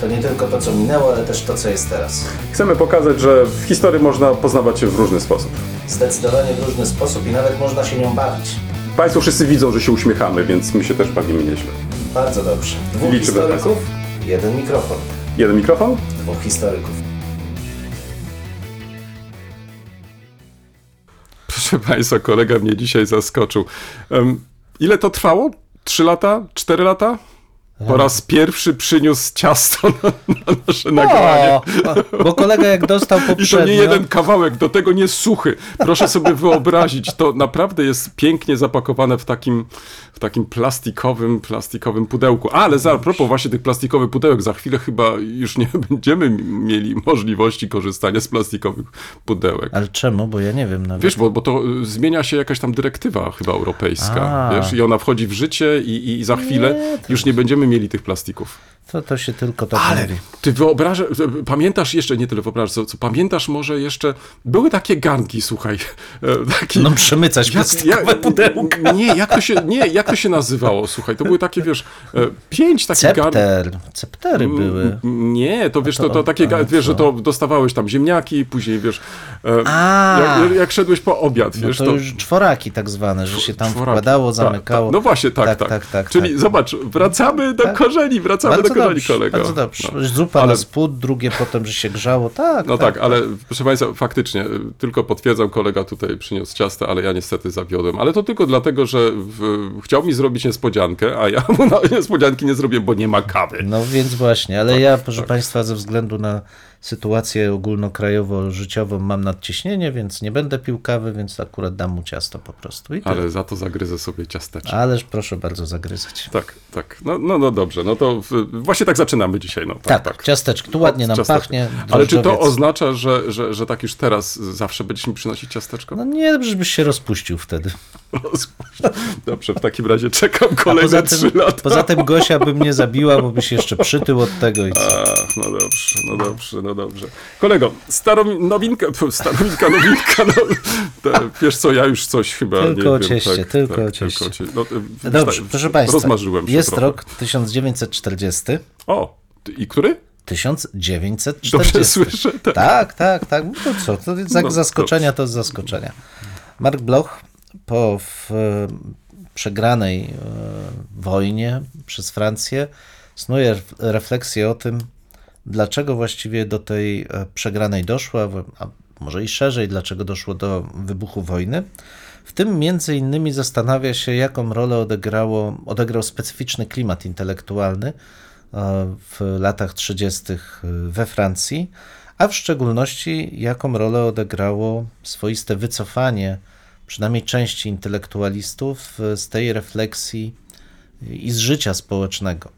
To 0.00 0.06
nie 0.06 0.18
tylko 0.18 0.46
to, 0.48 0.60
co 0.60 0.72
minęło, 0.72 1.14
ale 1.14 1.24
też 1.24 1.42
to, 1.42 1.54
co 1.54 1.68
jest 1.68 1.90
teraz. 1.90 2.24
Chcemy 2.52 2.76
pokazać, 2.76 3.20
że 3.20 3.44
w 3.44 3.64
historii 3.68 4.02
można 4.02 4.34
poznawać 4.34 4.80
się 4.80 4.86
w 4.86 4.96
różny 4.96 5.20
sposób. 5.20 5.50
Zdecydowanie 5.88 6.54
w 6.54 6.66
różny 6.66 6.86
sposób 6.86 7.26
i 7.26 7.30
nawet 7.30 7.60
można 7.60 7.84
się 7.84 7.98
nią 7.98 8.14
bawić. 8.14 8.56
Państwo 8.96 9.20
wszyscy 9.20 9.46
widzą, 9.46 9.72
że 9.72 9.80
się 9.80 9.92
uśmiechamy, 9.92 10.44
więc 10.44 10.74
my 10.74 10.84
się 10.84 10.94
też 10.94 11.12
bawimy 11.12 11.44
nieźle. 11.44 11.70
Bardzo 12.14 12.42
dobrze. 12.42 12.76
Dwóch 12.92 13.12
Liczymy 13.12 13.40
historyków, 13.40 13.78
jeden 14.26 14.56
mikrofon. 14.56 14.98
Jeden 15.38 15.56
mikrofon? 15.56 15.96
Dwóch 16.18 16.42
historyków. 16.42 16.90
Proszę 21.46 21.78
Państwa, 21.78 22.18
kolega 22.18 22.58
mnie 22.58 22.76
dzisiaj 22.76 23.06
zaskoczył. 23.06 23.64
Um, 24.10 24.40
ile 24.80 24.98
to 24.98 25.10
trwało? 25.10 25.50
Trzy 25.84 26.04
lata? 26.04 26.42
Cztery 26.54 26.84
lata? 26.84 27.18
Po 27.88 27.96
raz 27.96 28.20
pierwszy 28.20 28.74
przyniósł 28.74 29.32
ciasto 29.34 29.88
na, 30.02 30.12
na 30.34 30.56
nasze 30.66 30.90
nagranie. 30.92 31.60
O, 31.84 32.24
bo 32.24 32.34
kolega 32.34 32.66
jak 32.66 32.86
dostał 32.86 33.18
I 33.20 33.22
to 33.22 33.28
poprzednio... 33.28 33.66
nie 33.66 33.74
jeden 33.74 34.08
kawałek, 34.08 34.56
do 34.56 34.68
tego 34.68 34.92
nie 34.92 35.08
suchy. 35.08 35.56
Proszę 35.78 36.08
sobie 36.08 36.34
wyobrazić, 36.34 37.14
to 37.14 37.32
naprawdę 37.32 37.84
jest 37.84 38.14
pięknie 38.16 38.56
zapakowane 38.56 39.18
w 39.18 39.24
takim, 39.24 39.64
w 40.20 40.22
takim 40.22 40.44
plastikowym, 40.44 41.40
plastikowym 41.40 42.06
pudełku. 42.06 42.48
Ale 42.52 42.78
za 42.78 42.92
a 42.92 42.98
propos 42.98 43.28
właśnie 43.28 43.50
tych 43.50 43.62
plastikowych 43.62 44.10
pudełek, 44.10 44.42
za 44.42 44.52
chwilę 44.52 44.78
chyba 44.78 45.12
już 45.20 45.58
nie 45.58 45.68
będziemy 45.88 46.30
mieli 46.42 46.94
możliwości 47.06 47.68
korzystania 47.68 48.20
z 48.20 48.28
plastikowych 48.28 48.86
pudełek. 49.24 49.70
Ale 49.74 49.88
czemu? 49.88 50.26
Bo 50.26 50.40
ja 50.40 50.52
nie 50.52 50.66
wiem 50.66 50.86
nawet. 50.86 51.02
Wiesz, 51.02 51.16
bo, 51.16 51.30
bo 51.30 51.40
to 51.40 51.62
y, 51.82 51.86
zmienia 51.86 52.22
się 52.22 52.36
jakaś 52.36 52.60
tam 52.60 52.72
dyrektywa 52.72 53.30
chyba 53.30 53.52
europejska, 53.52 54.20
A. 54.20 54.54
wiesz, 54.54 54.72
i 54.72 54.82
ona 54.82 54.98
wchodzi 54.98 55.26
w 55.26 55.32
życie 55.32 55.82
i, 55.84 56.18
i 56.20 56.24
za 56.24 56.36
chwilę 56.36 56.74
Nie, 56.74 56.98
to 56.98 57.12
już 57.12 57.24
nie 57.24 57.34
będziemy 57.34 57.66
mieli 57.66 57.88
tych 57.88 58.02
plastików. 58.02 58.58
To, 58.92 59.02
to 59.02 59.16
się 59.16 59.32
tylko 59.32 59.66
tak 59.66 59.80
Ale 59.90 60.02
mówi. 60.02 60.14
ty 60.40 60.52
wyobrażasz, 60.52 61.06
pamiętasz 61.46 61.94
jeszcze, 61.94 62.16
nie 62.16 62.26
tyle 62.26 62.42
wyobrażasz, 62.42 62.72
co, 62.72 62.84
co 62.84 62.98
pamiętasz 62.98 63.48
może 63.48 63.80
jeszcze, 63.80 64.14
były 64.44 64.70
takie 64.70 64.96
ganki, 64.96 65.42
słuchaj, 65.42 65.74
e, 66.22 66.60
taki... 66.60 66.80
No 66.80 66.90
przemycać 66.90 67.50
plastikowe 67.50 68.14
pudełka. 68.14 68.92
Nie, 68.92 69.06
jak 69.06 69.30
to 69.34 69.40
się, 69.40 69.54
nie, 69.54 69.86
jak 69.86 70.06
to 70.06 70.16
się 70.16 70.28
nazywało, 70.28 70.86
słuchaj, 70.86 71.16
to 71.16 71.24
były 71.24 71.38
takie, 71.38 71.62
wiesz, 71.62 71.84
e, 72.14 72.18
pięć 72.50 72.86
takich 72.86 73.02
garnków. 73.12 73.32
Cepter. 73.32 73.78
Ceptery 73.94 74.48
były. 74.48 74.98
Nie, 75.04 75.70
to 75.70 75.82
wiesz, 75.82 75.96
to, 75.96 76.02
to- 76.02 76.14
to 76.14 76.22
takie, 76.22 76.56
a 76.56 76.64
wiesz, 76.64 76.84
że 76.84 76.94
to 76.94 77.12
dostawałeś 77.12 77.72
tam 77.74 77.88
ziemniaki, 77.88 78.44
później, 78.44 78.78
wiesz, 78.78 79.00
e, 79.44 79.48
A. 79.66 80.20
jak, 80.42 80.54
jak 80.54 80.72
szedłeś 80.72 81.00
po 81.00 81.20
obiad, 81.20 81.54
No 81.60 81.68
wiesz, 81.68 81.78
to 81.78 81.84
już 81.84 82.16
czworaki 82.16 82.72
tak 82.72 82.90
zwane, 82.90 83.26
że 83.26 83.40
się 83.40 83.54
tam 83.54 83.70
Czworaki. 83.72 83.90
wkładało, 83.98 84.26
Tak, 84.28 84.34
zamykało. 84.36 84.86
tak. 84.86 84.92
No 84.92 85.00
właśnie, 85.00 85.30
tak, 85.30 85.46
Tak, 85.46 85.58
tak. 85.58 85.68
tak, 85.68 85.86
tak, 85.86 86.10
Czyli 86.10 86.30
tak. 86.30 86.38
zobacz, 86.38 86.74
wracamy 86.76 87.54
do 87.54 87.64
Tak. 87.64 87.76
korzeni, 87.76 88.20
wracamy 88.20 88.54
Bardzo 88.54 88.68
do 88.68 88.74
korzeni, 88.74 88.79
dobrze, 88.88 89.12
kolego. 89.12 89.36
bardzo 89.38 89.52
dobrze. 89.52 89.88
No. 89.94 90.04
Zupa 90.08 90.40
Ale- 90.40 90.48
na 90.52 90.56
spód, 90.56 90.98
drugie 90.98 91.30
potem, 91.38 91.66
że 91.66 91.72
się 91.72 91.90
grzało. 91.90 92.30
Tak, 92.30 92.66
No 92.66 92.78
tak, 92.78 92.98
ale 92.98 93.22
proszę 93.48 93.64
Państwa, 93.64 93.92
faktycznie, 93.94 94.44
y, 94.46 94.48
tylko 94.78 95.04
potwierdzał, 95.04 95.48
kolega 95.50 95.84
tutaj 95.84 96.16
przyniósł 96.18 96.56
ciasto, 96.56 96.88
ale 96.88 97.02
ja 97.02 97.12
niestety 97.12 97.50
zawiodłem. 97.50 97.98
Ale 97.98 98.12
to 98.12 98.22
tylko 98.22 98.46
dlatego, 98.46 98.86
że 98.86 99.10
w, 99.12 99.70
chciał 99.84 100.02
mi 100.04 100.12
zrobić 100.12 100.44
niespodziankę, 100.44 101.18
a 101.20 101.28
ja 101.28 101.42
mu 101.58 101.64
niespodzianki 101.96 102.46
nie 102.46 102.54
zrobię, 102.54 102.80
bo 102.80 102.94
nie 102.94 103.08
ma 103.08 103.22
kawy. 103.22 103.58
No 103.64 103.84
więc 103.86 104.14
właśnie, 104.14 104.60
ale 104.60 104.72
Tak, 104.72 104.80
ja, 104.82 104.98
proszę 104.98 105.22
Państwa, 105.22 105.62
ze 105.62 105.74
względu 105.74 106.18
na 106.18 106.40
sytuację 106.80 107.52
ogólnokrajowo-życiową 107.54 108.98
mam 109.00 109.24
nadciśnienie, 109.24 109.92
więc 109.92 110.22
nie 110.22 110.32
będę 110.32 110.58
pił 110.58 110.78
kawy, 110.78 111.12
więc 111.12 111.40
akurat 111.40 111.76
dam 111.76 111.90
mu 111.90 112.02
ciasto 112.02 112.38
po 112.38 112.52
prostu. 112.52 112.94
I. 112.94 113.02
Ale 113.04 113.30
za 113.30 113.44
to 113.44 113.56
zagryzę 113.56 113.98
sobie 113.98 114.26
ciasteczko. 114.26 114.72
Ależ 114.72 115.04
proszę 115.04 115.36
bardzo 115.36 115.66
zagryzać. 115.66 116.28
Tak, 116.32 116.54
tak. 116.72 116.96
No, 117.04 117.18
no, 117.18 117.38
no 117.38 117.50
dobrze, 117.50 117.84
no 117.84 117.96
to 117.96 118.22
właśnie 118.52 118.86
tak 118.86 118.96
zaczynamy 118.96 119.40
dzisiaj. 119.40 119.66
No, 119.66 119.74
tak, 119.82 120.04
Tak, 120.04 120.22
ciasteczko. 120.22 120.70
Tu 120.70 120.80
ładnie 120.80 121.06
nam 121.06 121.16
Ciasteczko. 121.16 121.40
pachnie. 121.42 121.68
Ale 121.90 122.06
czy 122.06 122.16
to 122.16 122.22
drożdżowiec. 122.22 122.48
oznacza, 122.52 122.92
że, 122.92 123.32
że, 123.32 123.54
że 123.54 123.66
tak 123.66 123.82
już 123.82 123.94
teraz 123.94 124.36
zawsze 124.36 124.84
będziesz 124.84 125.06
mi 125.06 125.14
przynosić 125.14 125.50
ciasteczko? 125.52 125.96
No 125.96 126.04
nie, 126.04 126.42
żebyś 126.44 126.70
się 126.70 126.84
rozpuścił 126.84 127.38
wtedy. 127.38 127.70
Dobrze, 129.26 129.54
w 129.54 129.60
takim 129.60 129.86
razie 129.86 130.10
czekam 130.10 130.48
A 130.52 130.56
kolejne 130.62 130.82
poza 130.82 131.02
trzy 131.02 131.30
tym, 131.30 131.40
lata. 131.40 131.62
poza 131.62 131.82
tym 131.82 132.04
Gosia 132.04 132.38
by 132.38 132.54
mnie 132.54 132.72
zabiła, 132.72 133.22
bo 133.22 133.30
byś 133.30 133.52
jeszcze 133.52 133.76
przytył 133.76 134.20
od 134.20 134.38
tego 134.40 134.66
i 134.66 134.72
co. 134.72 134.80
Ach, 135.02 135.36
no 135.36 135.42
dobrze, 135.58 135.98
no 136.10 136.16
dobrze, 136.24 136.62
no 136.62 136.69
dobrze. 136.74 137.06
Kolego, 137.40 137.72
starą 137.88 138.40
nowinkę, 138.40 138.92
pfu, 138.92 139.10
starowinka, 139.10 139.68
nowinka, 139.68 140.24
no, 140.26 141.12
wiesz 141.42 141.56
co, 141.56 141.72
ja 141.72 141.84
już 141.84 142.06
coś 142.06 142.34
chyba 142.34 142.62
Tylko 142.62 142.82
nie 142.82 142.90
o 142.90 142.98
wiem. 142.98 143.08
cieście, 143.08 143.36
tak, 143.36 143.48
tylko 143.48 143.76
tak, 143.76 143.84
o 143.88 143.90
cieście. 143.90 144.30
Tylko 144.30 144.60
o 144.60 144.64
cie... 144.64 144.74
no, 145.04 145.10
Dobrze, 145.10 145.40
tak, 145.42 145.50
proszę 145.50 145.70
Państwa. 145.70 145.92
Rozmarzyłem 145.96 146.46
się 146.46 146.52
Jest 146.52 146.68
trochę. 146.68 146.82
rok 146.82 147.04
1940. 147.04 148.42
O, 148.86 149.18
i 149.56 149.66
który? 149.66 149.96
1940. 150.24 151.50
Dobrze 151.50 151.84
słyszę? 151.84 152.32
Tak. 152.38 152.54
Tak, 152.54 152.94
tak, 152.94 153.26
tak. 153.26 153.44
No 153.44 153.52
co? 153.86 153.96
To 153.96 154.16
jak 154.18 154.44
No, 154.44 154.50
zaskoczenia 154.50 155.12
to 155.12 155.26
z 155.26 155.30
zaskoczenia. 155.30 155.92
Mark 156.60 156.80
Bloch 156.80 157.20
po 157.66 157.98
w, 157.98 158.30
przegranej 159.34 160.00
e, 160.04 160.10
wojnie 160.96 161.62
przez 161.86 162.10
Francję 162.10 162.68
snuje 163.14 163.54
ref- 163.54 163.74
refleksję 163.78 164.50
o 164.50 164.54
tym, 164.54 164.78
dlaczego 165.46 165.96
właściwie 165.96 166.46
do 166.46 166.58
tej 166.58 167.02
e, 167.02 167.26
przegranej 167.34 167.84
doszło, 167.84 168.20
a 168.58 168.66
może 169.00 169.24
i 169.24 169.28
szerzej, 169.28 169.68
dlaczego 169.68 170.04
doszło 170.04 170.34
do 170.34 170.62
wybuchu 170.74 171.22
wojny. 171.22 171.62
W 172.24 172.32
tym 172.32 172.58
między 172.58 172.96
innymi 172.96 173.32
zastanawia 173.32 173.94
się, 173.94 174.14
jaką 174.14 174.54
rolę 174.54 174.78
odegrało, 174.78 175.56
odegrał 175.66 176.02
specyficzny 176.02 176.66
klimat 176.66 177.04
intelektualny 177.04 177.88
e, 177.88 177.92
w 179.10 179.36
latach 179.38 179.74
30. 179.74 180.24
we 180.88 181.06
Francji, 181.06 181.70
a 182.18 182.28
w 182.28 182.34
szczególności 182.34 183.30
jaką 183.40 183.78
rolę 183.78 184.04
odegrało 184.04 184.86
swoiste 185.02 185.56
wycofanie 185.56 186.38
przynajmniej 186.86 187.22
części 187.22 187.68
intelektualistów 187.68 189.00
e, 189.00 189.16
z 189.16 189.28
tej 189.28 189.52
refleksji 189.52 190.34
i 191.02 191.30
z 191.30 191.36
życia 191.36 191.74
społecznego. 191.74 192.50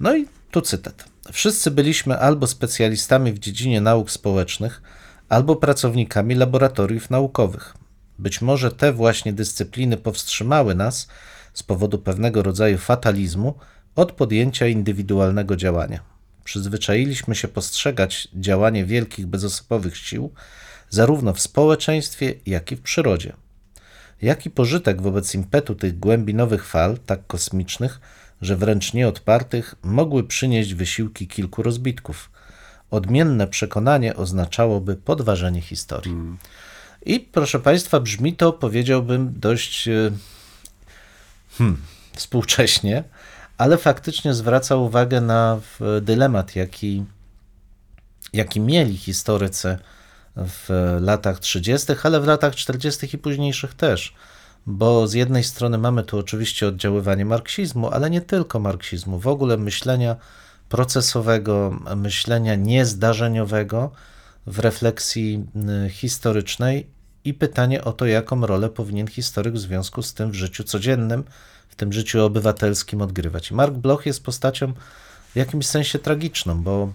No 0.00 0.16
i 0.16 0.26
tu 0.50 0.60
cytat. 0.60 1.13
Wszyscy 1.32 1.70
byliśmy 1.70 2.18
albo 2.18 2.46
specjalistami 2.46 3.32
w 3.32 3.38
dziedzinie 3.38 3.80
nauk 3.80 4.10
społecznych, 4.10 4.82
albo 5.28 5.56
pracownikami 5.56 6.34
laboratoriów 6.34 7.10
naukowych. 7.10 7.74
Być 8.18 8.40
może 8.40 8.70
te 8.70 8.92
właśnie 8.92 9.32
dyscypliny 9.32 9.96
powstrzymały 9.96 10.74
nas 10.74 11.08
z 11.54 11.62
powodu 11.62 11.98
pewnego 11.98 12.42
rodzaju 12.42 12.78
fatalizmu 12.78 13.54
od 13.96 14.12
podjęcia 14.12 14.66
indywidualnego 14.66 15.56
działania. 15.56 16.00
Przyzwyczailiśmy 16.44 17.34
się 17.34 17.48
postrzegać 17.48 18.28
działanie 18.34 18.84
wielkich 18.84 19.26
bezosobowych 19.26 19.96
sił 19.96 20.32
zarówno 20.90 21.32
w 21.32 21.40
społeczeństwie, 21.40 22.34
jak 22.46 22.72
i 22.72 22.76
w 22.76 22.80
przyrodzie. 22.80 23.32
Jaki 24.22 24.50
pożytek 24.50 25.02
wobec 25.02 25.34
impetu 25.34 25.74
tych 25.74 25.98
głębi 25.98 26.34
nowych 26.34 26.66
fal, 26.66 26.98
tak 27.06 27.26
kosmicznych, 27.26 28.00
że 28.42 28.56
wręcz 28.56 28.92
nieodpartych, 28.92 29.74
mogły 29.82 30.24
przynieść 30.24 30.74
wysiłki 30.74 31.28
kilku 31.28 31.62
rozbitków? 31.62 32.30
Odmienne 32.90 33.46
przekonanie 33.46 34.16
oznaczałoby 34.16 34.96
podważenie 34.96 35.60
historii. 35.60 36.14
I 37.06 37.20
proszę 37.20 37.60
Państwa, 37.60 38.00
brzmi 38.00 38.36
to, 38.36 38.52
powiedziałbym, 38.52 39.34
dość 39.36 39.88
e, 39.88 40.10
hmm, 41.58 41.82
współcześnie, 42.12 43.04
ale 43.58 43.78
faktycznie 43.78 44.34
zwraca 44.34 44.76
uwagę 44.76 45.20
na 45.20 45.60
dylemat, 46.02 46.56
jaki, 46.56 47.04
jaki 48.32 48.60
mieli 48.60 48.96
historycy 48.96 49.78
w 50.36 50.96
latach 51.00 51.40
30., 51.40 51.92
ale 52.02 52.20
w 52.20 52.26
latach 52.26 52.54
40. 52.54 53.16
i 53.16 53.18
późniejszych 53.18 53.74
też. 53.74 54.14
Bo 54.66 55.06
z 55.06 55.12
jednej 55.12 55.44
strony 55.44 55.78
mamy 55.78 56.02
tu 56.02 56.18
oczywiście 56.18 56.68
oddziaływanie 56.68 57.24
marksizmu, 57.24 57.90
ale 57.90 58.10
nie 58.10 58.20
tylko 58.20 58.60
marksizmu, 58.60 59.18
w 59.18 59.26
ogóle 59.26 59.56
myślenia 59.56 60.16
procesowego, 60.68 61.80
myślenia 61.96 62.54
niezdarzeniowego 62.54 63.90
w 64.46 64.58
refleksji 64.58 65.44
y, 65.86 65.90
historycznej 65.90 66.86
i 67.24 67.34
pytanie 67.34 67.84
o 67.84 67.92
to, 67.92 68.06
jaką 68.06 68.46
rolę 68.46 68.68
powinien 68.68 69.06
historyk 69.06 69.54
w 69.54 69.58
związku 69.58 70.02
z 70.02 70.14
tym 70.14 70.30
w 70.30 70.34
życiu 70.34 70.64
codziennym, 70.64 71.24
w 71.68 71.76
tym 71.76 71.92
życiu 71.92 72.24
obywatelskim 72.24 73.02
odgrywać. 73.02 73.52
Mark 73.52 73.74
Bloch 73.74 74.06
jest 74.06 74.24
postacią 74.24 74.72
w 75.32 75.36
jakimś 75.36 75.66
sensie 75.66 75.98
tragiczną, 75.98 76.62
bo 76.62 76.92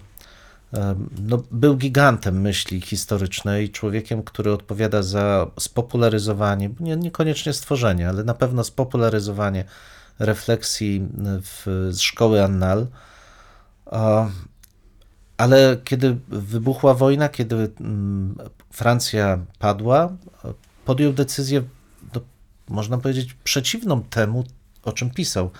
no, 1.22 1.42
był 1.50 1.76
gigantem 1.76 2.40
myśli 2.40 2.80
historycznej, 2.80 3.70
człowiekiem, 3.70 4.22
który 4.22 4.52
odpowiada 4.52 5.02
za 5.02 5.46
spopularyzowanie, 5.60 6.70
nie, 6.80 6.96
niekoniecznie 6.96 7.52
stworzenie, 7.52 8.08
ale 8.08 8.24
na 8.24 8.34
pewno 8.34 8.64
spopularyzowanie 8.64 9.64
refleksji 10.18 11.08
w, 11.42 11.88
z 11.90 12.00
szkoły 12.00 12.44
Annal. 12.44 12.86
Ale 15.36 15.76
kiedy 15.84 16.16
wybuchła 16.28 16.94
wojna, 16.94 17.28
kiedy 17.28 17.70
Francja 18.72 19.38
padła, 19.58 20.12
podjął 20.84 21.12
decyzję, 21.12 21.62
no, 22.14 22.20
można 22.68 22.98
powiedzieć, 22.98 23.36
przeciwną 23.44 24.02
temu, 24.02 24.44
o 24.82 24.92
czym 24.92 25.10
pisał. 25.10 25.50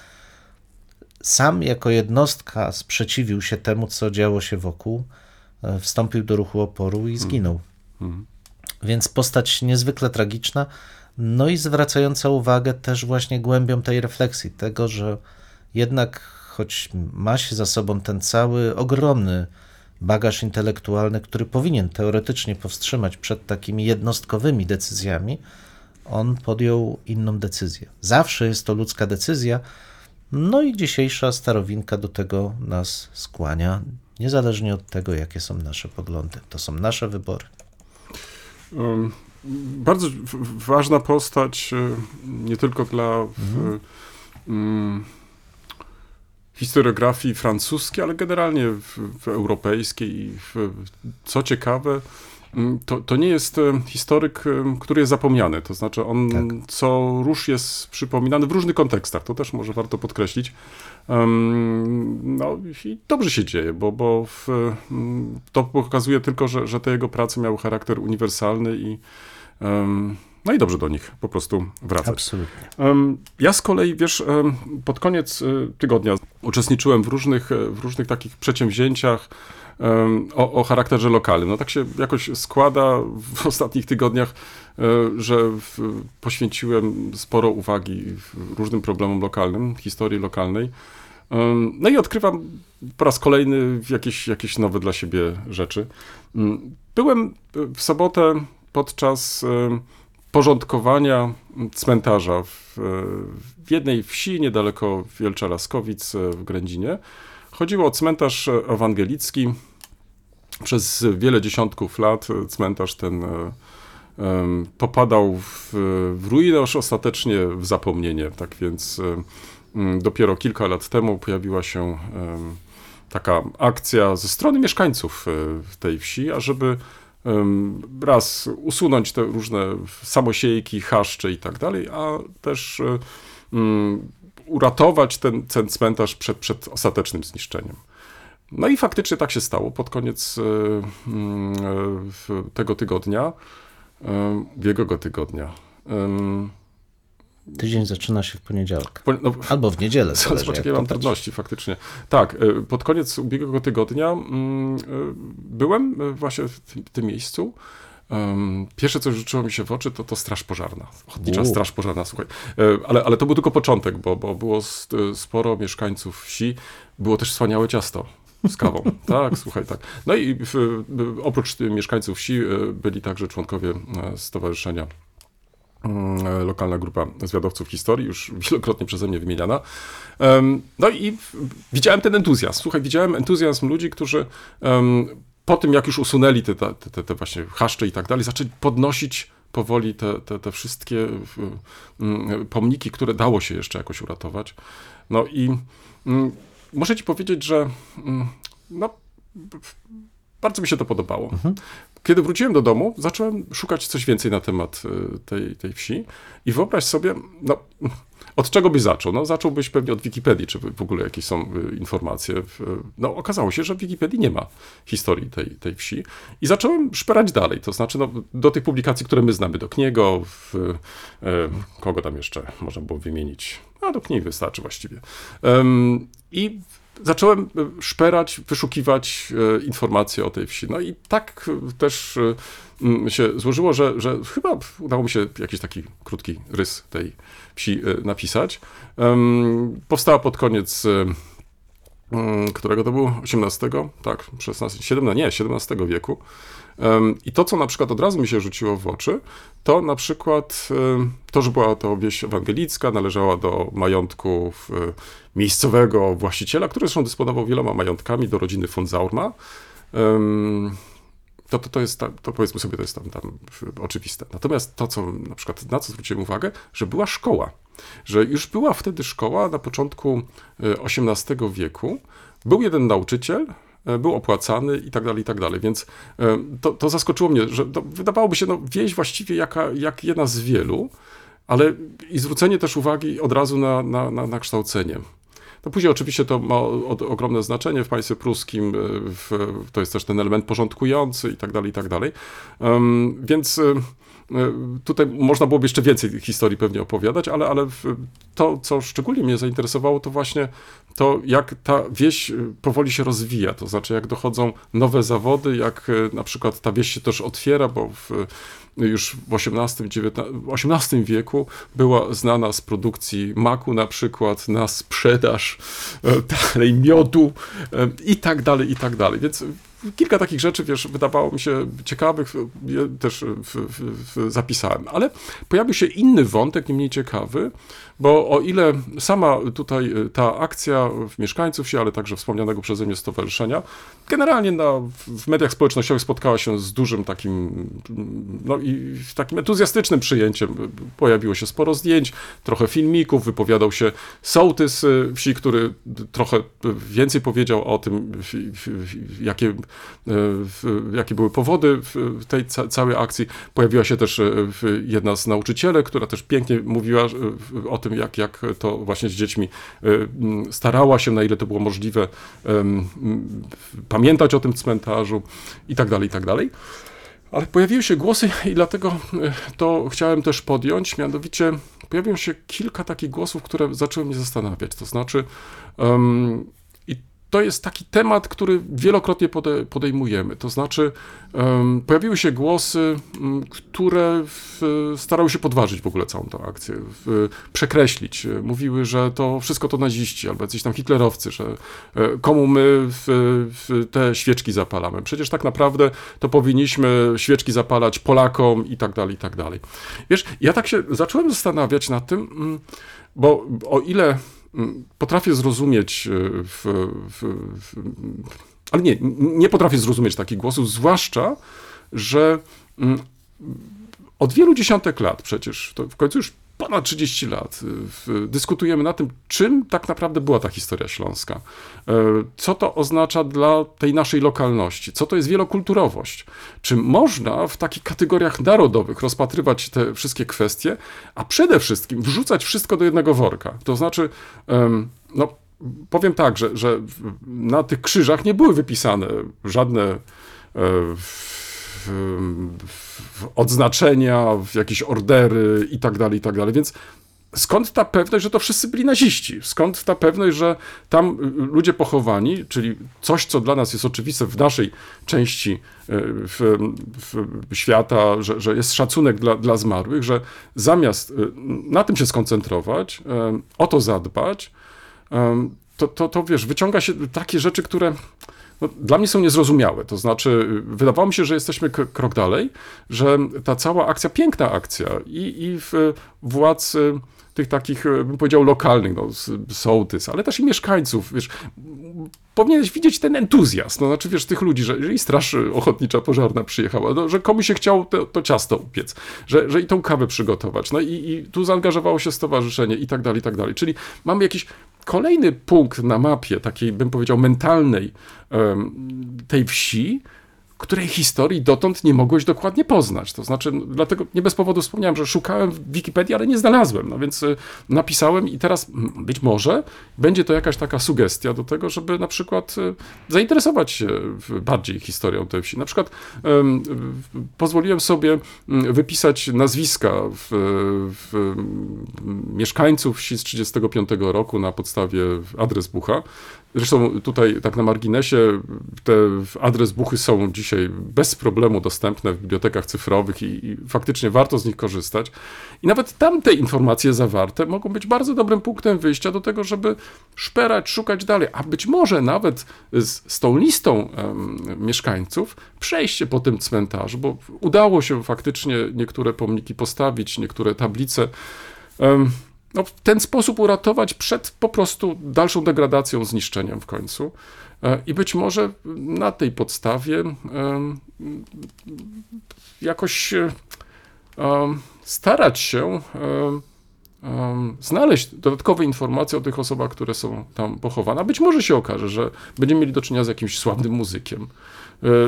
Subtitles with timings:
[1.23, 5.05] Sam jako jednostka sprzeciwił się temu, co działo się wokół,
[5.63, 7.61] e, wstąpił do ruchu oporu i zginął.
[8.83, 10.67] Więc postać niezwykle tragiczna,
[11.19, 15.17] no i zwracająca uwagę też właśnie głębią tej refleksji, tego, że
[15.75, 19.47] jednak choć ma się za sobą ten cały ogromny
[20.01, 25.39] bagaż intelektualny, który powinien teoretycznie powstrzymać przed takimi jednostkowymi decyzjami,
[26.05, 27.89] on podjął inną decyzję.
[28.01, 29.61] Zawsze jest to ludzka decyzja,
[30.33, 33.81] no i dzisiejsza starowinka do tego nas skłania,
[34.21, 36.41] niezależnie od tego, jakie są nasze poglądy.
[36.49, 37.47] To są nasze wybory.
[38.73, 39.13] Um,
[39.77, 40.09] bardzo
[40.67, 43.79] ważna postać, e, nie tylko dla w,
[44.49, 45.05] mm,
[46.55, 50.11] historiografii francuskiej, ale generalnie w, w europejskiej.
[50.11, 50.71] i W,
[51.25, 52.01] co ciekawe,
[52.87, 54.45] to, to nie jest historyk,
[54.81, 55.63] który jest zapomniany.
[55.63, 56.31] To znaczy, on
[56.69, 59.25] co rusz jest przypominany w różnych kontekstach.
[59.25, 60.53] To też może warto podkreślić.
[62.23, 64.49] No i dobrze się dzieje, bo, bo w,
[64.91, 68.99] mm, to pokazuje tylko, że, że te jego prace miały charakter uniwersalny i
[70.45, 72.09] no i dobrze do nich po prostu wracać.
[72.09, 72.69] Absolutnie.
[73.41, 74.23] Ja z kolei, wiesz,
[74.85, 79.29] pod koniec y, tygodnia uczestniczyłem w różnych, w różnych takich przedsięwzięciach
[80.35, 81.49] o, o charakterze lokalnym.
[81.49, 82.99] No tak się jakoś składa
[83.35, 84.35] w ostatnich tygodniach,
[84.79, 84.83] e,
[85.17, 85.37] że
[86.21, 88.05] poświęciłem sporo uwagi
[88.59, 90.71] różnym problemom lokalnym, historii lokalnej.
[91.81, 92.43] No i odkrywam
[92.97, 95.87] po raz kolejny jakieś, jakieś nowe dla siebie rzeczy.
[96.35, 97.35] Mm, Byłem
[97.75, 99.45] w sobotę podczas
[100.33, 101.33] porządkowania
[101.75, 102.79] cmentarza w,
[103.65, 106.99] w jednej wsi niedaleko Wielcza Laskowic e, w Grędzinie.
[107.51, 109.55] Chodziło o cmentarz ewangelicki.
[110.65, 113.53] Przez wiele dziesiątków lat cmentarz ten e,
[114.79, 115.71] popadał w,
[116.17, 118.31] w ruinę, aż ostatecznie w zapomnienie.
[118.31, 119.01] Tak więc
[119.75, 121.99] e, dopiero kilka lat temu pojawiła się
[123.11, 125.31] taka akcja ze strony mieszkańców e,
[125.79, 126.77] tej wsi, ażeby
[128.03, 129.67] raz usunąć te różne
[130.03, 132.83] samosiejki, chaszcze i tak dalej, a też
[134.47, 137.77] uratować ten, ten cmentarz przed, przed ostatecznym zniszczeniem.
[138.53, 140.37] No i faktycznie tak się stało pod koniec
[141.07, 141.59] mm, e,
[142.11, 143.33] w- tego tygodnia,
[144.57, 145.53] ubiegłego tygodnia.
[147.59, 149.03] Tydzień zaczyna się w poniedziałek.
[149.05, 150.13] po- no, Albo w niedzielę.
[150.47, 151.77] Poczekaj, jak mam trudności, faktycznie.
[152.09, 152.37] Tak,
[152.69, 154.77] pod koniec ubiegłego tygodnia mm,
[155.39, 157.53] byłem właśnie w tym, tym miejscu.
[158.77, 160.87] Pierwsze, co rzuciło mi się w oczy, to, to straż pożarna.
[161.09, 161.45] Ochotnicza U.
[161.45, 162.27] straż pożarna, słuchaj.
[162.87, 164.61] Ale, ale to był tylko początek, bo, bo było
[165.15, 166.55] sporo mieszkańców wsi.
[166.99, 168.07] Było też wspaniałe ciasto
[168.49, 168.83] z kawą.
[169.07, 169.79] tak, słuchaj, tak.
[170.07, 170.39] No i
[171.23, 174.87] oprócz mieszkańców wsi e, byli także członkowie e, stowarzyszenia
[175.85, 179.61] e, lokalna grupa zwiadowców historii, już wielokrotnie przeze mnie wymieniana.
[180.79, 181.17] No i
[181.73, 182.63] widziałem ten entuzjazm.
[182.63, 184.27] Słuchaj, widziałem entuzjazm ludzi, którzy
[185.45, 189.31] po tym, jak już usunęli te, te, te, właśnie chaszcze i tak dalej, zaczęli podnosić
[189.53, 191.09] powoli te, te, te wszystkie
[192.51, 194.55] pomniki, które dało się jeszcze jakoś uratować.
[195.11, 195.57] No i
[196.73, 198.29] muszę ci powiedzieć, że mm,
[198.71, 198.95] no,
[200.41, 201.31] bardzo mi się to podobało.
[202.03, 204.83] Kiedy wróciłem do domu, zacząłem szukać coś więcej na temat
[205.15, 206.05] y, tej, tej wsi
[206.47, 207.57] i wyobraź sobie, no,
[208.37, 209.13] od czego byś zaczął?
[209.13, 212.43] No, zacząłbyś pewnie od Wikipedii, czy w ogóle jakieś są y, informacje.
[212.43, 214.47] W, no, okazało się, że w Wikipedii nie ma
[214.87, 216.05] historii tej, tej wsi
[216.41, 220.23] i zacząłem szperać dalej, to znaczy no, do tych publikacji, które my znamy, do Kniego,
[220.25, 220.79] w, y,
[221.81, 225.01] kogo tam jeszcze można było wymienić, a do Kniej wystarczy właściwie.
[226.33, 226.61] I
[227.03, 230.67] zacząłem e, szperać, wyszukiwać e, informacje o tej wsi.
[230.71, 232.19] No i tak e, też
[233.09, 237.13] się złożyło, że, że chyba udało mi się jakiś taki krótki rys tej
[237.55, 238.61] wsi napisać.
[239.89, 240.87] Powstała pod koniec
[242.55, 243.21] którego to było?
[243.23, 243.71] 18?
[244.03, 246.19] Tak, 16, 17, nie, 17 wieku.
[247.25, 249.21] I to, co na przykład od razu mi się rzuciło w oczy,
[249.65, 250.69] to na przykład
[251.33, 254.93] to, że była to wieś ewangelicka, należała do majątku e,
[255.37, 259.33] miejscowego właściciela, który zresztą dysponował wieloma majątkami do rodziny von Zaurma.
[261.51, 263.39] To, to, to jest, to powiedzmy sobie, to jest tam, tam
[263.81, 264.27] oczywiste.
[264.33, 267.51] Natomiast to, co na przykład, na co zwróciłem uwagę, że była szkoła.
[268.05, 270.23] Że już była wtedy szkoła na początku
[270.61, 272.01] e, XVIII wieku.
[272.45, 275.61] Był jeden nauczyciel, e, był opłacany i tak dalej, i tak dalej.
[275.61, 275.87] Więc
[276.19, 280.39] e, to, to zaskoczyło mnie, że wydawałoby się, no, wieś właściwie jaka, jak jedna z
[280.39, 280.91] wielu,
[281.47, 281.73] ale
[282.11, 284.99] i zwrócenie też uwagi od razu na, na, na, na kształcenie.
[285.65, 286.59] No później oczywiście to ma
[287.09, 289.31] ogromne znaczenie w państwie pruskim, e, w,
[289.73, 292.13] to jest też ten element porządkujący i tak dalej, i tak dalej.
[293.23, 293.75] Więc e,
[294.85, 297.67] tutaj można byłoby jeszcze więcej historii pewnie opowiadać, ale, ale
[298.35, 300.49] to, co szczególnie mnie zainteresowało, to właśnie
[300.97, 302.33] to, jak ta wieś
[302.63, 307.01] powoli się rozwija, to znaczy jak dochodzą nowe zawody, jak na przykład ta wieś się
[307.01, 308.11] też otwiera, bo w,
[308.81, 309.91] już w XVIII,
[310.53, 315.59] XVIII wieku była znana z produkcji maku na przykład, na sprzedaż
[316.55, 317.33] dalej miodu
[318.05, 319.21] i tak dalej, i tak dalej.
[319.21, 319.45] Więc
[319.97, 322.35] kilka takich rzeczy, wiesz, wydawało mi się ciekawych,
[323.01, 324.85] też w, w, w zapisałem.
[324.93, 325.11] Ale
[325.49, 327.51] pojawił się inny wątek, nie mniej ciekawy,
[328.01, 332.97] bo o ile sama tutaj ta akcja w mieszkańców się, ale także wspomnianego przeze mnie
[332.97, 333.63] stowarzyszenia,
[334.09, 334.73] generalnie na,
[335.07, 337.67] w mediach społecznościowych spotkała się z dużym takim,
[338.45, 340.71] no i takim entuzjastycznym przyjęciem.
[340.97, 342.13] Pojawiło się sporo zdjęć,
[342.45, 345.75] trochę filmików, wypowiadał się sołtys wsi, który
[346.13, 346.43] trochę
[346.91, 348.13] więcej powiedział o tym,
[349.21, 349.55] jakie
[350.93, 351.81] jakie były powody
[352.29, 353.27] tej ca całej akcji.
[353.55, 354.21] Pojawiła się też
[354.87, 357.07] jedna z nauczycielek, która też pięknie mówiła
[357.69, 359.49] o tym, jak, jak to właśnie z dziećmi
[360.51, 362.09] starała się, na ile to było możliwe,
[363.89, 365.23] pamiętać o tym cmentarzu
[365.69, 366.51] i tak dalej, i tak dalej.
[367.33, 368.97] Ale pojawiły się głosy i dlatego
[369.57, 371.53] to chciałem też podjąć, mianowicie
[371.89, 374.75] pojawiło się kilka takich głosów, które zaczęły mnie zastanawiać.
[374.75, 375.25] To znaczy,
[377.31, 380.37] to jest taki temat, który wielokrotnie pode, podejmujemy.
[380.37, 380.93] To znaczy,
[381.87, 382.97] pojawiły się głosy,
[383.51, 384.25] które
[384.97, 386.75] starały się podważyć w ogóle całą tę akcję,
[387.53, 388.27] przekreślić.
[388.43, 391.45] Mówiły, że to wszystko to naziści albo jacyś tam hitlerowcy, że
[391.95, 392.89] e, komu my
[393.91, 395.03] te świeczki zapalamy.
[395.03, 399.61] Przecież tak naprawdę to powinniśmy świeczki zapalać Polakom i tak dalej, i tak dalej.
[400.11, 402.59] Wiesz, ja tak się zacząłem zastanawiać nad tym,
[403.17, 404.19] bo o ile
[404.99, 406.11] potrafię zrozumieć, e,
[406.45, 406.65] w,
[407.11, 407.25] w,
[407.61, 407.75] w,
[408.71, 411.37] ale nie, nie potrafię zrozumieć takich głosów, zwłaszcza,
[411.93, 412.39] że
[414.19, 417.61] od wielu dziesiątek lat przecież, to w końcu już ponad 30 lat
[418.09, 421.41] y, dyskutujemy na tym, czym tak naprawdę była ta historia śląska.
[421.89, 421.93] E,
[422.37, 424.93] co to oznacza dla tej naszej lokalności?
[424.93, 426.27] Co to jest wielokulturowość?
[426.63, 430.77] Czy można w takich kategoriach narodowych rozpatrywać te wszystkie kwestie,
[431.15, 433.59] a przede wszystkim wrzucać wszystko do jednego worka?
[433.65, 434.09] To znaczy,
[435.15, 435.29] no,
[435.91, 436.81] powiem tak, że, że
[437.27, 439.07] na tych krzyżach nie były wypisane
[439.45, 439.99] żadne e,
[443.37, 446.55] odznaczenia, jakieś ordery i tak dalej, i tak dalej.
[446.55, 446.73] Więc
[447.37, 449.39] skąd ta pewność, że to wszyscy byli naziści?
[449.43, 450.57] Skąd ta pewność, że
[450.89, 451.17] tam
[451.53, 454.71] ludzie pochowani, czyli coś, co dla nas jest oczywiste w naszej
[455.07, 455.59] części e,
[455.89, 456.57] w,
[457.51, 460.21] w świata, że, że, jest szacunek dla, dla zmarłych, że
[460.55, 461.15] zamiast e,
[461.71, 464.53] na tym się skoncentrować, e, o to zadbać,
[465.77, 467.95] to, to, to wiesz, wyciąga się takie rzeczy, które
[468.61, 469.85] no, dla mnie są niezrozumiałe.
[469.85, 472.51] To znaczy, wydawało mi się, że jesteśmy krok dalej,
[472.91, 476.77] że ta cała akcja, piękna akcja i, i w władz
[477.35, 479.09] tych takich, bym powiedział, lokalnych, no,
[479.51, 481.29] sołtys, ale też i mieszkańców, wiesz,
[482.35, 486.95] powinieneś widzieć ten entuzjazm, no, znaczy, wiesz, tych ludzi, że jeżeli straż ochotnicza pożarna przyjechała,
[486.95, 488.95] no, że komuś się chciało to, to, ciasto upiec,
[489.27, 493.03] że, że i tą kawę przygotować, no i, i tu zaangażowało się stowarzyszenie i tak
[493.03, 493.75] dalej, i tak dalej, czyli
[494.05, 494.47] mamy jakiś
[494.85, 497.93] kolejny punkt na mapie, takiej, bym powiedział, mentalnej
[499.29, 500.03] tej wsi,
[500.61, 503.13] której historii dotąd nie mogłeś dokładnie poznać.
[503.13, 506.89] To znaczy, dlatego nie bez powodu wspomniałem, że szukałem w Wikipedii, ale nie znalazłem.
[506.89, 507.37] No więc y,
[507.69, 509.63] napisałem i teraz być może
[509.99, 512.75] będzie to jakaś taka sugestia do tego, żeby na przykład y,
[513.09, 513.89] zainteresować się
[514.43, 515.59] bardziej historią tej wsi.
[515.59, 515.91] Na przykład
[517.39, 520.29] pozwoliłem sobie wypisać nazwiska w,
[521.11, 521.35] w
[522.35, 525.03] mieszkańców wsi z 1935 roku na podstawie
[525.39, 526.03] adres Bucha.
[526.55, 528.41] Zresztą tutaj tak na marginesie
[528.85, 528.93] te
[529.41, 534.45] adres buchy są dzisiaj bez problemu dostępne w bibliotekach cyfrowych i, i, faktycznie warto z
[534.45, 535.13] nich korzystać.
[535.63, 539.77] I nawet tam te informacje zawarte mogą być bardzo dobrym punktem wyjścia do tego, żeby
[540.15, 546.21] szperać, szukać dalej, a być może nawet z, z tą listą um, mieszkańców przejście po
[546.21, 551.09] tym cmentarzu, bo udało się faktycznie niektóre pomniki postawić, niektóre tablice.
[551.79, 552.11] Um,
[552.55, 557.13] no, w ten sposób uratować przed po prostu dalszą degradacją, zniszczeniem w końcu.
[557.63, 560.05] E, I być może na tej podstawie
[562.63, 563.15] jakoś
[564.83, 565.81] starać się
[567.61, 571.05] znaleźć dodatkowe informacje o tych osobach, które są tam pochowane.
[571.05, 574.29] Być może się okaże, że będziemy mieli do czynienia z jakimś sławnym muzykiem,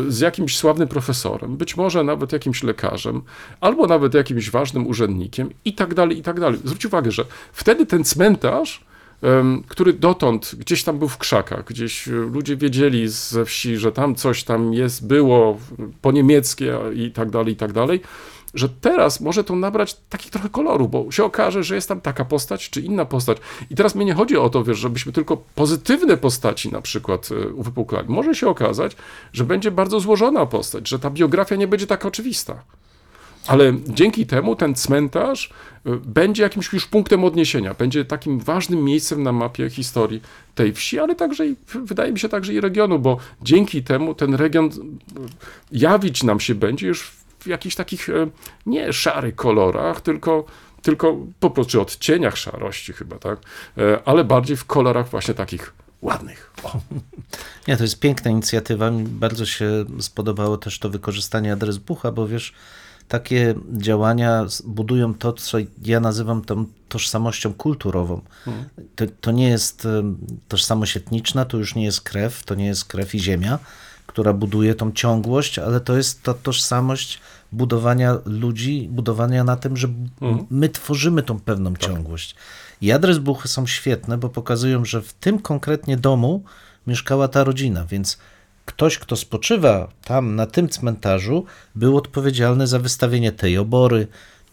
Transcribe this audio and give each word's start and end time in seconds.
z 0.08 0.20
jakimś 0.20 0.56
sławnym 0.56 0.88
profesorem, 0.88 1.56
być 1.56 1.76
może 1.76 2.04
nawet 2.04 2.32
jakimś 2.32 2.62
lekarzem, 2.62 3.22
albo 3.60 3.86
nawet 3.86 4.14
jakimś 4.14 4.50
ważnym 4.50 4.86
urzędnikiem 4.86 5.50
i 5.64 5.74
tak 5.74 5.94
dalej, 5.94 6.18
i 6.18 6.22
tak 6.22 6.40
dalej. 6.40 6.60
Zwróć 6.64 6.86
uwagę, 6.86 7.10
że 7.10 7.24
wtedy 7.52 7.86
ten 7.86 8.04
cmentarz 8.04 8.84
który 9.68 9.92
dotąd 9.92 10.54
gdzieś 10.58 10.84
tam 10.84 10.98
był 10.98 11.08
w 11.08 11.18
krzakach, 11.18 11.64
gdzieś 11.64 12.08
e, 12.08 12.10
ludzie 12.10 12.56
wiedzieli 12.56 13.08
ze 13.08 13.44
wsi, 13.44 13.76
że 13.76 13.92
tam 13.92 14.14
coś 14.14 14.44
tam 14.44 14.74
jest, 14.74 15.06
było 15.06 15.58
po 16.02 16.12
niemieckie 16.12 16.78
i 16.94 17.10
tak 17.10 17.30
dalej, 17.30 17.52
i 17.52 17.56
tak 17.56 17.72
dalej, 17.72 18.00
że 18.54 18.68
teraz 18.68 19.20
może 19.20 19.44
to 19.44 19.56
nabrać 19.56 19.94
takich 20.08 20.30
trochę 20.30 20.48
koloru, 20.48 20.88
bo 20.88 21.10
się 21.10 21.24
okaże, 21.24 21.62
że 21.62 21.74
jest 21.74 21.88
tam 21.88 22.00
taka 22.00 22.24
postać 22.24 22.70
czy 22.70 22.80
inna 22.80 23.04
postać. 23.04 23.38
I 23.70 23.74
teraz 23.74 23.94
mnie 23.94 24.04
nie 24.04 24.14
chodzi 24.14 24.36
o 24.36 24.50
to, 24.50 24.64
wiesz, 24.64 24.78
żebyśmy 24.78 25.12
tylko 25.12 25.36
pozytywne 25.54 26.16
postaci 26.16 26.72
na 26.72 26.80
przykład 26.80 27.28
e, 27.32 27.48
uwypuklali. 27.48 28.08
Może 28.08 28.34
się 28.34 28.48
okazać, 28.48 28.96
że 29.32 29.44
będzie 29.44 29.70
bardzo 29.70 30.00
złożona 30.00 30.46
postać, 30.46 30.88
że 30.88 30.98
ta 30.98 31.10
biografia 31.10 31.56
nie 31.56 31.66
będzie 31.66 31.86
taka 31.86 32.08
oczywista. 32.08 32.62
Ale 33.46 33.72
dzięki 33.88 34.26
temu 34.26 34.56
ten 34.56 34.74
cmentarz 34.74 35.50
y, 35.86 35.90
będzie 36.06 36.42
jakimś 36.42 36.72
już 36.72 36.86
punktem 36.86 37.24
odniesienia, 37.24 37.74
będzie 37.74 38.04
takim 38.04 38.38
ważnym 38.38 38.84
miejscem 38.84 39.22
na 39.22 39.32
mapie 39.32 39.70
historii 39.70 40.22
tej 40.54 40.72
wsi, 40.72 40.98
ale 40.98 41.14
także 41.14 41.46
i, 41.46 41.56
wydaje 41.74 42.12
mi 42.12 42.18
się 42.18 42.28
także 42.28 42.54
i 42.54 42.60
regionu, 42.60 42.98
bo 42.98 43.16
dzięki 43.42 43.82
temu 43.82 44.14
ten 44.14 44.34
region 44.34 44.66
y, 44.66 44.70
jawić 45.72 46.22
nam 46.22 46.40
się 46.40 46.54
będzie 46.54 46.86
już 46.86 47.21
w 47.42 47.46
jakichś 47.46 47.74
takich 47.74 48.08
y, 48.08 48.30
nie 48.66 48.92
szarych 48.92 49.34
kolorach, 49.34 50.00
tylko, 50.00 50.44
tylko 50.82 51.16
po 51.40 51.50
prostu 51.50 51.80
odcieniach 51.80 52.36
szarości 52.36 52.92
chyba, 52.92 53.18
tak? 53.18 53.38
E, 53.78 54.00
Ale 54.04 54.24
bardziej 54.24 54.56
w 54.56 54.64
kolorach 54.64 55.08
właśnie 55.08 55.34
takich 55.34 55.72
ładnych. 56.02 56.52
O. 56.62 56.80
Nie, 57.68 57.76
to 57.76 57.82
jest 57.82 58.00
piękna 58.00 58.30
inicjatywa. 58.30 58.90
Mi 58.90 59.04
bardzo 59.04 59.46
się 59.46 59.84
spodobało 60.00 60.56
też 60.56 60.78
to 60.78 60.90
wykorzystanie 60.90 61.52
adres 61.52 61.78
bucha, 61.78 62.12
bo 62.12 62.28
wiesz, 62.28 62.52
takie 63.08 63.54
działania 63.72 64.46
budują 64.64 65.14
to, 65.14 65.32
co 65.32 65.58
ja 65.82 66.00
nazywam 66.00 66.44
tą 66.44 66.64
tożsamością 66.88 67.54
kulturową. 67.54 68.20
To, 68.96 69.04
to 69.20 69.32
nie 69.32 69.48
jest 69.48 69.88
tożsamość 70.48 70.96
etniczna, 70.96 71.44
to 71.44 71.56
już 71.56 71.74
nie 71.74 71.84
jest 71.84 72.00
krew, 72.00 72.44
to 72.44 72.54
nie 72.54 72.66
jest 72.66 72.84
krew 72.84 73.14
i 73.14 73.20
ziemia, 73.20 73.58
która 74.06 74.32
buduje 74.32 74.74
tą 74.74 74.92
ciągłość, 74.92 75.58
ale 75.58 75.80
to 75.80 75.96
jest 75.96 76.22
ta 76.22 76.34
tożsamość 76.34 77.20
budowania 77.52 78.16
ludzi, 78.24 78.88
budowania 78.90 79.44
na 79.44 79.56
tym, 79.56 79.76
że 79.76 79.88
b- 79.88 80.08
my 80.50 80.68
tworzymy 80.68 81.22
tą 81.22 81.40
pewną 81.40 81.76
ciągłość. 81.76 82.34
I 82.80 82.92
adres 82.92 83.18
buchy 83.18 83.48
są 83.48 83.66
świetne, 83.66 84.18
bo 84.18 84.28
pokazują, 84.28 84.84
że 84.84 85.02
w 85.02 85.12
tym 85.12 85.38
konkretnie 85.38 85.96
domu 85.96 86.42
mieszkała 86.86 87.28
ta 87.28 87.44
rodzina, 87.44 87.84
więc 87.86 88.18
ktoś, 88.64 88.98
kto 88.98 89.16
spoczywa 89.16 89.88
tam 90.04 90.36
na 90.36 90.46
tym 90.46 90.68
cmentarzu, 90.68 91.44
był 91.74 91.96
odpowiedzialny 91.96 92.66
za 92.66 92.78
wystawienie 92.78 93.32
tej 93.32 93.58
obory, 93.58 94.06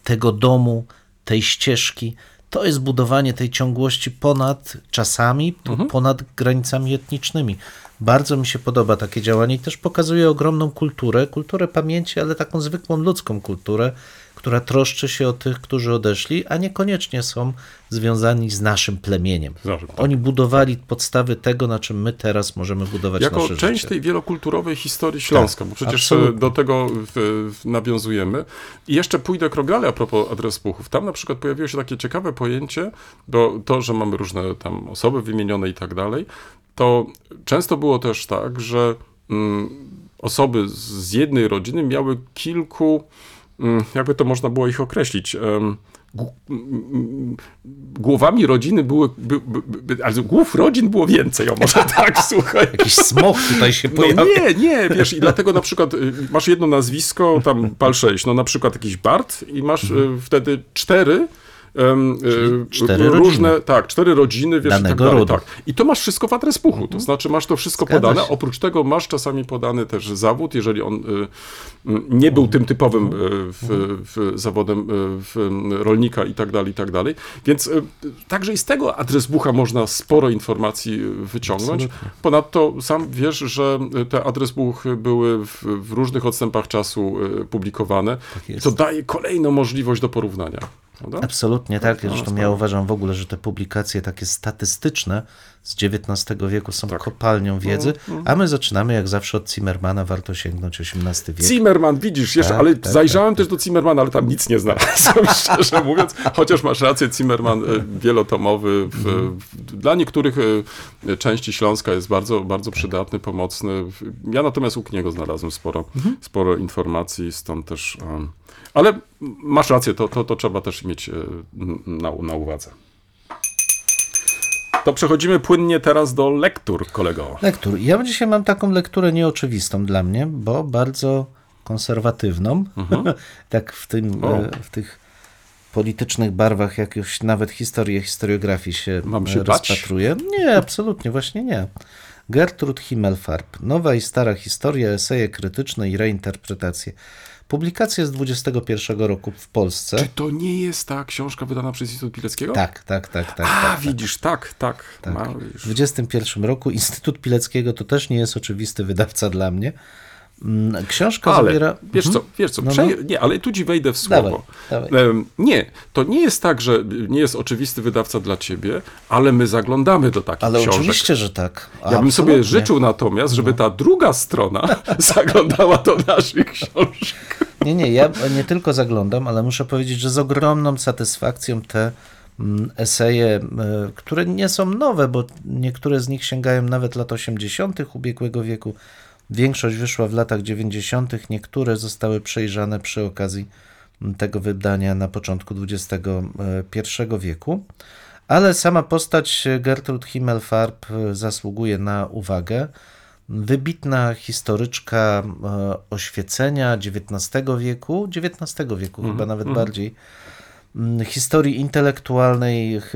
tego 0.04 0.32
domu, 0.32 0.84
tej 1.24 1.42
ścieżki. 1.42 2.16
To 2.50 2.64
jest 2.64 2.80
budowanie 2.80 3.32
tej 3.32 3.50
ciągłości 3.50 4.10
ponad 4.10 4.76
czasami, 4.90 5.52
ponad 5.90 6.22
granicami 6.36 6.94
etnicznymi. 6.94 7.56
Bardzo 8.00 8.36
mi 8.36 8.46
się 8.46 8.58
podoba 8.58 8.96
takie 8.96 9.20
działanie 9.22 9.54
i 9.54 9.58
też 9.58 9.76
pokazuje 9.76 10.30
ogromną 10.30 10.70
kulturę, 10.70 11.26
kulturę 11.26 11.68
pamięci, 11.68 12.20
ale 12.20 12.34
taką 12.34 12.60
zwykłą 12.60 12.96
ludzką 12.96 13.40
kulturę, 13.40 13.92
która 14.34 14.60
troszczy 14.60 15.08
się 15.08 15.28
o 15.28 15.32
tych, 15.32 15.60
którzy 15.60 15.94
odeszli, 15.94 16.46
a 16.46 16.56
niekoniecznie 16.56 17.22
są 17.22 17.52
związani 17.88 18.50
z 18.50 18.60
naszym 18.60 18.96
plemieniem. 18.96 19.54
Tak. 19.62 19.80
Oni 19.96 20.16
budowali 20.16 20.76
podstawy 20.76 21.36
tego, 21.36 21.66
na 21.66 21.78
czym 21.78 22.02
my 22.02 22.12
teraz 22.12 22.56
możemy 22.56 22.86
budować 22.86 23.22
Jako 23.22 23.40
nasze 23.40 23.56
część 23.56 23.80
życie. 23.80 23.88
tej 23.88 24.00
wielokulturowej 24.00 24.76
historii 24.76 25.20
Śląska, 25.20 25.64
bo 25.64 25.74
przecież 25.74 26.02
absolutnie. 26.12 26.36
e, 26.36 26.40
do 26.40 26.50
tego 26.50 26.86
w, 26.88 27.12
w, 27.54 27.64
nawiązujemy. 27.64 28.44
I 28.88 28.94
jeszcze 28.94 29.18
pójdę 29.18 29.50
krok 29.50 29.66
dalej 29.66 29.88
a 29.88 29.92
propos 29.92 30.32
adresbuchów. 30.32 30.88
Tam 30.88 31.04
na 31.04 31.12
przykład 31.12 31.38
pojawiło 31.38 31.68
się 31.68 31.78
takie 31.78 31.96
ciekawe 31.96 32.32
pojęcie, 32.32 32.90
bo 33.28 33.60
to, 33.64 33.82
że 33.82 33.92
mamy 33.92 34.16
różne 34.16 34.54
tam 34.54 34.88
osoby 34.88 35.22
wymienione 35.22 35.68
i 35.68 35.74
tak 35.74 35.94
dalej, 35.94 36.26
to 36.80 37.06
często 37.44 37.76
było 37.76 37.98
też 37.98 38.26
tak, 38.26 38.60
że 38.60 38.94
mm, 39.30 39.70
osoby 40.18 40.68
z- 40.68 41.12
jednej 41.12 41.48
rodziny 41.48 41.82
miały 41.82 42.16
kilku, 42.34 43.04
mm, 43.60 43.84
jakby 43.94 44.14
to 44.14 44.24
można 44.24 44.48
było 44.48 44.68
ich 44.68 44.80
określić, 44.80 45.34
mm, 45.34 45.76
głowami 48.00 48.46
rodziny 48.46 48.84
były, 48.84 49.08
by, 49.18 49.40
by, 49.40 49.62
by, 49.82 50.04
also 50.04 50.22
głów 50.22 50.54
rodzin 50.54 50.88
było 50.88 51.06
więcej, 51.06 51.48
o 51.50 51.54
może 51.60 51.84
tak, 51.96 52.18
słuchaj. 52.28 52.68
Jakiś 52.72 52.94
smok 52.94 53.36
tutaj 53.54 53.72
się 53.72 53.88
No 53.88 53.94
pojawia. 53.96 54.24
nie, 54.24 54.54
nie, 54.54 54.88
wiesz, 54.88 55.12
i 55.12 55.20
dlatego 55.20 55.52
na 55.52 55.60
przykład 55.60 55.94
y, 55.94 56.12
masz 56.30 56.48
jedno 56.48 56.66
nazwisko, 56.66 57.40
tam 57.44 57.70
pal 57.78 57.94
6, 57.94 58.26
no 58.26 58.34
na 58.34 58.44
przykład 58.44 58.74
jakiś 58.74 58.96
Bart 58.96 59.44
i 59.48 59.62
masz 59.62 59.90
y, 59.90 60.08
wtedy 60.20 60.62
cztery 60.74 61.28
cztery 62.70 63.08
różne, 63.08 63.48
rodziny. 63.48 63.64
tak, 63.64 63.86
cztery 63.86 64.14
rodziny, 64.14 64.60
wiesz, 64.60 64.72
i 64.72 64.74
tak 64.74 64.82
Danego 64.82 65.04
dalej, 65.04 65.18
rodu. 65.18 65.32
tak. 65.32 65.44
I 65.66 65.74
to 65.74 65.84
masz 65.84 66.00
wszystko 66.00 66.28
w 66.28 66.32
adresbuchu, 66.32 66.88
to 66.88 67.00
znaczy 67.00 67.28
masz 67.28 67.46
to 67.46 67.56
wszystko 67.56 67.84
Zgadza 67.84 68.00
podane, 68.08 68.26
się. 68.26 68.32
oprócz 68.32 68.58
tego 68.58 68.84
masz 68.84 69.08
czasami 69.08 69.44
podany 69.44 69.86
też 69.86 70.08
zawód, 70.08 70.54
jeżeli 70.54 70.82
on 70.82 70.94
y, 70.94 71.28
nie 72.08 72.32
był 72.32 72.48
tym 72.48 72.64
typowym 72.64 73.06
y, 73.06 73.10
w, 73.52 73.58
w 74.14 74.32
zawodem 74.40 74.80
y, 74.80 74.84
w, 75.22 75.50
rolnika 75.70 76.24
i 76.24 76.34
tak 76.34 76.50
dalej, 76.50 76.70
i 76.70 76.74
tak 76.74 76.90
dalej, 76.90 77.14
więc 77.46 77.70
także 78.28 78.52
i 78.52 78.58
z 78.58 78.64
tego 78.64 78.96
adresbucha 78.96 79.52
można 79.52 79.86
sporo 79.86 80.30
informacji 80.30 81.00
wyciągnąć. 81.22 81.88
Ponadto 82.22 82.74
sam 82.80 83.06
wiesz, 83.10 83.38
że 83.38 83.78
te 84.08 84.24
adresbuchy 84.24 84.96
były 84.96 85.46
w, 85.46 85.64
w 85.64 85.92
różnych 85.92 86.26
odstępach 86.26 86.68
czasu 86.68 87.16
publikowane. 87.50 88.16
Jest. 88.48 88.64
to 88.64 88.70
daje 88.70 89.02
kolejną 89.02 89.50
możliwość 89.50 90.00
do 90.02 90.08
porównania. 90.08 90.58
Prawda? 91.00 91.20
Absolutnie 91.22 91.80
tak. 91.80 92.04
No, 92.04 92.10
Zresztą 92.10 92.36
ja 92.36 92.50
uważam 92.50 92.86
w 92.86 92.92
ogóle, 92.92 93.14
że 93.14 93.26
te 93.26 93.36
publikacje 93.36 94.02
takie 94.02 94.26
statystyczne 94.26 95.22
z 95.62 95.76
XIX 95.82 96.40
wieku 96.48 96.72
są 96.72 96.88
Tak. 96.88 97.00
kopalnią 97.02 97.58
wiedzy, 97.58 97.92
no. 98.08 98.22
a 98.24 98.36
my 98.36 98.48
zaczynamy 98.48 98.94
jak 98.94 99.08
zawsze 99.08 99.38
od 99.38 99.50
Zimmermana, 99.50 100.04
warto 100.04 100.34
sięgnąć 100.34 100.80
XVIII 100.80 101.34
wiek. 101.36 101.46
Zimmerman, 101.46 101.98
widzisz, 101.98 102.36
jeszcze, 102.36 102.50
Tak, 102.52 102.60
ale 102.60 102.74
tak, 102.76 102.92
zajrzałem 102.92 103.34
też 103.34 103.46
do 103.48 103.58
Zimmermana, 103.58 104.02
ale 104.02 104.10
tam 104.10 104.28
nic 104.28 104.48
nie 104.48 104.58
znalazłem, 104.58 105.26
szczerze 105.42 105.84
mówiąc. 105.84 106.14
Chociaż 106.34 106.62
masz 106.62 106.80
rację, 106.80 107.08
Zimmerman 107.12 107.64
e, 107.64 107.66
wielotomowy. 108.00 108.88
W, 108.88 109.04
w, 109.38 109.76
dla 109.76 109.94
niektórych 109.94 110.36
e, 111.08 111.16
części 111.16 111.52
Śląska 111.52 111.92
jest 111.92 112.08
bardzo, 112.08 112.40
bardzo 112.40 112.70
przydatny, 112.70 113.18
pomocny. 113.18 113.84
Ja 114.32 114.42
natomiast 114.42 114.76
u 114.76 114.84
niego 114.92 115.10
znalazłem 115.10 115.50
sporo, 115.50 115.84
sporo 116.20 116.56
informacji, 116.56 117.32
stąd 117.32 117.66
też... 117.66 117.98
em, 118.02 118.28
ale 118.74 118.92
masz 119.42 119.70
rację, 119.70 119.94
to, 119.94 120.08
to, 120.08 120.24
to 120.24 120.36
trzeba 120.36 120.60
też 120.60 120.84
mieć 120.84 121.08
e, 121.08 121.12
na, 121.86 122.10
na 122.22 122.34
uwadze. 122.34 122.70
To 124.84 124.92
przechodzimy 124.92 125.40
płynnie 125.40 125.80
teraz 125.80 126.14
do 126.14 126.30
lektur, 126.30 126.86
kolego. 126.86 127.36
Lektur. 127.42 127.78
Ja 127.78 128.02
dzisiaj 128.04 128.28
mam 128.28 128.44
taką 128.44 128.70
lekturę 128.70 129.12
nieoczywistą 129.12 129.86
dla 129.86 130.02
mnie, 130.02 130.26
bo 130.26 130.64
bardzo 130.64 131.26
konserwatywną. 131.64 132.64
tak 133.48 133.72
w, 133.72 133.86
tym, 133.86 134.04
Mhm. 134.06 134.22
O. 134.32 134.38
e, 134.44 134.50
w 134.62 134.70
tych 134.70 134.98
politycznych 135.72 136.30
barwach 136.30 136.78
jakoś 136.78 137.22
nawet 137.22 137.50
historię 137.50 138.00
historiografii 138.02 138.74
się 138.74 139.02
Mam 139.04 139.26
się 139.26 139.40
e, 139.40 139.44
bać? 139.44 139.70
rozpatruje. 139.70 140.16
Nie, 140.38 140.56
absolutnie, 140.56 141.10
właśnie 141.10 141.44
nie. 141.44 141.66
Gertrud 142.30 142.80
Himmelfarb. 142.80 143.60
Nowa 143.60 143.94
i 143.94 144.00
stara 144.00 144.34
historia, 144.34 144.88
eseje 144.88 145.28
krytyczne 145.28 145.88
i 145.90 145.96
reinterpretacje. 145.96 146.92
Publikacja 147.50 148.06
z 148.06 148.10
21 148.10 149.00
roku 149.00 149.32
w 149.36 149.48
Polsce. 149.48 149.96
Czy 149.96 150.08
to 150.14 150.30
nie 150.30 150.60
jest 150.60 150.88
ta 150.88 151.04
książka 151.04 151.46
wydana 151.46 151.72
przez 151.72 151.90
Instytut 151.90 152.14
Pileckiego? 152.14 152.52
Tak, 152.52 152.84
tak, 152.84 153.08
tak, 153.08 153.26
tak. 153.26 153.46
A, 153.46 153.62
tak, 153.62 153.62
tak. 153.62 153.80
widzisz, 153.80 154.16
tak, 154.18 154.54
tak. 154.54 154.84
Tak. 155.02 155.14
Ma, 155.14 155.24
W 155.24 155.44
widzisz. 155.44 155.64
21 155.64 156.44
roku 156.44 156.70
Instytut 156.70 157.20
Pileckiego 157.20 157.72
to 157.72 157.84
też 157.84 158.08
nie 158.08 158.16
jest 158.16 158.36
oczywisty 158.36 158.84
wydawca 158.84 159.30
dla 159.30 159.50
mnie. 159.50 159.72
Mm, 160.44 160.86
Książka 160.86 161.34
Ale 161.34 161.46
zawiera... 161.46 161.76
wiesz 161.92 162.04
co, 162.04 162.10
Mhm. 162.18 162.24
wiesz 162.38 162.50
co, 162.50 162.62
No, 162.62 162.70
przeje- 162.70 163.04
nie, 163.04 163.20
ale 163.20 163.38
tu 163.38 163.52
ci 163.52 163.64
wejdę 163.64 163.92
w 163.92 163.98
słowo. 163.98 164.42
Dawaj, 164.70 164.90
dawaj. 164.90 165.24
Nie, 165.38 165.70
to 165.92 166.02
nie 166.02 166.20
jest 166.20 166.42
tak, 166.42 166.60
że 166.60 166.84
nie 167.08 167.20
jest 167.20 167.36
oczywisty 167.36 167.82
wydawca 167.82 168.20
dla 168.20 168.36
ciebie, 168.36 168.82
ale 169.08 169.32
my 169.32 169.46
zaglądamy 169.46 170.10
do 170.10 170.20
takich 170.22 170.44
Ale 170.44 170.58
książek. 170.58 170.80
oczywiście, 170.80 171.16
że 171.16 171.30
tak. 171.30 171.70
Ja 171.84 171.90
bym 171.90 172.12
sobie 172.12 172.32
Absolutnie. 172.32 172.44
życzył 172.44 172.80
natomiast, 172.80 173.34
żeby 173.34 173.54
ta 173.54 173.70
druga 173.70 174.12
strona 174.12 174.68
zaglądała 175.14 175.76
do 175.78 175.96
naszych 176.06 176.46
książek. 176.46 177.48
Nie, 177.64 177.74
nie, 177.74 177.92
ja 177.92 178.10
nie 178.36 178.44
tylko 178.44 178.72
zaglądam, 178.72 179.28
ale 179.28 179.42
muszę 179.42 179.64
powiedzieć, 179.64 180.00
że 180.00 180.10
z 180.10 180.18
ogromną 180.18 180.78
satysfakcją 180.78 181.62
te 181.62 181.92
mm, 182.40 182.70
eseje, 182.76 183.26
e, 183.26 183.40
które 183.94 184.26
nie 184.26 184.48
są 184.48 184.66
nowe, 184.66 185.08
bo 185.08 185.24
niektóre 185.44 186.00
z 186.00 186.08
nich 186.08 186.24
sięgają 186.24 186.62
nawet 186.62 186.96
lat 186.96 187.12
80. 187.12 187.80
ubiegłego 187.94 188.42
wieku. 188.42 188.74
Większość 189.30 189.76
wyszła 189.76 190.08
w 190.08 190.12
latach 190.12 190.42
90., 190.42 191.30
niektóre 191.30 191.76
zostały 191.76 192.20
przejrzane 192.20 192.80
przy 192.80 193.04
okazji 193.04 193.48
tego 194.18 194.40
wydania 194.40 194.94
na 194.94 195.08
początku 195.08 195.54
XXI 195.62 197.02
wieku. 197.18 197.64
Ale 198.28 198.54
sama 198.54 198.82
postać 198.82 199.48
Gertrud 199.60 200.04
Himmelfarb 200.04 200.86
zasługuje 201.12 201.78
na 201.78 202.06
uwagę. 202.06 202.68
Wybitna 203.28 204.14
historyczka 204.14 205.22
e, 205.44 205.76
oświecenia 205.90 206.74
XIX 206.74 207.44
wieku, 207.58 208.08
XIX 208.16 208.68
wieku 208.76 209.02
chyba 209.02 209.26
nawet 209.26 209.52
bardziej, 209.52 209.86
mm, 209.86 210.00
historii 211.04 211.60
intelektualnej. 211.60 212.80
ch- 212.80 212.94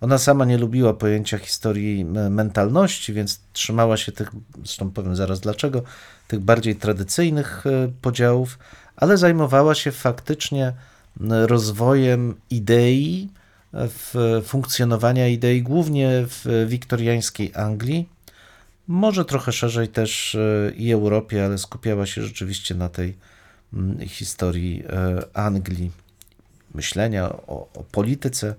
Ona 0.00 0.18
sama 0.18 0.44
nie 0.44 0.58
lubiła 0.58 0.94
pojęcia 0.94 1.38
historii 1.38 2.04
mentalności, 2.30 3.12
więc 3.12 3.40
trzymała 3.52 3.96
się 3.96 4.12
tych, 4.12 4.30
zresztą 4.56 4.90
powiem 4.90 5.16
zaraz 5.16 5.40
dlaczego, 5.40 5.82
tych 6.28 6.40
bardziej 6.40 6.76
tradycyjnych 6.76 7.66
e, 7.66 7.88
podziałów, 8.02 8.58
ale 8.96 9.16
zajmowała 9.16 9.74
się 9.74 9.92
faktycznie 9.92 10.72
rozwojem 11.46 12.34
idei, 12.50 13.28
e, 13.74 14.42
funkcjonowania 14.42 15.28
idei, 15.28 15.62
głównie 15.62 16.10
w 16.26 16.66
wiktoriańskiej 16.68 17.52
Anglii. 17.54 18.08
Może 18.88 19.24
trochę 19.24 19.52
szerzej 19.52 19.88
też 19.88 20.34
e, 20.34 20.72
i 20.76 20.92
Europie, 20.92 21.44
ale 21.44 21.58
skupiała 21.58 22.06
się 22.06 22.22
rzeczywiście 22.22 22.74
na 22.74 22.88
tej 22.88 23.16
mm, 23.72 24.08
historii 24.08 24.82
Anglii, 25.34 25.90
myślenia 26.74 27.28
o, 27.32 27.68
o 27.74 27.84
polityce, 27.92 28.54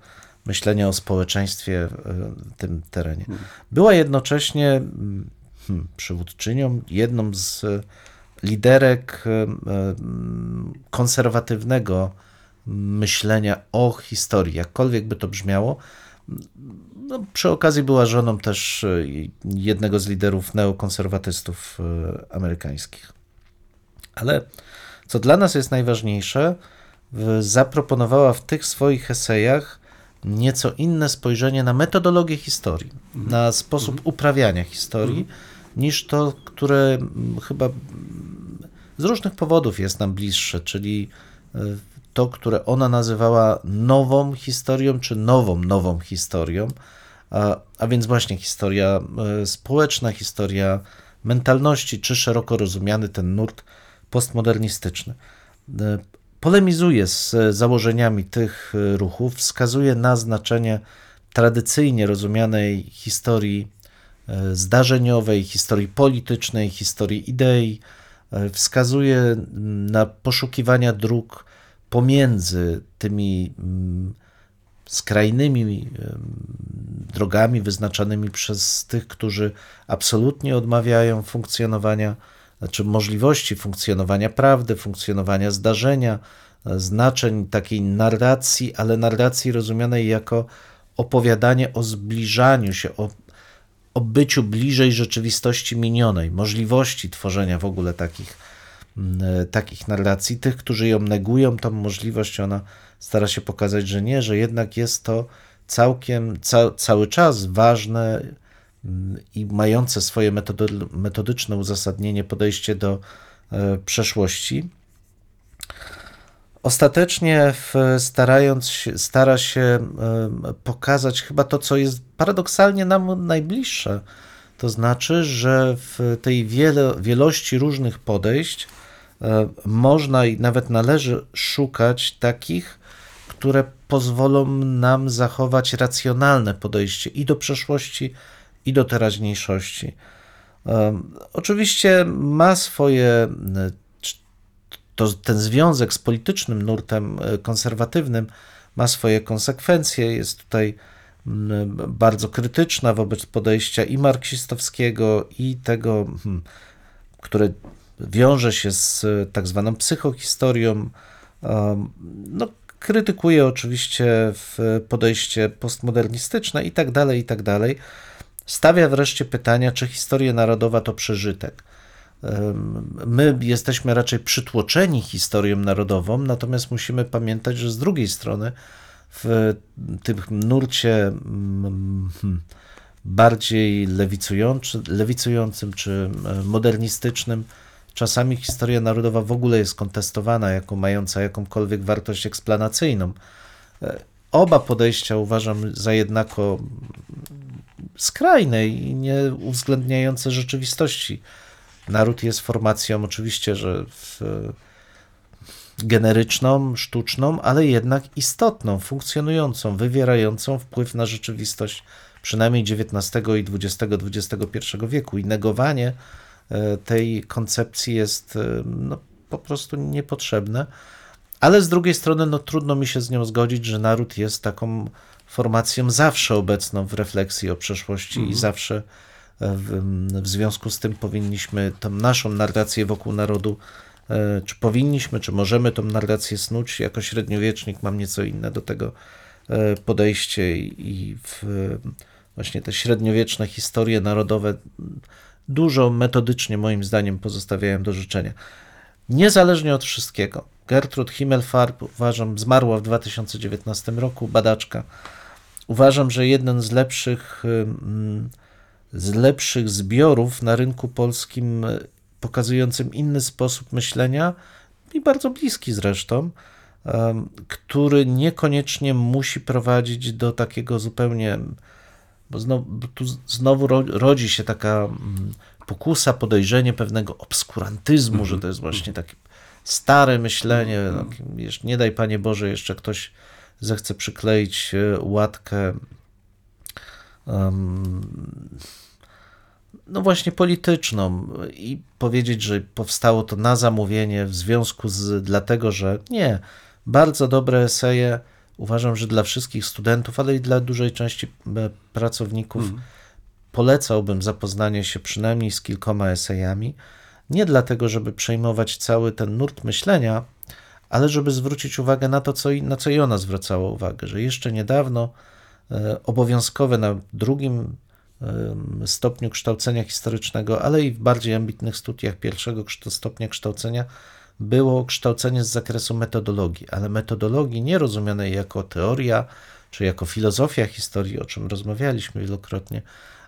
myślenia 0.45 0.87
o 0.87 0.93
społeczeństwie 0.93 1.87
w 1.87 2.53
tym 2.57 2.81
terenie. 2.91 3.25
Była 3.71 3.93
jednocześnie 3.93 4.71
mm, 4.71 5.29
hmm, 5.67 5.87
przywódczynią, 5.97 6.81
jedną 6.89 7.33
z 7.33 7.63
e, 7.63 7.81
liderek 8.43 9.23
e, 9.25 9.43
mm, 9.43 10.73
konserwatywnego 10.89 12.11
myślenia 12.65 13.61
o 13.71 13.91
historii, 13.93 14.55
jakkolwiek 14.55 15.07
by 15.07 15.15
to 15.15 15.27
brzmiało. 15.27 15.77
No, 16.95 17.25
przy 17.33 17.49
okazji 17.49 17.83
była 17.83 18.05
żoną 18.05 18.37
też 18.37 18.83
e, 18.83 18.87
jednego 19.45 19.99
z 19.99 20.07
liderów 20.07 20.53
neokonserwatystów 20.53 21.79
amerykańskich. 22.29 23.13
Ale 24.15 24.41
co 25.07 25.19
dla 25.19 25.37
nas 25.37 25.55
jest 25.55 25.71
najważniejsze, 25.71 26.55
zaproponowała 27.39 28.33
w 28.33 28.45
tych 28.45 28.65
swoich 28.65 29.11
esejach 29.11 29.79
nieco 30.23 30.71
inne 30.71 31.09
spojrzenie 31.09 31.63
na 31.63 31.73
metodologię 31.73 32.37
historii, 32.37 32.91
na 33.15 33.51
sposób 33.51 34.01
uprawiania 34.03 34.63
historii, 34.63 35.27
niż 35.77 36.07
to, 36.07 36.33
które 36.45 36.97
chyba 37.43 37.69
z 38.97 39.03
różnych 39.03 39.35
powodów 39.35 39.79
jest 39.79 39.99
nam 39.99 40.13
bliższe, 40.13 40.59
czyli 40.59 41.09
e, 41.55 41.59
to, 42.13 42.27
które 42.27 42.65
ona 42.65 42.89
nazywała 42.89 43.59
nową 43.63 44.33
historią, 44.33 44.99
czy 44.99 45.15
nową, 45.15 45.59
nową 45.59 45.99
historią, 45.99 46.67
a, 47.29 47.57
a 47.77 47.87
więc 47.87 48.05
właśnie 48.05 48.37
historia 48.37 49.01
e, 49.41 49.45
społeczna, 49.45 50.11
historia 50.11 50.79
mentalności, 51.23 51.99
czy 51.99 52.15
szeroko 52.15 52.57
rozumiany 52.57 53.09
ten 53.09 53.35
nurt 53.35 53.63
postmodernistyczny. 54.09 55.13
Polemizuje 56.41 57.07
z 57.07 57.33
e, 57.33 57.53
założeniami 57.53 58.23
tych 58.23 58.73
e, 58.75 58.97
ruchów, 58.97 59.35
wskazuje 59.35 59.95
na 59.95 60.15
znaczenie 60.15 60.79
tradycyjnie 61.33 62.07
rozumianej 62.07 62.83
historii 62.91 63.67
e, 64.27 64.55
zdarzeniowej, 64.55 65.43
historii 65.43 65.87
politycznej, 65.87 66.69
historii 66.69 67.29
idei, 67.29 67.79
wskazuje 68.51 69.35
na 69.91 70.05
poszukiwania 70.05 70.93
dróg 70.93 71.45
pomiędzy 71.89 72.81
tymi 72.97 73.53
mm, 73.59 74.13
skrajnymi 74.85 75.89
drogami 77.13 77.61
wyznaczanymi 77.61 78.29
przez 78.29 78.85
tych, 78.85 79.07
którzy 79.07 79.51
absolutnie 79.87 80.57
odmawiają 80.57 81.21
funkcjonowania, 81.21 82.15
znaczy 82.61 82.83
możliwości 82.83 83.55
funkcjonowania 83.55 84.29
prawdy, 84.29 84.75
funkcjonowania 84.75 85.51
zdarzenia, 85.51 86.19
znaczeń 86.65 87.47
takiej 87.47 87.81
narracji, 87.81 88.75
ale 88.75 88.97
narracji 88.97 89.51
rozumianej 89.51 90.07
jako 90.07 90.45
opowiadanie 90.97 91.73
o 91.73 91.83
zbliżaniu 91.83 92.73
się, 92.73 92.97
o, 92.97 93.09
o 93.93 94.01
byciu 94.01 94.43
bliżej 94.43 94.91
rzeczywistości 94.91 95.77
minionej, 95.77 96.31
możliwości 96.31 97.09
tworzenia 97.09 97.59
w 97.59 97.65
ogóle 97.65 97.93
takich, 97.93 98.37
mm, 98.97 99.41
e, 99.41 99.45
takich 99.45 99.87
narracji. 99.87 100.37
Tych, 100.37 100.57
którzy 100.57 100.87
ją 100.87 100.99
negują, 100.99 101.57
tą 101.57 101.71
możliwość, 101.71 102.39
ona 102.39 102.61
stara 102.99 103.27
się 103.27 103.41
pokazać, 103.41 103.87
że 103.87 104.01
nie, 104.01 104.21
że 104.21 104.37
jednak 104.37 104.77
jest 104.77 105.03
to 105.03 105.27
całkiem, 105.67 106.39
ca, 106.41 106.71
cały 106.71 107.07
czas 107.07 107.45
ważne 107.45 108.21
i 109.35 109.45
mające 109.45 110.01
swoje 110.01 110.31
metody, 110.31 110.65
metodyczne 110.91 111.55
uzasadnienie 111.55 112.23
podejście 112.23 112.75
do 112.75 112.99
e, 113.51 113.77
przeszłości. 113.77 114.69
Ostatecznie 116.63 117.53
starając 117.97 118.67
się, 118.67 118.97
stara 118.97 119.37
się 119.37 119.61
em, 119.61 120.43
pokazać 120.63 121.21
chyba 121.21 121.43
to, 121.43 121.59
co 121.59 121.77
jest 121.77 122.01
paradoksalnie 122.17 122.85
nam 122.85 123.27
najbliższe. 123.27 124.01
To 124.57 124.69
znaczy, 124.69 125.23
że 125.23 125.75
w 125.77 126.17
tej 126.21 126.45
wiele, 126.45 126.93
wielości 126.99 127.57
różnych 127.57 127.99
podejść 127.99 128.67
e, 129.21 129.49
można 129.65 130.25
i 130.25 130.39
nawet 130.39 130.69
należy 130.69 131.25
szukać 131.33 132.11
takich, 132.11 132.79
które 133.27 133.63
pozwolą 133.87 134.45
nam 134.57 135.09
zachować 135.09 135.73
racjonalne 135.73 136.53
podejście 136.53 137.09
i 137.09 137.25
do 137.25 137.35
przeszłości, 137.35 138.13
i 138.65 138.73
do 138.73 138.85
teraźniejszości. 138.85 139.95
Oczywiście 141.33 142.05
ma 142.05 142.55
swoje 142.55 143.05
e, 143.05 143.29
to 144.95 145.13
ten 145.13 145.37
związek 145.39 145.93
z 145.93 145.99
politycznym 145.99 146.61
nurtem 146.61 147.19
e, 147.21 147.37
konserwatywnym 147.37 148.27
ma 148.75 148.87
swoje 148.87 149.21
konsekwencje. 149.21 150.15
Jest 150.15 150.43
tutaj 150.43 150.75
bardzo 151.87 152.29
krytyczna 152.29 152.93
wobec 152.93 153.25
podejścia 153.25 153.83
i 153.83 153.97
marksistowskiego, 153.97 155.29
i 155.39 155.55
tego, 155.55 156.05
hmm, 156.23 156.41
które 157.21 157.49
wiąże 157.99 158.53
się 158.53 158.71
z 158.71 159.03
e, 159.03 159.25
tak 159.25 159.47
zwaną 159.47 159.75
psychohistorią. 159.75 160.89
No, 162.27 162.47
krytykuje 162.79 163.45
oczywiście 163.45 164.33
podejście 164.89 165.49
postmodernistyczne 165.49 166.63
i 166.63 166.71
tak 166.71 166.91
dalej, 166.91 167.19
i 167.19 167.23
tak 167.23 167.41
dalej. 167.41 167.77
Stawia 168.51 168.89
wreszcie 168.89 169.25
pytania, 169.25 169.71
czy 169.71 169.87
historia 169.87 170.33
narodowa 170.33 170.81
to 170.81 170.93
przeżytek. 170.93 171.63
My 173.05 173.37
jesteśmy 173.41 173.93
raczej 173.93 174.19
przytłoczeni 174.19 175.01
historią 175.01 175.57
narodową, 175.57 176.17
natomiast 176.17 176.71
musimy 176.71 177.05
pamiętać, 177.05 177.57
że 177.57 177.71
z 177.71 177.77
drugiej 177.77 178.07
strony 178.07 178.51
w 179.09 179.55
tym 180.03 180.17
nurcie 180.31 181.07
mm, 181.07 182.09
bardziej 183.05 183.87
lewicujący, 183.87 184.81
lewicującym 184.87 185.73
czy 185.73 186.09
modernistycznym, 186.43 187.43
czasami 187.93 188.35
historia 188.35 188.81
narodowa 188.81 189.21
w 189.21 189.31
ogóle 189.31 189.57
jest 189.57 189.75
kontestowana 189.75 190.51
jako 190.51 190.75
mająca 190.75 191.21
jakąkolwiek 191.21 191.83
wartość 191.83 192.25
eksplanacyjną. 192.25 193.13
E, 193.81 194.03
Oba 194.31 194.59
podejścia 194.59 195.17
uważam 195.17 195.75
za 195.75 195.93
jednako 195.93 196.59
skrajne 197.97 198.67
i 198.67 198.95
nie 198.95 199.33
uwzględniające 199.39 200.31
rzeczywistości. 200.31 201.21
Naród 201.89 202.23
jest 202.23 202.39
formacją 202.39 203.03
oczywiście, 203.03 203.55
że 203.55 203.85
w, 203.87 204.21
generyczną, 205.83 206.75
sztuczną, 206.75 207.41
ale 207.41 207.65
jednak 207.65 208.03
istotną, 208.15 208.79
funkcjonującą, 208.79 209.77
wywierającą 209.77 210.59
wpływ 210.59 210.95
na 210.95 211.05
rzeczywistość 211.05 211.83
przynajmniej 212.21 212.63
XIX 212.63 213.27
i 213.27 213.45
XX, 213.55 213.93
XXI 214.03 214.77
wieku. 214.87 215.17
I 215.17 215.25
negowanie 215.25 215.93
e, 216.49 216.77
tej 216.77 217.23
koncepcji 217.23 217.95
jest 217.95 218.35
e, 218.35 218.63
no, 218.65 218.97
po 219.29 219.37
prostu 219.37 219.75
niepotrzebne. 219.75 220.65
Ale 221.39 221.61
z 221.61 221.69
drugiej 221.69 221.93
strony, 221.93 222.25
no, 222.25 222.39
trudno 222.39 222.75
mi 222.75 222.87
się 222.87 223.01
z 223.01 223.09
nią 223.09 223.25
zgodzić, 223.25 223.65
że 223.65 223.79
naród 223.79 224.17
jest 224.17 224.43
taką 224.43 224.89
formacją 225.31 225.91
zawsze 225.91 226.35
obecną 226.35 226.85
w 226.85 226.93
refleksji 226.93 227.49
o 227.49 227.55
przeszłości 227.55 228.29
i 228.29 228.35
zawsze 228.35 228.83
w, 229.39 229.81
w 230.21 230.27
związku 230.27 230.69
z 230.69 230.79
tym 230.79 230.93
powinniśmy 230.93 231.71
tą 231.79 231.89
naszą 231.89 232.29
narrację 232.29 232.85
wokół 232.85 233.13
narodu, 233.13 233.57
e, 234.09 234.41
czy 234.45 234.55
powinniśmy, 234.55 235.19
czy 235.19 235.31
możemy 235.31 235.71
tą 235.71 235.83
narrację 235.83 236.37
snuć. 236.37 236.79
Jako 236.79 237.01
średniowiecznik 237.01 237.83
mam 237.83 237.97
nieco 237.97 238.23
inne 238.23 238.51
do 238.51 238.61
tego 238.61 238.91
e, 239.49 239.75
podejście 239.75 240.57
i 240.57 240.91
i 240.91 241.17
w, 241.23 241.43
właśnie 242.35 242.61
te 242.61 242.73
średniowieczne 242.73 243.47
historie 243.47 244.01
narodowe 244.01 244.53
dużo 245.49 245.89
metodycznie 245.89 246.57
moim 246.57 246.83
zdaniem 246.83 247.19
pozostawiają 247.19 247.83
do 247.83 247.93
życzenia. 247.93 248.33
Niezależnie 249.09 249.75
od 249.75 249.83
wszystkiego, 249.83 250.45
Gertrud 250.67 251.11
Himmelfarb, 251.11 251.83
uważam, 251.83 252.39
zmarła 252.39 252.77
w 252.77 252.81
2019 252.81 253.91
roku, 253.91 254.27
badaczka. 254.27 254.83
Uważam, 255.71 256.11
że 256.11 256.27
jeden 256.27 256.61
z 256.61 256.71
lepszych, 256.71 257.43
z 258.93 259.15
lepszych 259.15 259.69
zbiorów 259.69 260.41
na 260.41 260.55
rynku 260.55 260.87
polskim, 260.87 261.65
pokazującym 262.19 262.93
inny 262.93 263.21
sposób 263.21 263.73
myślenia 263.73 264.33
i 264.93 265.01
bardzo 265.01 265.29
bliski 265.29 265.73
zresztą, 265.73 266.29
który 267.47 268.05
niekoniecznie 268.05 268.93
musi 268.93 269.41
prowadzić 269.41 270.13
do 270.13 270.31
takiego 270.31 270.79
zupełnie, 270.79 271.39
bo 272.29 272.39
znowu, 272.39 272.87
tu 272.95 273.05
znowu 273.27 273.67
ro- 273.67 273.83
rodzi 273.87 274.29
się 274.29 274.43
taka 274.43 274.87
pokusa, 275.67 276.13
podejrzenie 276.13 276.73
pewnego 276.73 277.17
obskurantyzmu, 277.17 278.25
że 278.25 278.39
to 278.39 278.47
jest 278.47 278.59
właśnie 278.59 278.93
takie 278.93 279.15
stare 279.63 280.19
myślenie. 280.19 280.79
Wiesz, 281.35 281.63
nie 281.63 281.77
daj 281.77 281.91
Panie 281.91 282.19
Boże, 282.19 282.49
jeszcze 282.49 282.75
ktoś 282.75 283.11
zechce 283.61 283.93
przykleić 283.93 284.71
e, 284.75 284.99
łatkę 285.01 285.73
no 289.87 290.01
właśnie 290.01 290.31
polityczną 290.31 291.27
i 291.53 291.81
powiedzieć, 291.99 292.41
że 292.41 292.61
powstało 292.61 293.23
to 293.23 293.35
na 293.35 293.55
zamówienie 293.55 294.25
w 294.25 294.35
związku 294.35 294.89
z, 294.89 295.23
dlatego, 295.23 295.71
że 295.71 295.99
nie, 296.09 296.39
bardzo 296.85 297.27
dobre 297.27 297.59
eseje 297.59 298.19
uważam, 298.57 298.95
że 298.95 299.07
dla 299.07 299.23
wszystkich 299.23 299.65
studentów, 299.65 300.19
ale 300.19 300.35
i 300.35 300.39
dla 300.39 300.59
dużej 300.59 300.91
części 300.91 301.27
e, 301.27 301.69
pracowników 301.93 302.63
polecałbym 303.51 304.21
zapoznanie 304.21 304.83
się 304.83 304.99
przynajmniej 304.99 305.51
z 305.51 305.61
kilkoma 305.61 306.09
esejami, 306.09 306.73
nie 307.29 307.45
dlatego, 307.45 307.89
żeby 307.89 308.13
przejmować 308.13 308.77
cały 308.77 309.11
ten 309.11 309.37
nurt 309.37 309.63
myślenia, 309.63 310.23
ale 310.91 311.09
żeby 311.09 311.31
zwrócić 311.31 311.79
uwagę 311.79 312.07
na 312.07 312.21
to, 312.21 312.33
co 312.33 312.49
na 312.61 312.77
co 312.77 312.89
i 312.89 312.99
ona 312.99 313.17
zwracała 313.17 313.69
uwagę, 313.69 314.07
że 314.07 314.21
jeszcze 314.21 314.51
niedawno 314.51 315.13
e, 315.71 316.03
obowiązkowe 316.03 316.77
na 316.77 316.95
drugim 317.13 317.75
stopniu 318.85 319.29
kształcenia 319.29 319.83
historycznego, 319.83 320.61
ale 320.61 320.81
i 320.81 320.91
w 320.91 320.99
bardziej 320.99 321.33
ambitnych 321.33 321.77
studiach 321.77 322.15
pierwszego 322.15 322.65
stopnia 322.89 323.27
kształcenia 323.27 323.85
było 324.39 324.85
kształcenie 324.85 325.43
z 325.43 325.47
zakresu 325.47 325.93
metodologii, 325.93 326.69
ale 326.69 326.89
metodologii 326.89 327.61
nie 327.61 327.77
rozumianej 327.77 328.35
jako 328.35 328.63
teoria 328.63 329.25
czy 329.71 329.85
jako 329.85 330.05
filozofia 330.05 330.65
historii, 330.65 331.19
o 331.19 331.25
czym 331.25 331.47
rozmawialiśmy 331.47 332.21
wielokrotnie, 332.21 332.81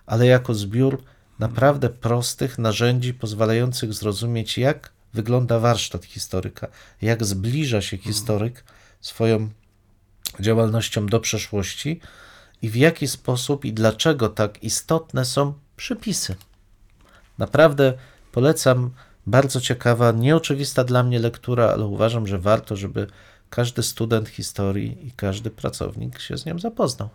ale 0.06 0.26
jako 0.26 0.54
zbiór 0.54 1.02
naprawdę 1.38 1.90
prostych 1.90 2.58
narzędzi 2.58 3.14
pozwalających 3.14 3.94
zrozumieć, 3.94 4.58
jak 4.58 4.92
wygląda 5.14 5.58
warsztat 5.58 6.04
historyka, 6.04 6.68
jak 7.02 7.24
zbliża 7.24 7.80
się 7.80 7.98
historyk 7.98 8.64
swoją 9.00 9.48
działalnością 10.40 11.06
do 11.06 11.20
przeszłości 11.20 12.00
i 12.62 12.70
w 12.70 12.76
jaki 12.76 13.08
sposób 13.08 13.64
i 13.64 13.72
dlaczego 13.72 14.28
tak 14.28 14.62
istotne 14.62 15.24
są 15.24 15.54
przypisy. 15.76 16.36
Naprawdę 17.38 17.94
polecam, 18.32 18.90
bardzo 19.26 19.60
ciekawa, 19.60 20.12
nieoczywista 20.12 20.84
dla 20.84 21.02
mnie 21.02 21.18
lektura, 21.18 21.68
ale 21.68 21.84
uważam, 21.84 22.26
że 22.26 22.38
warto, 22.38 22.76
żeby 22.76 23.06
każdy 23.54 23.82
student 23.82 24.28
historii 24.28 25.06
i 25.06 25.12
każdy 25.16 25.50
pracownik 25.50 26.18
się 26.18 26.38
z 26.38 26.46
nią 26.46 26.58
zapoznał. 26.58 27.08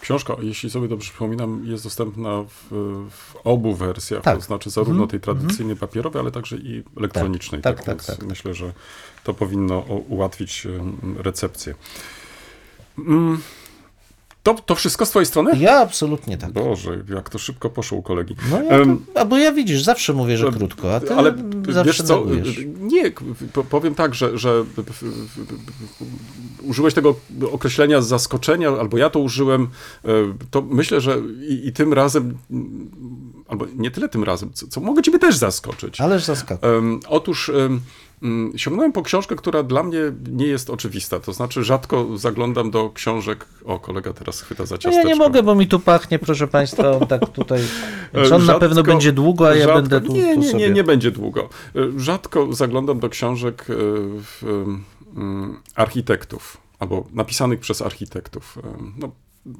Książka, 0.00 0.36
jeśli 0.40 0.70
sobie 0.70 0.88
dobrze 0.88 1.10
przypominam, 1.10 1.62
jest 1.66 1.84
dostępna 1.84 2.42
w, 2.42 2.68
w 3.10 3.36
obu 3.44 3.74
wersjach, 3.74 4.22
Tak. 4.22 4.36
to 4.36 4.44
znaczy 4.44 4.70
zarówno 4.70 5.06
tej 5.06 5.20
tradycyjnej 5.20 5.76
papierowej, 5.76 6.20
ale 6.20 6.30
także 6.30 6.56
i 6.56 6.84
elektronicznej. 6.96 7.62
Tak, 7.62 7.76
tak, 7.76 7.86
więc 7.86 8.06
tak, 8.06 8.16
tak. 8.16 8.26
Myślę, 8.26 8.54
że 8.54 8.72
to 9.24 9.34
powinno 9.34 9.78
ułatwić 10.08 10.66
recepcję. 11.16 11.74
To, 14.42 14.54
to 14.54 14.74
wszystko 14.74 15.06
z 15.06 15.10
twojej 15.10 15.26
strony? 15.26 15.58
Ja 15.58 15.78
absolutnie 15.78 16.38
tak. 16.38 16.52
Boże, 16.52 17.04
jak 17.14 17.30
to 17.30 17.38
szybko 17.38 17.70
poszło 17.70 17.98
u 17.98 18.02
kolegi. 18.02 18.34
No 18.50 18.62
ja 18.62 18.84
to, 18.84 19.20
a 19.20 19.24
bo 19.24 19.38
ja 19.38 19.52
widzisz, 19.52 19.82
zawsze 19.82 20.12
mówię, 20.12 20.36
że 20.36 20.52
krótko, 20.52 20.94
a 20.94 21.00
ty 21.00 21.14
ale 21.14 21.34
zawsze 21.68 22.04
co, 22.04 22.20
negujesz. 22.24 22.60
nie, 22.80 23.12
po- 23.52 23.64
powiem 23.64 23.94
tak, 23.94 24.14
że, 24.14 24.38
że 24.38 24.64
użyłeś 26.62 26.94
tego 26.94 27.14
określenia 27.52 28.00
z 28.02 28.06
zaskoczenia, 28.08 28.68
albo 28.70 28.98
ja 28.98 29.10
to 29.10 29.20
użyłem, 29.20 29.68
to 30.50 30.62
myślę, 30.62 31.00
że 31.00 31.18
i, 31.48 31.66
i 31.68 31.72
tym 31.72 31.92
razem, 31.92 32.38
albo 33.48 33.66
nie 33.76 33.90
tyle 33.90 34.08
tym 34.08 34.24
razem, 34.24 34.50
co, 34.52 34.66
co 34.66 34.80
mogę 34.80 35.02
ciebie 35.02 35.18
też 35.18 35.36
zaskoczyć. 35.36 36.00
Ależ. 36.00 36.28
Em, 36.62 37.00
Otóż 37.08 37.50
sięgnąłem 38.56 38.92
po 38.92 39.02
książkę, 39.02 39.36
która 39.36 39.62
dla 39.62 39.82
mnie 39.82 39.98
nie 40.30 40.46
jest 40.46 40.70
oczywista. 40.70 41.20
To 41.20 41.32
znaczy, 41.32 41.64
rzadko 41.64 42.06
zaglądam 42.18 42.70
do 42.70 42.90
książek. 42.90 43.46
O, 43.64 43.78
kolega 43.78 44.12
teraz 44.12 44.40
chwyta 44.40 44.66
za 44.66 44.74
No 44.74 44.78
ciasteczko. 44.78 45.08
ja 45.08 45.14
nie 45.14 45.18
mogę, 45.18 45.42
bo 45.42 45.54
mi 45.54 45.66
tu 45.68 45.80
pachnie, 45.80 46.18
proszę 46.18 46.48
Państwa, 46.48 46.90
on 46.90 47.06
tak 47.06 47.28
tutaj. 47.30 47.60
Czy 48.26 48.34
on 48.34 48.46
na 48.46 48.52
Rzadko- 48.52 48.60
pewno 48.60 48.82
będzie 48.82 49.12
długo, 49.12 49.48
a 49.48 49.54
ja 49.54 49.66
rzadko- 49.66 49.74
będę 49.74 50.00
tu, 50.00 50.12
nie, 50.12 50.36
nie, 50.36 50.54
nie, 50.54 50.70
nie 50.70 50.84
będzie 50.84 51.10
długo. 51.10 51.48
E, 51.76 52.00
Rzadko 52.00 52.52
zaglądam 52.52 52.98
do 53.00 53.08
książek 53.08 53.66
e, 53.70 53.74
w, 54.22 54.42
mm, 55.16 55.60
architektów 55.74 56.56
albo 56.78 57.06
napisanych 57.12 57.60
przez 57.60 57.82
architektów. 57.82 58.58
No, 58.98 59.10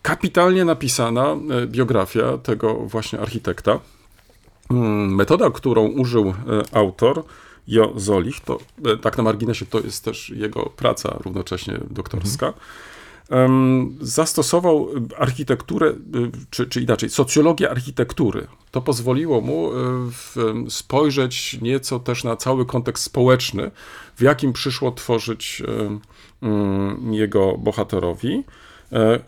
kapitalnie 0.01 0.65
napisana 0.65 1.25
e, 1.31 1.67
biografia 1.67 2.37
tego 2.37 2.73
właśnie 2.73 3.19
architekta. 3.19 3.79
Mm, 4.69 5.15
Metoda, 5.15 5.49
którą 5.49 5.87
użył 5.87 6.33
autor, 6.71 7.23
Jo 7.67 7.93
Zolich, 7.95 8.39
to 8.39 8.59
tak 9.01 9.17
na 9.17 9.23
marginesie 9.23 9.65
to 9.65 9.79
jest 9.79 10.05
też 10.05 10.29
jego 10.29 10.69
praca 10.75 11.17
równocześnie 11.25 11.79
doktorska, 11.89 12.47
em, 12.47 12.53
zastosował 14.01 14.89
e, 15.13 15.21
architekturę, 15.21 15.87
e, 15.87 15.93
czy, 16.49 16.67
czy 16.67 16.81
inaczej, 16.81 17.09
socjologię 17.09 17.71
architektury. 17.71 18.47
To 18.71 18.81
pozwoliło 18.81 19.41
mu 19.41 19.71
e, 19.71 19.75
spojrzeć 20.69 21.57
nieco 21.61 21.99
też 21.99 22.23
na 22.23 22.35
cały 22.35 22.65
kontekst 22.65 23.03
społeczny, 23.03 23.71
w 24.15 24.21
jakim 24.21 24.53
przyszło 24.53 24.91
tworzyć 24.91 25.63
mm, 26.41 27.13
jego 27.13 27.57
bohaterowi. 27.57 28.43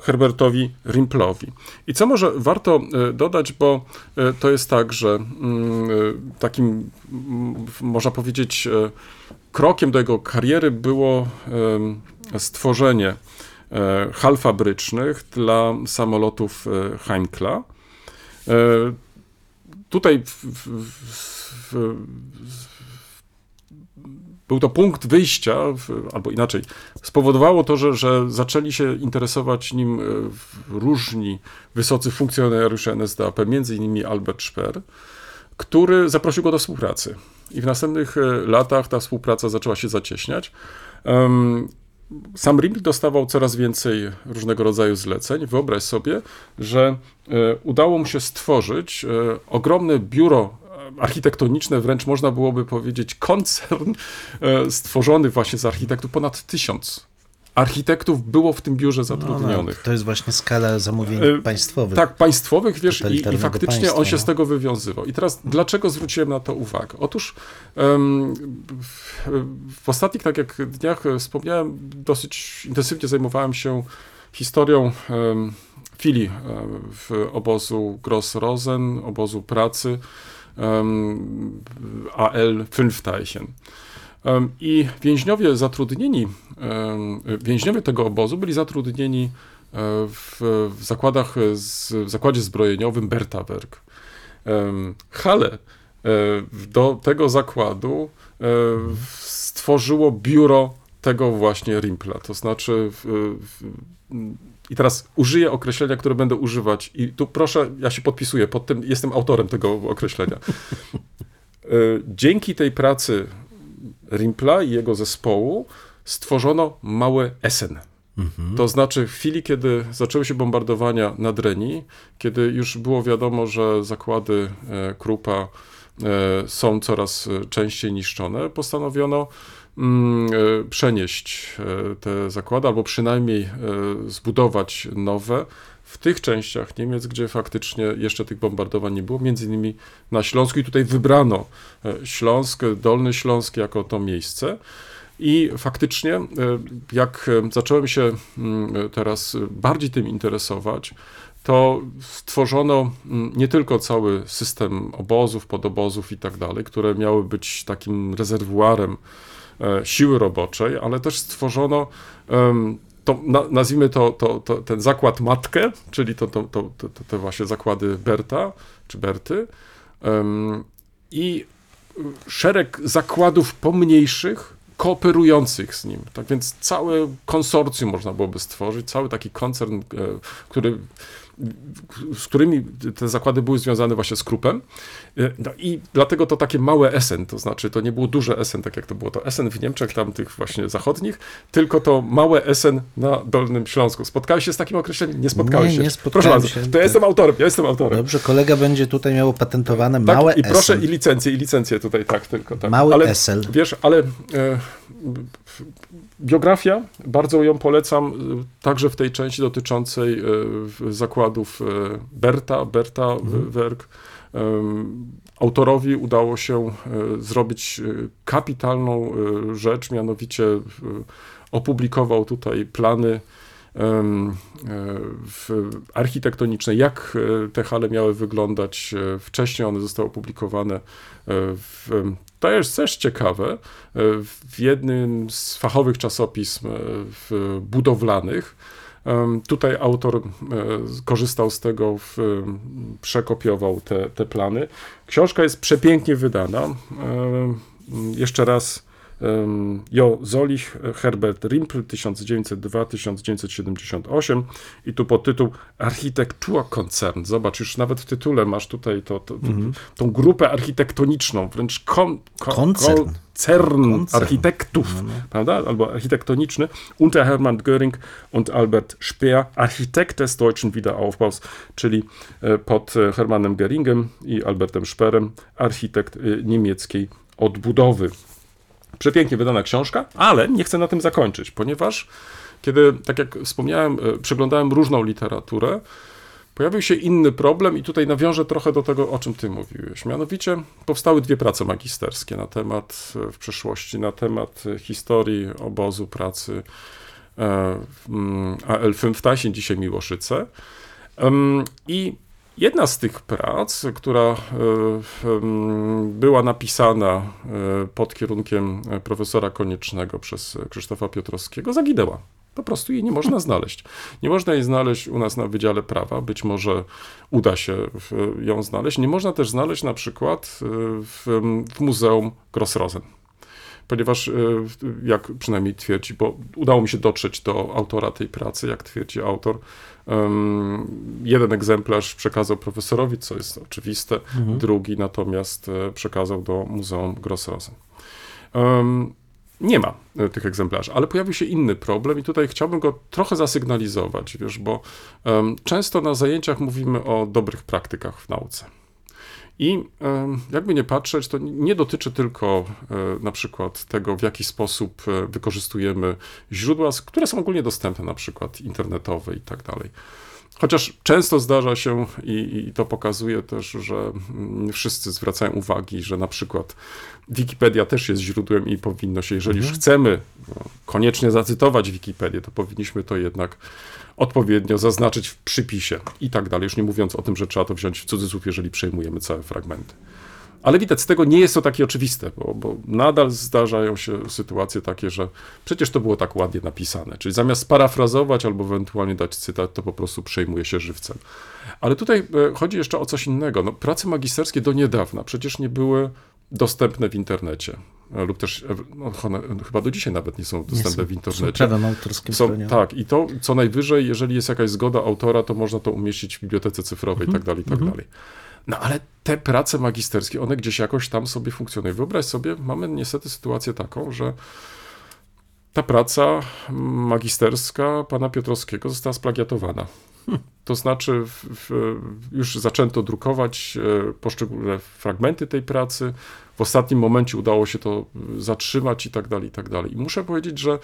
Herbertowi 0.01 0.71
Rimplowi. 0.85 1.47
I 1.87 1.93
co 1.93 2.05
może 2.05 2.31
warto 2.35 2.79
dodać, 3.13 3.53
bo 3.53 3.85
to 4.39 4.51
jest 4.51 4.69
tak, 4.69 4.93
że 4.93 5.09
mm, 5.15 6.31
takim, 6.39 6.89
można 7.81 8.11
powiedzieć, 8.11 8.67
krokiem 9.51 9.91
do 9.91 9.99
jego 9.99 10.19
kariery 10.19 10.71
było 10.71 11.27
stworzenie 12.37 13.15
e, 13.71 14.09
hal 14.13 14.37
fabrycznych 14.37 15.23
dla 15.31 15.73
samolotów 15.85 16.67
e, 16.67 16.97
Heinkla. 16.97 17.63
E, 18.47 18.53
Tutaj 19.89 20.23
w, 20.25 20.45
w, 20.45 20.67
w, 21.71 21.95
był 24.47 24.59
to 24.59 24.69
punkt 24.69 25.07
wyjścia, 25.07 25.57
albo 26.13 26.31
inaczej, 26.31 26.61
spowodowało 27.03 27.63
to, 27.63 27.77
że, 27.77 27.93
że 27.93 28.31
zaczęli 28.31 28.73
się 28.73 28.95
interesować 28.95 29.73
nim 29.73 29.99
różni 30.69 31.39
wysocy 31.75 32.11
funkcjonariusze 32.11 32.91
NSDAP, 32.91 33.47
między 33.47 33.75
innymi 33.75 34.05
Albert 34.05 34.43
Speer, 34.43 34.81
który 35.57 36.09
zaprosił 36.09 36.43
go 36.43 36.51
do 36.51 36.59
współpracy. 36.59 37.15
I 37.51 37.61
w 37.61 37.65
następnych 37.65 38.15
latach 38.45 38.87
ta 38.87 38.99
współpraca 38.99 39.49
zaczęła 39.49 39.75
się 39.75 39.89
zacieśniać. 39.89 40.51
Sam 42.35 42.59
Rimpel 42.59 42.81
dostawał 42.81 43.25
coraz 43.25 43.55
więcej 43.55 44.11
różnego 44.25 44.63
rodzaju 44.63 44.95
zleceń. 44.95 45.45
Wyobraź 45.45 45.83
sobie, 45.83 46.21
że 46.59 46.97
e, 47.27 47.55
udało 47.63 47.97
mu 47.97 48.05
się 48.05 48.19
stworzyć 48.19 49.05
e, 49.05 49.09
ogromne 49.47 49.99
biuro 49.99 50.57
e, 50.97 51.01
architektoniczne, 51.01 51.81
wręcz 51.81 52.07
można 52.07 52.31
byłoby 52.31 52.65
powiedzieć 52.65 53.15
koncern 53.15 53.93
stworzony 54.69 55.29
właśnie 55.29 55.59
z 55.59 55.65
architektów. 55.65 56.11
Ponad 56.11 56.45
tysiąc 56.45 57.10
architektów 57.55 58.31
było 58.31 58.53
w 58.53 58.61
tym 58.61 58.75
biurze 58.75 59.01
No, 59.01 59.05
zatrudnionych. 59.05 59.77
no, 59.77 59.83
to 59.83 59.91
jest 59.91 60.03
właśnie 60.03 60.33
skala 60.33 60.79
zamówień 60.79 61.19
E, 61.23 61.41
państwowych. 61.41 61.95
Tak, 61.95 62.15
państwowych, 62.15 62.79
wiesz, 62.79 63.03
i, 63.09 63.33
i 63.33 63.37
faktycznie 63.37 63.67
państwa, 63.67 63.95
on 63.95 64.05
się 64.05 64.15
no. 64.15 64.21
z 64.21 64.25
tego 64.25 64.45
wywiązywał. 64.45 65.05
I 65.05 65.13
teraz, 65.13 65.39
dlaczego 65.45 65.89
zwróciłem 65.89 66.29
na 66.29 66.39
to 66.39 66.53
uwagę? 66.53 66.97
Otóż 66.99 67.35
w, 68.81 69.29
w 69.83 69.89
ostatnich, 69.89 70.23
tak 70.23 70.37
jak 70.37 70.55
dniach 70.67 71.05
e, 71.05 71.19
wspomniałem, 71.19 71.77
dosyć 71.81 72.65
intensywnie 72.65 73.07
zajmowałem 73.09 73.53
się 73.53 73.83
historią 74.33 74.91
filii 75.97 76.25
em, 76.25 76.31
w 76.91 77.29
obozu 77.33 77.99
Gross-Rosen, 78.03 79.05
obozu 79.05 79.41
pracy 79.41 79.99
AL 82.15 82.65
Fünfteichen. 82.71 83.45
I 84.59 84.87
więźniowie 85.01 85.57
zatrudnieni, 85.57 86.27
więźniowie 87.43 87.81
tego 87.81 88.05
obozu 88.05 88.37
byli 88.37 88.53
zatrudnieni 88.53 89.23
e, 89.23 89.77
w, 90.07 90.37
w 90.77 90.83
zakładach, 90.83 91.35
z, 91.53 91.93
w 91.93 92.09
zakładzie 92.09 92.41
zbrojeniowym 92.41 93.09
Bertawerk. 93.09 93.81
Em, 94.45 94.95
Hale 95.09 95.51
e, 95.51 95.57
do 96.67 96.99
tego 97.03 97.29
zakładu 97.29 98.09
e, 98.41 98.45
stworzyło 99.19 100.11
biuro 100.11 100.73
tego 101.01 101.31
właśnie 101.31 101.79
Rimpla, 101.79 102.19
to 102.19 102.33
znaczy 102.33 102.89
w, 102.91 103.05
w, 103.41 103.63
i 104.69 104.75
teraz 104.75 105.07
użyję 105.15 105.51
określenia, 105.51 105.97
które 105.97 106.15
będę 106.15 106.35
używać 106.35 106.91
i 106.93 107.07
tu 107.07 107.27
proszę, 107.27 107.69
ja 107.79 107.89
się 107.89 108.01
podpisuję 108.01 108.47
pod 108.47 108.65
tym, 108.65 108.83
jestem 108.83 109.13
autorem 109.13 109.47
tego 109.47 109.73
określenia. 109.73 110.37
Dzięki 112.07 112.55
tej 112.55 112.71
pracy 112.71 113.27
Rimpla 114.11 114.63
i 114.63 114.69
jego 114.69 114.95
zespołu 114.95 115.65
stworzono 116.05 116.77
małe 116.81 117.31
Essen. 117.41 117.79
To 118.57 118.67
znaczy, 118.67 119.07
w 119.07 119.11
chwili, 119.11 119.43
kiedy 119.43 119.85
zaczęły 119.91 120.25
się 120.25 120.33
bombardowania 120.33 121.15
nad 121.17 121.39
Reni, 121.39 121.83
kiedy 122.17 122.41
już 122.41 122.77
było 122.77 123.03
wiadomo, 123.03 123.47
że 123.47 123.83
zakłady 123.83 124.51
e, 124.69 124.95
Krupa 124.99 125.47
e, 126.03 126.47
są 126.47 126.79
coraz 126.79 127.27
e, 127.27 127.45
częściej 127.45 127.93
niszczone, 127.93 128.49
postanowiono 128.49 129.27
mm, 129.77 130.29
przenieść 130.69 131.55
te 131.99 132.31
zakłady, 132.31 132.67
albo 132.67 132.83
przynajmniej 132.83 133.49
zbudować 134.07 134.87
nowe 134.95 135.45
w 135.91 135.97
tych 135.97 136.21
częściach 136.21 136.77
Niemiec, 136.77 137.07
gdzie 137.07 137.27
faktycznie 137.27 137.83
jeszcze 137.83 138.25
tych 138.25 138.39
bombardowań 138.39 138.93
nie 138.93 139.03
było, 139.03 139.19
między 139.19 139.45
innymi 139.45 139.75
na 140.11 140.23
Śląsku 140.23 140.59
i 140.59 140.63
tutaj 140.63 140.83
wybrano 140.83 141.45
e, 141.85 142.05
Śląsk, 142.05 142.63
Dolny 142.75 143.13
Śląsk 143.13 143.57
jako 143.57 143.83
to 143.83 143.99
miejsce. 143.99 144.57
I 145.19 145.49
faktycznie, 145.57 146.15
e, 146.15 146.27
jak 146.91 147.29
e, 147.45 147.51
zacząłem 147.51 147.87
się 147.87 148.11
mm, 148.37 148.89
teraz 148.89 149.37
bardziej 149.49 149.89
tym 149.89 150.07
interesować, 150.07 150.93
to 151.43 151.81
stworzono 152.01 152.91
mm, 153.05 153.31
nie 153.35 153.47
tylko 153.47 153.79
cały 153.79 154.23
system 154.25 154.93
obozów, 154.93 155.47
podobozów 155.47 156.11
i 156.11 156.17
tak 156.17 156.37
dalej, 156.37 156.63
które 156.63 156.95
miały 156.95 157.23
być 157.23 157.63
takim 157.63 158.13
rezerwuarem 158.13 158.97
siły 159.83 160.19
roboczej, 160.19 160.77
ale 160.81 160.99
też 160.99 161.19
stworzono 161.19 161.87
to, 163.05 163.19
na, 163.23 163.43
nazwijmy 163.51 163.89
to, 163.89 164.11
to, 164.11 164.39
to, 164.39 164.57
ten 164.57 164.81
zakład 164.81 165.19
matkę, 165.19 165.71
czyli 165.91 166.15
to, 166.15 166.27
to, 166.27 166.43
to, 166.43 166.69
te 167.07 167.17
właśnie 167.17 167.45
zakłady 167.45 167.97
Berta 167.97 168.51
czy 168.87 168.97
Berty 168.97 169.47
i 171.11 171.45
szereg 172.27 172.79
zakładów 172.83 173.55
pomniejszych, 173.55 174.53
kooperujących 174.77 175.75
z 175.75 175.85
nim. 175.85 176.01
Tak 176.13 176.25
więc 176.25 176.55
całe 176.59 177.15
konsorcjum 177.25 177.91
można 177.91 178.13
byłoby 178.13 178.39
stworzyć, 178.39 178.91
cały 178.91 179.09
taki 179.09 179.29
koncern, 179.29 179.75
e, 179.75 179.81
który, 180.49 180.77
z 182.17 182.27
którymi 182.27 182.63
te 182.95 183.07
zakłady 183.07 183.41
były 183.41 183.59
związane 183.59 183.95
właśnie 183.95 184.17
z 184.17 184.23
Krupem. 184.23 184.61
E, 185.17 185.31
No 185.39 185.51
i 185.57 185.79
dlatego 185.93 186.25
to 186.25 186.37
takie 186.37 186.59
małe 186.59 186.91
Essen, 186.93 187.25
to 187.25 187.39
znaczy 187.39 187.69
to 187.69 187.81
nie 187.81 187.91
było 187.91 188.07
duże 188.07 188.37
Essen, 188.37 188.61
tak 188.61 188.75
jak 188.75 188.85
to 188.85 188.95
było 188.95 189.11
to 189.11 189.25
Essen 189.25 189.49
w 189.49 189.61
Niemczech, 189.61 189.93
tam 189.93 190.13
tych 190.13 190.31
właśnie 190.31 190.69
zachodnich, 190.69 191.19
tylko 191.51 191.79
to 191.81 192.01
małe 192.01 192.45
Essen 192.45 192.81
na 192.97 193.21
Dolnym 193.25 193.67
Śląsku. 193.67 194.05
Spotkałeś 194.05 194.45
się 194.45 194.53
z 194.53 194.57
takim 194.57 194.77
określeniem? 194.77 195.21
Nie 195.21 195.29
spotkałeś 195.29 195.69
Nie, 195.69 195.75
się? 195.77 195.83
nie 195.83 195.89
Proszę 195.89 196.01
spotkałem 196.01 196.29
bardzo, 196.29 196.47
się. 196.47 196.71
to 196.71 196.77
ja 196.77 196.83
jestem 196.83 197.03
autorem, 197.03 197.35
ja 197.39 197.45
jestem 197.45 197.65
autorem. 197.65 197.97
Dobrze, 197.97 198.19
kolega 198.19 198.57
będzie 198.57 198.87
tutaj 198.87 199.13
miał 199.13 199.29
opatentowane 199.29 200.05
Tak, 200.05 200.17
małe 200.17 200.33
I 200.33 200.41
proszę, 200.43 200.59
Essen. 200.73 200.83
i 200.83 200.87
licencję, 200.87 201.31
i 201.31 201.37
licencję 201.37 201.79
tutaj, 201.79 202.05
tak, 202.05 202.27
tylko 202.27 202.55
tak. 202.55 202.71
Mały 202.71 202.93
ale, 202.93 203.05
Essel. 203.05 203.41
Wiesz, 203.51 203.75
ale 203.81 203.97
e, 203.99 204.03
biografia, 206.23 206.81
bardzo 207.05 207.43
ją 207.43 207.57
polecam, 207.57 208.05
e, 208.05 208.13
także 208.61 208.89
w 208.89 208.95
tej 208.95 209.11
części 209.11 209.41
dotyczącej 209.41 210.21
w- 210.65 210.87
zakładów 210.89 211.61
e, 211.61 211.65
Berta, 212.11 212.65
Berta 212.65 213.03
Mhm. 213.11 213.51
Werk. 213.51 213.87
Autorowi 215.39 215.95
udało 215.95 216.37
się 216.37 216.71
zrobić 217.19 217.81
kapitalną 218.25 219.11
rzecz, 219.53 219.91
mianowicie 219.91 220.43
opublikował 221.51 222.25
tutaj 222.25 222.65
plany 222.65 223.19
architektoniczne, 225.93 226.75
jak 226.75 227.17
e, 227.45 227.49
te 227.49 227.63
hale 227.63 227.89
miały 227.89 228.13
wyglądać. 228.13 228.95
e, 229.15 229.19
Wcześniej 229.19 229.67
one 229.67 229.79
zostały 229.79 230.07
opublikowane. 230.09 230.75
e, 230.75 230.79
W, 231.55 231.89
to 232.39 232.51
jest 232.51 232.75
też 232.75 232.97
ciekawe. 232.97 233.51
e, 233.53 233.57
W 234.23 234.59
jednym 234.59 235.29
z 235.29 235.57
fachowych 235.57 235.97
czasopism 235.97 236.67
e, 236.67 236.71
budowlanych. 237.61 238.55
Tutaj 239.47 239.75
autor 239.79 240.15
e, 240.17 240.21
korzystał 241.05 241.49
z 241.49 241.59
tego, 241.59 241.95
przekopiował 243.01 243.81
te, 243.81 244.09
te 244.09 244.25
plany. 244.25 244.67
Książka 245.07 245.43
jest 245.43 245.61
przepięknie 245.61 246.15
wydana. 246.15 246.75
Jeszcze 248.15 248.45
raz 248.45 248.83
Jo 249.91 250.19
Zolich, 250.21 250.77
Herbert 250.95 251.45
Rimpel 251.45 251.83
1902-1978 251.83 254.43
i 254.85 254.93
tu 254.93 255.05
podtytuł 255.05 255.51
Architektura 255.77 256.63
Koncern. 256.63 257.25
Zobacz, 257.25 257.59
już 257.59 257.77
nawet 257.77 258.01
w 258.01 258.05
tytule 258.05 258.45
masz 258.45 258.67
tutaj 258.67 259.01
to, 259.01 259.19
to, 259.19 259.39
tą 259.95 260.11
grupę 260.11 260.51
architektoniczną, 260.51 261.49
wręcz 261.49 261.79
kon, 261.79 262.19
kon, 262.39 262.55
Koncern. 262.55 263.09
koncern, 263.47 263.91
Koncern. 263.91 264.23
architektów, 264.23 265.03
prawda? 265.29 265.63
Albo 265.67 265.93
architektoniczny. 265.93 266.67
Unter 266.97 267.25
Hermann 267.25 267.57
Göring 267.57 267.93
und 268.31 268.49
Albert 268.49 268.97
Speer, 268.99 269.45
Architekt 269.55 270.17
des 270.17 270.37
deutschen 270.37 270.71
Wiederaufbaus, 270.71 271.41
czyli 271.75 272.03
e, 272.41 272.57
pod 272.57 272.97
e, 272.97 273.11
Hermannem 273.11 273.55
Göringem 273.55 274.07
i 274.25 274.43
Albertem 274.43 274.85
Speerem, 274.85 275.31
architekt 275.55 276.15
e, 276.15 276.19
niemieckiej 276.43 277.09
odbudowy. 277.37 278.09
Przepięknie 278.99 279.37
wydana 279.37 279.63
książka, 279.63 280.05
ale 280.15 280.49
nie 280.49 280.63
chcę 280.63 280.77
na 280.77 280.87
tym 280.87 281.01
zakończyć, 281.01 281.51
ponieważ 281.51 282.07
kiedy, 282.61 282.93
tak 283.05 283.19
jak 283.19 283.37
wspomniałem, 283.45 283.97
e, 284.03 284.17
przeglądałem 284.17 284.71
różną 284.71 285.03
literaturę, 285.03 285.79
pojawił 286.55 286.81
się 286.81 286.95
inny 286.95 287.31
problem 287.31 287.77
i 287.77 287.83
tutaj 287.83 288.07
nawiążę 288.07 288.45
trochę 288.45 288.71
do 288.71 288.83
tego, 288.83 289.09
o 289.09 289.19
czym 289.19 289.33
ty 289.33 289.49
mówiłeś. 289.49 290.05
Mianowicie 290.05 290.57
powstały 290.85 291.21
dwie 291.21 291.37
prace 291.37 291.65
magisterskie 291.65 292.37
na 292.37 292.47
temat, 292.47 293.13
e, 293.15 293.31
w 293.31 293.37
przeszłości, 293.37 293.99
na 293.99 294.11
temat 294.11 294.63
e, 294.75 294.79
historii 294.79 295.47
obozu 295.59 296.07
pracy 296.07 296.63
mm, 298.09 298.57
AL 298.67 298.93
Fünftaischen, 298.93 299.51
dzisiaj 299.51 299.77
Miłoszyce. 299.77 300.45
I 301.87 302.15
jedna 302.61 302.87
z 302.87 302.97
tych 302.97 303.21
prac, 303.21 303.85
która 303.93 304.21
e, 304.21 304.35
była 306.05 306.43
napisana 306.43 307.07
e, 307.15 307.87
pod 307.95 308.13
kierunkiem 308.13 308.81
e, 308.89 308.99
profesora 308.99 309.49
Koniecznego 309.49 310.19
przez 310.19 310.57
Krzysztofa 310.69 311.09
Piotrowskiego, 311.09 311.73
zaginęła. 311.73 312.21
Po 312.55 312.63
prostu 312.63 312.93
jej 312.93 313.03
nie 313.03 313.11
można 313.11 313.39
znaleźć. 313.39 313.83
Nie 314.23 314.29
można 314.29 314.53
jej 314.53 314.63
znaleźć 314.63 315.07
u 315.07 315.19
nas 315.19 315.37
na 315.37 315.47
Wydziale 315.47 315.83
Prawa, 315.83 316.21
być 316.21 316.43
może 316.43 316.83
uda 317.29 317.55
się 317.55 317.77
ją 318.41 318.63
znaleźć. 318.63 318.97
Nie 318.97 319.07
można 319.07 319.33
też 319.33 319.49
znaleźć 319.49 319.83
na 319.83 319.93
przykład 319.93 320.59
w, 321.01 321.41
w 321.75 321.79
Muzeum 321.79 322.31
Grossrosen. 322.53 323.01
ponieważ 323.87 324.31
jak 325.03 325.31
przynajmniej 325.39 325.75
twierdzi, 325.75 326.13
bo 326.13 326.37
udało 326.55 326.81
mi 326.81 326.89
się 326.89 326.97
dotrzeć 326.97 327.41
do 327.41 327.73
autora 327.75 328.11
tej 328.11 328.27
pracy, 328.27 328.67
jak 328.67 328.83
twierdzi 328.83 329.21
autor, 329.21 329.59
jeden 331.23 331.53
egzemplarz 331.53 332.15
przekazał 332.15 332.57
profesorowi, 332.57 333.17
co 333.17 333.35
jest 333.35 333.57
oczywiste, 333.57 334.19
drugi 334.57 334.97
natomiast 334.97 335.69
e, 335.69 335.91
przekazał 335.91 336.41
do 336.41 336.65
Muzeum 336.69 337.15
Grossrosen. 337.15 337.75
Nie 339.61 339.79
ma 339.79 339.93
e, 340.17 340.29
tych 340.29 340.45
egzemplarzy, 340.45 340.93
ale 340.93 341.07
pojawił 341.07 341.33
się 341.33 341.45
inny 341.45 341.75
problem 341.75 342.19
i 342.19 342.23
tutaj 342.23 342.47
chciałbym 342.47 342.79
go 342.79 342.99
trochę 343.09 343.35
zasygnalizować, 343.35 344.37
wiesz, 344.37 344.59
bo 344.59 344.81
często 345.63 346.01
na 346.01 346.13
zajęciach 346.13 346.59
mówimy 346.59 347.03
o 347.03 347.25
dobrych 347.25 347.63
praktykach 347.63 348.21
w 348.21 348.29
nauce. 348.29 348.80
I 349.61 349.83
jakby 350.51 350.73
nie 350.73 350.83
patrzeć, 350.83 351.27
to 351.27 351.37
nie 351.37 351.75
dotyczy 351.75 352.11
tylko 352.11 352.65
e, 352.91 352.95
na 353.23 353.31
przykład 353.31 353.85
tego, 353.85 354.17
w 354.17 354.21
jaki 354.21 354.43
sposób 354.43 355.01
e, 355.07 355.27
wykorzystujemy 355.27 356.15
źródła, 356.51 356.89
które 357.05 357.27
są 357.27 357.39
ogólnie 357.39 357.63
dostępne, 357.63 358.05
na 358.05 358.13
przykład 358.13 358.61
internetowe 358.61 359.35
i 359.35 359.39
tak 359.39 359.63
dalej. 359.63 359.89
Chociaż 360.59 360.93
często 361.03 361.39
zdarza 361.39 361.75
się 361.75 362.05
i, 362.23 362.65
i 362.67 362.73
to 362.73 362.85
pokazuje 362.85 363.43
też, 363.43 363.71
że 363.71 363.95
mm, 364.29 364.73
wszyscy 364.73 365.11
zwracają 365.11 365.51
uwagi, 365.51 366.03
że 366.03 366.17
na 366.17 366.27
przykład 366.27 366.75
Wikipedia 367.29 367.85
też 367.85 368.09
jest 368.09 368.21
źródłem 368.21 368.67
i 368.67 368.77
powinno 368.77 369.21
się, 369.21 369.35
jeżeli 369.35 369.57
już 369.57 369.71
chcemy 369.71 370.19
no, 370.47 370.55
koniecznie 370.85 371.31
zacytować 371.31 371.91
Wikipedię, 371.91 372.41
to 372.41 372.51
powinniśmy 372.51 373.03
to 373.03 373.17
jednak 373.17 373.57
odpowiednio 374.21 374.77
zaznaczyć 374.77 375.27
w 375.27 375.37
przypisie 375.37 375.99
i 376.21 376.29
tak 376.29 376.49
dalej. 376.49 376.63
Już 376.63 376.77
nie 376.77 376.83
mówiąc 376.83 377.15
o 377.15 377.21
tym, 377.21 377.35
że 377.35 377.47
trzeba 377.47 377.65
to 377.65 377.75
wziąć 377.75 377.99
w 377.99 378.05
cudzysłów, 378.05 378.45
jeżeli 378.45 378.71
przejmujemy 378.71 379.19
całe 379.19 379.43
fragmenty. 379.43 379.93
Ale 380.63 380.79
widać, 380.79 381.01
z 381.01 381.05
tego 381.05 381.25
nie 381.25 381.39
jest 381.39 381.53
to 381.53 381.61
takie 381.61 381.83
oczywiste, 381.83 382.31
bo, 382.37 382.53
bo 382.53 382.75
nadal 382.85 383.31
zdarzają 383.31 383.95
się 383.95 384.29
sytuacje 384.29 384.81
takie, 384.81 385.09
że 385.09 385.27
przecież 385.65 385.89
to 385.89 385.99
było 385.99 386.15
tak 386.15 386.35
ładnie 386.35 386.61
napisane. 386.63 387.17
Czyli 387.17 387.33
zamiast 387.33 387.61
sparafrazować 387.61 388.45
albo 388.45 388.63
ewentualnie 388.63 389.15
dać 389.15 389.35
cytat, 389.35 389.73
to 389.73 389.83
po 389.83 389.93
prostu 389.93 390.23
przejmuje 390.23 390.65
się 390.65 390.79
żywcem. 390.79 391.17
Ale 391.81 391.95
tutaj 391.95 392.19
e, 392.19 392.53
chodzi 392.55 392.77
jeszcze 392.77 392.99
o 392.99 393.05
coś 393.05 393.27
innego. 393.27 393.63
No, 393.63 393.73
prace 393.73 394.07
magisterskie 394.07 394.61
do 394.61 394.73
niedawna 394.73 395.23
przecież 395.23 395.59
nie 395.59 395.69
były 395.69 396.09
dostępne 396.51 397.09
w 397.09 397.15
internecie. 397.15 397.77
Lub 398.27 398.37
też, 398.37 398.63
e, 398.63 398.75
no, 398.95 399.11
chyba 399.65 399.81
do 399.81 399.91
dzisiaj 399.91 400.13
nawet 400.13 400.37
nie 400.37 400.45
są 400.45 400.63
dostępne 400.65 400.91
są- 400.91 401.05
w 401.05 401.09
Są 401.09 401.13
internecie. 401.13 401.57
prawem 401.57 401.85
autorskim 401.85 402.35
Są, 402.35 402.57
tak, 402.69 402.93
i 402.93 403.05
to 403.05 403.27
co 403.41 403.55
najwyżej, 403.55 404.07
jeżeli 404.07 404.35
jest 404.35 404.49
jakaś 404.49 404.69
zgoda 404.69 404.99
autora, 404.99 405.43
to 405.43 405.53
można 405.53 405.79
to 405.79 405.91
umieścić 405.91 406.37
w 406.37 406.41
bibliotece 406.41 406.83
cyfrowej 406.83 407.29
i 407.29 407.31
tak 407.31 407.43
dalej, 407.43 407.61
i 407.61 407.69
tak 407.69 407.79
dalej. 407.79 408.07
No 408.67 408.79
ale 408.79 408.99
te 409.23 409.37
prace 409.37 409.77
magisterskie, 409.77 410.41
one 410.41 410.57
gdzieś 410.57 410.79
jakoś 410.79 411.09
tam 411.09 411.27
sobie 411.27 411.51
funkcjonują. 411.51 411.93
Wyobraź 411.95 412.25
sobie, 412.25 412.55
mamy 412.59 412.87
niestety 412.87 413.29
sytuację 413.29 413.73
taką, 413.73 414.11
że 414.11 414.33
ta 415.73 415.83
praca 415.83 416.39
magisterska 416.69 418.03
pana 418.03 418.29
Piotrowskiego 418.29 418.89
została 418.89 419.13
splagiatowana. 419.13 419.85
To 420.65 420.75
znaczy, 420.75 421.23
w, 421.25 421.45
w, 421.49 421.69
już 422.31 422.55
zaczęto 422.55 423.03
drukować 423.03 423.77
e, 423.77 424.13
poszczególne 424.13 424.79
fragmenty 424.79 425.47
tej 425.47 425.61
pracy. 425.61 426.13
W 426.55 426.61
ostatnim 426.61 426.99
momencie 426.99 427.37
udało 427.37 427.65
się 427.65 427.79
to 427.79 428.05
zatrzymać 428.37 429.05
i 429.05 429.11
tak 429.11 429.27
dalej, 429.27 429.47
i 429.47 429.51
tak 429.51 429.69
dalej. 429.69 429.93
I 429.93 429.97
muszę 429.97 430.23
powiedzieć, 430.23 430.59
że 430.59 430.79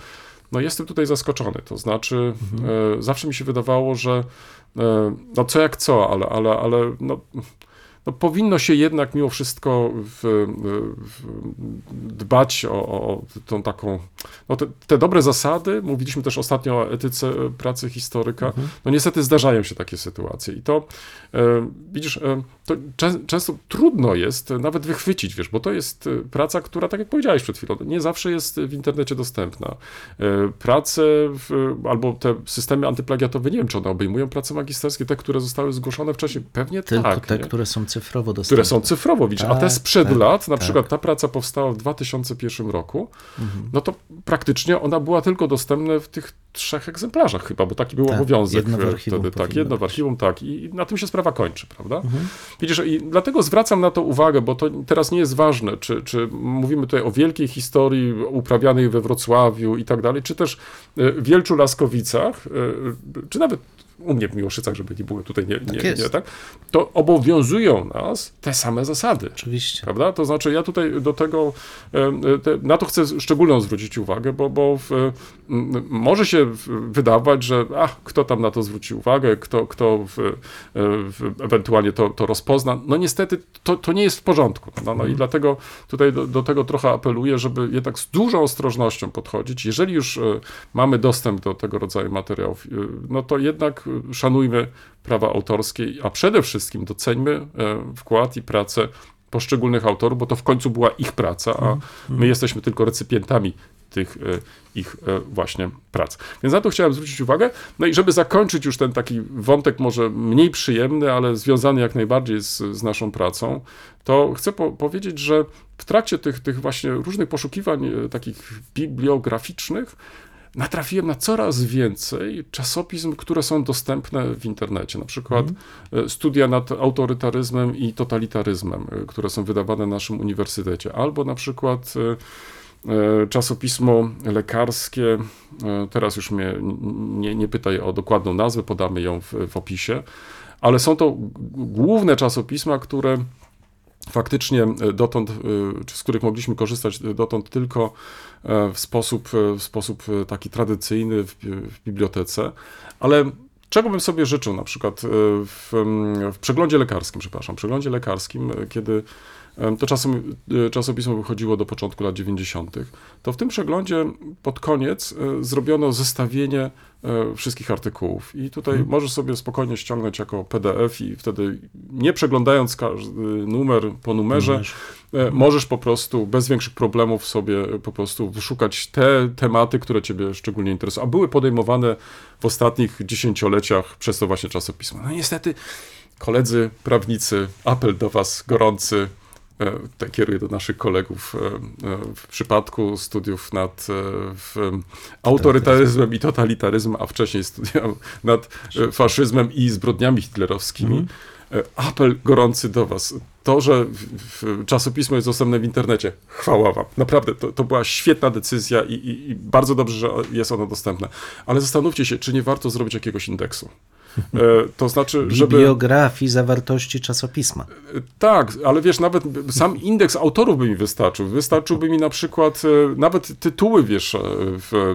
no 0.51 0.59
jestem 0.59 0.85
tutaj 0.85 1.05
zaskoczony. 1.05 1.61
To 1.65 1.77
znaczy, 1.77 2.33
e, 2.97 3.01
zawsze 3.01 3.27
mi 3.27 3.33
się 3.33 3.45
wydawało, 3.45 3.95
że 3.95 4.23
e, 4.77 5.15
no 5.37 5.45
co 5.45 5.61
jak 5.61 5.77
co, 5.77 6.09
ale, 6.09 6.29
ale, 6.29 6.59
ale 6.59 6.95
no, 6.99 7.19
no 8.07 8.13
powinno 8.13 8.59
się 8.59 8.75
jednak 8.75 9.15
mimo 9.15 9.29
wszystko 9.29 9.91
w, 9.93 10.47
w, 10.97 11.27
dbać 11.91 12.65
o, 12.65 12.71
o 12.71 13.23
tą 13.45 13.63
taką, 13.63 13.99
no 14.49 14.55
te, 14.55 14.65
te 14.87 14.97
dobre 14.97 15.21
zasady, 15.21 15.81
mówiliśmy 15.81 16.23
też 16.23 16.37
ostatnio 16.37 16.75
o 16.75 16.91
etyce 16.91 17.33
pracy 17.57 17.89
historyka, 17.89 18.53
no 18.85 18.91
niestety 18.91 19.23
zdarzają 19.23 19.63
się 19.63 19.75
takie 19.75 19.97
sytuacje 19.97 20.53
i 20.53 20.61
to 20.61 20.87
e, 21.33 21.67
widzisz, 21.91 22.17
e, 22.17 22.41
to 22.65 22.75
czę, 22.97 23.19
często 23.27 23.57
trudno 23.67 24.15
jest 24.15 24.49
nawet 24.49 24.85
wychwycić, 24.85 25.35
wiesz, 25.35 25.49
bo 25.49 25.59
to 25.59 25.71
jest 25.71 26.07
e, 26.07 26.29
praca, 26.31 26.61
która, 26.61 26.87
tak 26.87 26.99
jak 26.99 27.09
powiedziałeś 27.09 27.43
przed 27.43 27.57
chwilą, 27.57 27.77
nie 27.85 28.01
zawsze 28.01 28.31
jest 28.31 28.59
w 28.59 28.73
internecie 28.73 29.15
dostępna. 29.15 29.75
E, 30.19 30.25
prace 30.59 31.01
w, 31.29 31.75
albo 31.89 32.13
te 32.13 32.35
systemy 32.45 32.87
antyplagiatowe, 32.87 33.51
nie 33.51 33.57
wiem, 33.57 33.67
czy 33.67 33.77
one 33.77 33.89
obejmują 33.89 34.29
prace 34.29 34.53
magisterskie, 34.53 35.05
te, 35.05 35.15
które 35.15 35.39
zostały 35.39 35.73
zgłoszone 35.73 36.13
wcześniej, 36.13 36.43
pewnie 36.53 36.83
Tylko 36.83 37.03
tak. 37.03 37.25
te, 37.25 37.37
nie? 37.37 37.43
które 37.43 37.65
są 37.65 37.85
cyfrowo 38.01 38.33
dostępne. 38.33 38.63
które 38.63 38.65
są 38.79 38.81
cyfrowo, 38.81 39.27
widzisz, 39.27 39.45
a 39.45 39.55
te 39.55 39.61
Tak, 39.61 39.71
sprzed 39.71 40.07
tak, 40.07 40.17
lat, 40.17 40.47
na 40.47 40.55
tak. 40.57 40.63
przykład 40.63 40.87
ta 40.87 40.97
praca 40.97 41.27
powstała 41.27 41.71
w 41.71 41.77
2001 41.77 42.69
roku, 42.69 43.07
Mhm. 43.39 43.69
no 43.73 43.81
to 43.81 43.93
praktycznie 44.25 44.81
ona 44.81 44.99
była 44.99 45.21
tylko 45.21 45.47
dostępna 45.47 45.99
w 45.99 46.07
tych 46.07 46.33
trzech 46.53 46.89
egzemplarzach 46.89 47.43
chyba, 47.43 47.65
bo 47.65 47.75
taki 47.75 47.95
był 47.95 48.05
Tak, 48.05 48.15
obowiązek 48.15 48.55
jedno 48.67 48.77
w 48.77 48.81
archiwum 48.89 49.19
wtedy, 49.19 49.37
tak, 49.37 49.55
jedno 49.55 49.69
w. 49.69 49.81
Mhm. 49.81 49.83
archiwum, 49.89 50.17
tak, 50.17 50.43
i 50.43 50.63
i 50.63 50.73
na 50.73 50.85
tym 50.85 50.97
się 50.97 51.07
sprawa 51.07 51.31
kończy, 51.31 51.67
prawda? 51.67 52.01
Widzisz, 52.61 52.81
i 52.85 52.99
dlatego 53.11 53.43
zwracam 53.43 53.81
na 53.81 53.91
to 53.91 54.01
uwagę, 54.01 54.41
bo 54.41 54.55
to 54.55 54.69
teraz 54.85 55.11
nie 55.11 55.19
jest 55.19 55.35
ważne, 55.35 55.77
czy, 55.77 56.01
czy 56.01 56.27
mówimy 56.31 56.81
tutaj 56.87 57.01
o 57.01 57.11
wielkiej 57.11 57.47
historii 57.47 58.13
uprawianej 58.13 58.89
we 58.89 59.01
Wrocławiu 59.01 59.77
i 59.77 59.85
tak 59.85 60.01
dalej, 60.01 60.23
czy 60.23 60.35
też 60.35 60.57
e, 60.97 61.11
w 61.11 61.23
Wielczu 61.23 61.55
Laskowicach, 61.55 62.47
e, 62.47 62.49
czy 63.29 63.39
nawet 63.39 63.59
u 63.99 64.13
mnie 64.13 64.27
w 64.27 64.35
Miłoszycach, 64.35 64.75
żeby 64.75 64.95
nie 64.99 65.05
było 65.05 65.23
tutaj 65.23 65.47
nie, 65.47 65.59
nie, 65.73 65.89
jest. 65.89 66.03
nie 66.03 66.09
tak, 66.09 66.23
to 66.71 66.93
obowiązują 66.93 67.89
nas 67.93 68.33
te 68.41 68.53
same 68.53 68.85
zasady. 68.85 69.29
Oczywiście. 69.33 69.81
Prawda? 69.83 70.13
To 70.13 70.25
znaczy, 70.25 70.53
ja 70.53 70.63
tutaj 70.63 71.01
do 71.01 71.13
tego, 71.13 71.53
te, 72.43 72.57
na 72.61 72.77
to 72.77 72.85
chcę 72.85 73.19
szczególną 73.19 73.61
zwrócić 73.61 73.97
uwagę, 73.97 74.33
bo, 74.33 74.49
bo 74.49 74.77
w, 74.77 75.11
może 75.89 76.25
się 76.25 76.45
wydawać, 76.91 77.43
że 77.43 77.65
ach, 77.77 77.95
kto 78.03 78.23
tam 78.23 78.41
na 78.41 78.51
to 78.51 78.63
zwróci 78.63 78.93
uwagę, 78.93 79.37
kto, 79.37 79.67
kto 79.67 80.05
w, 80.07 80.19
e, 80.19 80.33
w, 80.75 81.33
ewentualnie 81.41 81.91
to, 81.91 82.09
to 82.09 82.25
rozpozna. 82.25 82.79
No 82.85 82.97
niestety 82.97 83.41
to, 83.63 83.75
to 83.75 83.93
nie 83.93 84.03
jest 84.03 84.19
w 84.19 84.23
porządku. 84.23 84.71
No, 84.85 84.95
no 84.95 85.05
i 85.05 85.15
dlatego 85.15 85.57
tutaj 85.87 86.13
do, 86.13 86.27
do 86.27 86.43
tego 86.43 86.63
trochę 86.63 86.89
apeluję, 86.89 87.37
żeby 87.37 87.69
jednak 87.71 87.99
z 87.99 88.09
dużą 88.09 88.41
ostrożnością 88.41 89.11
podchodzić. 89.11 89.65
Jeżeli 89.65 89.93
już 89.93 90.17
e, 90.17 90.21
mamy 90.73 90.97
dostęp 90.97 91.41
do 91.41 91.53
tego 91.53 91.79
rodzaju 91.79 92.11
materiałów, 92.11 92.65
e, 92.65 92.69
no 93.09 93.23
to 93.23 93.37
jednak 93.37 93.86
szanujmy 94.13 94.67
prawa 95.03 95.33
autorskie, 95.33 95.85
a 96.03 96.09
przede 96.09 96.41
wszystkim 96.41 96.85
doceńmy 96.85 97.31
e, 97.31 97.47
wkład 97.95 98.37
i 98.37 98.41
pracę 98.41 98.87
poszczególnych 99.29 99.85
autorów, 99.85 100.19
bo 100.19 100.25
to 100.25 100.35
w 100.35 100.43
końcu 100.43 100.69
była 100.69 100.89
ich 100.89 101.11
praca, 101.11 101.53
a 101.53 101.77
my 102.09 102.27
jesteśmy 102.27 102.61
tylko 102.61 102.85
recypientami 102.85 103.53
tych 103.89 104.17
e, 104.17 104.79
ich 104.79 104.95
e, 105.07 105.19
właśnie 105.19 105.69
prac. 105.91 106.17
Więc 106.43 106.53
na 106.53 106.61
to 106.61 106.69
chciałem 106.69 106.93
zwrócić 106.93 107.21
uwagę. 107.21 107.49
No 107.79 107.87
i 107.87 107.93
żeby 107.93 108.11
zakończyć 108.11 108.65
już 108.65 108.77
ten 108.77 108.93
taki 108.93 109.21
wątek 109.21 109.79
może 109.79 110.09
mniej 110.09 110.49
przyjemny, 110.49 111.11
ale 111.11 111.35
związany 111.35 111.81
jak 111.81 111.95
najbardziej 111.95 112.41
z, 112.41 112.57
z 112.57 112.83
naszą 112.83 113.11
pracą, 113.11 113.61
to 114.03 114.33
chcę 114.37 114.51
po 114.51 114.71
powiedzieć, 114.71 115.19
że 115.19 115.45
w 115.77 115.85
trakcie 115.85 116.17
tych, 116.17 116.39
tych 116.39 116.61
właśnie 116.61 116.91
różnych 116.91 117.29
poszukiwań 117.29 117.91
takich 118.11 118.53
bibliograficznych 118.73 119.95
natrafiłem 120.55 121.07
na 121.07 121.15
coraz 121.15 121.63
więcej 121.63 122.45
czasopism, 122.51 123.15
które 123.15 123.43
są 123.43 123.63
dostępne 123.63 124.35
w 124.35 124.45
internecie. 124.45 124.99
Na 124.99 125.05
przykład 125.05 125.45
e, 125.93 126.09
studia 126.09 126.47
nad 126.47 126.71
autorytaryzmem 126.71 127.75
i 127.75 127.93
totalitaryzmem, 127.93 128.87
e, 128.91 129.05
które 129.05 129.29
są 129.29 129.43
wydawane 129.43 129.87
na 129.87 129.95
naszym 129.95 130.19
uniwersytecie, 130.19 130.95
albo 130.95 131.23
na 131.23 131.35
przykład 131.35 131.93
e, 131.97 133.27
czasopismo 133.27 134.09
lekarskie, 134.25 135.17
teraz 135.89 136.15
już 136.15 136.31
mnie 136.31 136.55
nie, 136.91 137.35
nie 137.35 137.47
pytaj 137.47 137.79
o 137.79 137.93
dokładną 137.93 138.33
nazwę, 138.33 138.63
podamy 138.63 139.01
ją 139.01 139.21
w, 139.21 139.33
w 139.47 139.57
opisie, 139.57 140.03
ale 140.61 140.79
są 140.79 140.95
to 140.95 141.13
główne 141.51 142.15
czasopisma, 142.15 142.79
które 142.79 143.17
faktycznie 144.09 144.63
e, 144.63 144.93
dotąd, 144.93 145.29
e, 145.29 145.33
z 145.91 146.03
których 146.03 146.23
mogliśmy 146.23 146.55
korzystać 146.55 147.01
e, 147.01 147.13
dotąd 147.13 147.49
tylko 147.49 147.93
w 148.73 148.79
sposób, 148.79 149.29
w 149.57 149.63
sposób 149.63 150.03
taki 150.27 150.49
tradycyjny 150.49 151.23
w, 151.23 151.35
w 151.43 151.83
bibliotece, 151.85 152.51
ale 152.99 153.31
czego 153.69 153.89
bym 153.89 153.99
sobie 153.99 154.25
życzył 154.25 154.55
na 154.55 154.63
przykład 154.63 155.01
w, 155.45 155.73
em, 155.73 156.31
w 156.33 156.39
przeglądzie 156.39 156.77
lekarskim, 156.77 157.19
przepraszam, 157.19 157.55
przeglądzie 157.55 157.89
lekarskim, 157.89 158.51
kiedy 158.69 159.03
to 159.79 159.87
czasem, 159.87 160.35
czasopismo 160.71 161.15
wychodziło 161.15 161.57
do 161.57 161.65
początku 161.65 162.03
lat 162.03 162.15
90., 162.15 162.75
to 163.23 163.33
w 163.33 163.37
tym 163.37 163.47
przeglądzie 163.49 164.05
pod 164.43 164.59
koniec 164.59 165.15
e, 165.39 165.43
zrobiono 165.43 165.91
zestawienie 165.91 166.61
e, 167.03 167.35
wszystkich 167.35 167.71
artykułów. 167.71 168.35
I 168.35 168.49
tutaj 168.49 168.83
możesz 168.87 169.11
sobie 169.11 169.35
spokojnie 169.35 169.77
ściągnąć 169.77 170.19
jako 170.19 170.43
PDF 170.43 171.01
i 171.01 171.15
wtedy 171.15 171.59
nie 171.91 172.13
przeglądając 172.13 172.75
każdy 172.75 173.21
numer 173.47 173.83
po 174.03 174.13
numerze, 174.13 174.51
Numerze. 174.51 174.73
e, 175.13 175.31
możesz 175.31 175.65
po 175.65 175.77
prostu 175.77 176.27
bez 176.27 176.47
większych 176.47 176.73
problemów 176.73 177.25
sobie 177.25 177.65
po 177.83 177.91
prostu 177.91 178.29
wyszukać 178.29 178.87
te 178.87 179.29
tematy, 179.35 179.79
które 179.79 180.01
ciebie 180.01 180.33
szczególnie 180.33 180.71
interesują. 180.71 181.03
A 181.03 181.07
były 181.07 181.27
podejmowane 181.27 181.95
w 182.39 182.45
ostatnich 182.45 182.99
dziesięcioleciach 183.05 183.95
przez 183.97 184.19
to 184.19 184.27
właśnie 184.27 184.49
czasopismo. 184.49 184.99
No 185.03 185.11
niestety, 185.11 185.53
koledzy 186.19 186.69
prawnicy, 186.83 187.47
apel 187.65 187.97
do 187.97 188.09
was 188.09 188.43
gorący, 188.47 189.07
tutaj 189.65 190.11
kieruję 190.11 190.39
do 190.39 190.47
naszych 190.47 190.77
kolegów, 190.77 191.35
e, 191.35 191.47
e, 191.47 191.97
w 192.15 192.27
przypadku 192.27 192.97
studiów 192.97 193.53
nad 193.53 193.87
e, 193.89 194.61
autorytaryzmem 195.23 196.13
i 196.13 196.19
totalitaryzmem, 196.19 197.01
a 197.01 197.05
wcześniej 197.05 197.43
studia 197.43 197.81
nad 198.23 198.49
e, 198.79 198.91
faszyzmem 198.91 199.53
i 199.53 199.69
zbrodniami 199.69 200.21
hitlerowskimi, 200.21 201.05
e, 201.51 201.63
apel 201.75 202.19
gorący 202.25 202.69
do 202.69 202.85
was. 202.85 203.13
To, 203.43 203.61
że 203.61 203.85
czasopismo 204.65 205.15
jest 205.15 205.27
dostępne 205.27 205.59
w 205.59 205.63
internecie, 205.63 206.11
chwała 206.27 206.73
wam. 206.73 206.85
Naprawdę, 206.97 207.35
to, 207.35 207.51
to 207.51 207.63
była 207.63 207.83
świetna 207.83 208.29
decyzja 208.29 208.81
i, 208.81 208.93
i, 208.93 209.31
i 209.31 209.35
bardzo 209.35 209.75
dobrze, 209.75 209.97
że 209.97 210.09
jest 210.31 210.51
ono 210.51 210.65
dostępne. 210.65 211.09
Ale 211.45 211.61
zastanówcie 211.61 212.05
się, 212.05 212.17
czy 212.17 212.33
nie 212.33 212.41
warto 212.41 212.69
zrobić 212.69 212.93
jakiegoś 212.93 213.27
indeksu. 213.27 213.69
E, 214.33 214.39
to 214.77 214.89
znaczy, 214.89 215.25
żeby... 215.27 215.51
Bibliografii 215.57 216.29
zawartości 216.29 217.01
czasopisma. 217.01 217.65
Tak, 218.19 218.51
ale 218.65 218.81
wiesz, 218.81 218.99
nawet 218.99 219.23
sam 219.49 219.81
indeks 219.81 220.15
autorów 220.15 220.57
by 220.57 220.69
mi 220.69 220.75
wystarczył. 220.75 221.27
Wystarczyłby 221.27 221.89
mi 221.89 221.97
na 221.97 222.09
przykład 222.09 222.61
e, 222.65 222.95
nawet 222.99 223.39
tytuły, 223.39 223.83
wiesz, 223.83 224.15
e, 224.15 224.19
w, 224.21 224.73
e, 224.73 224.93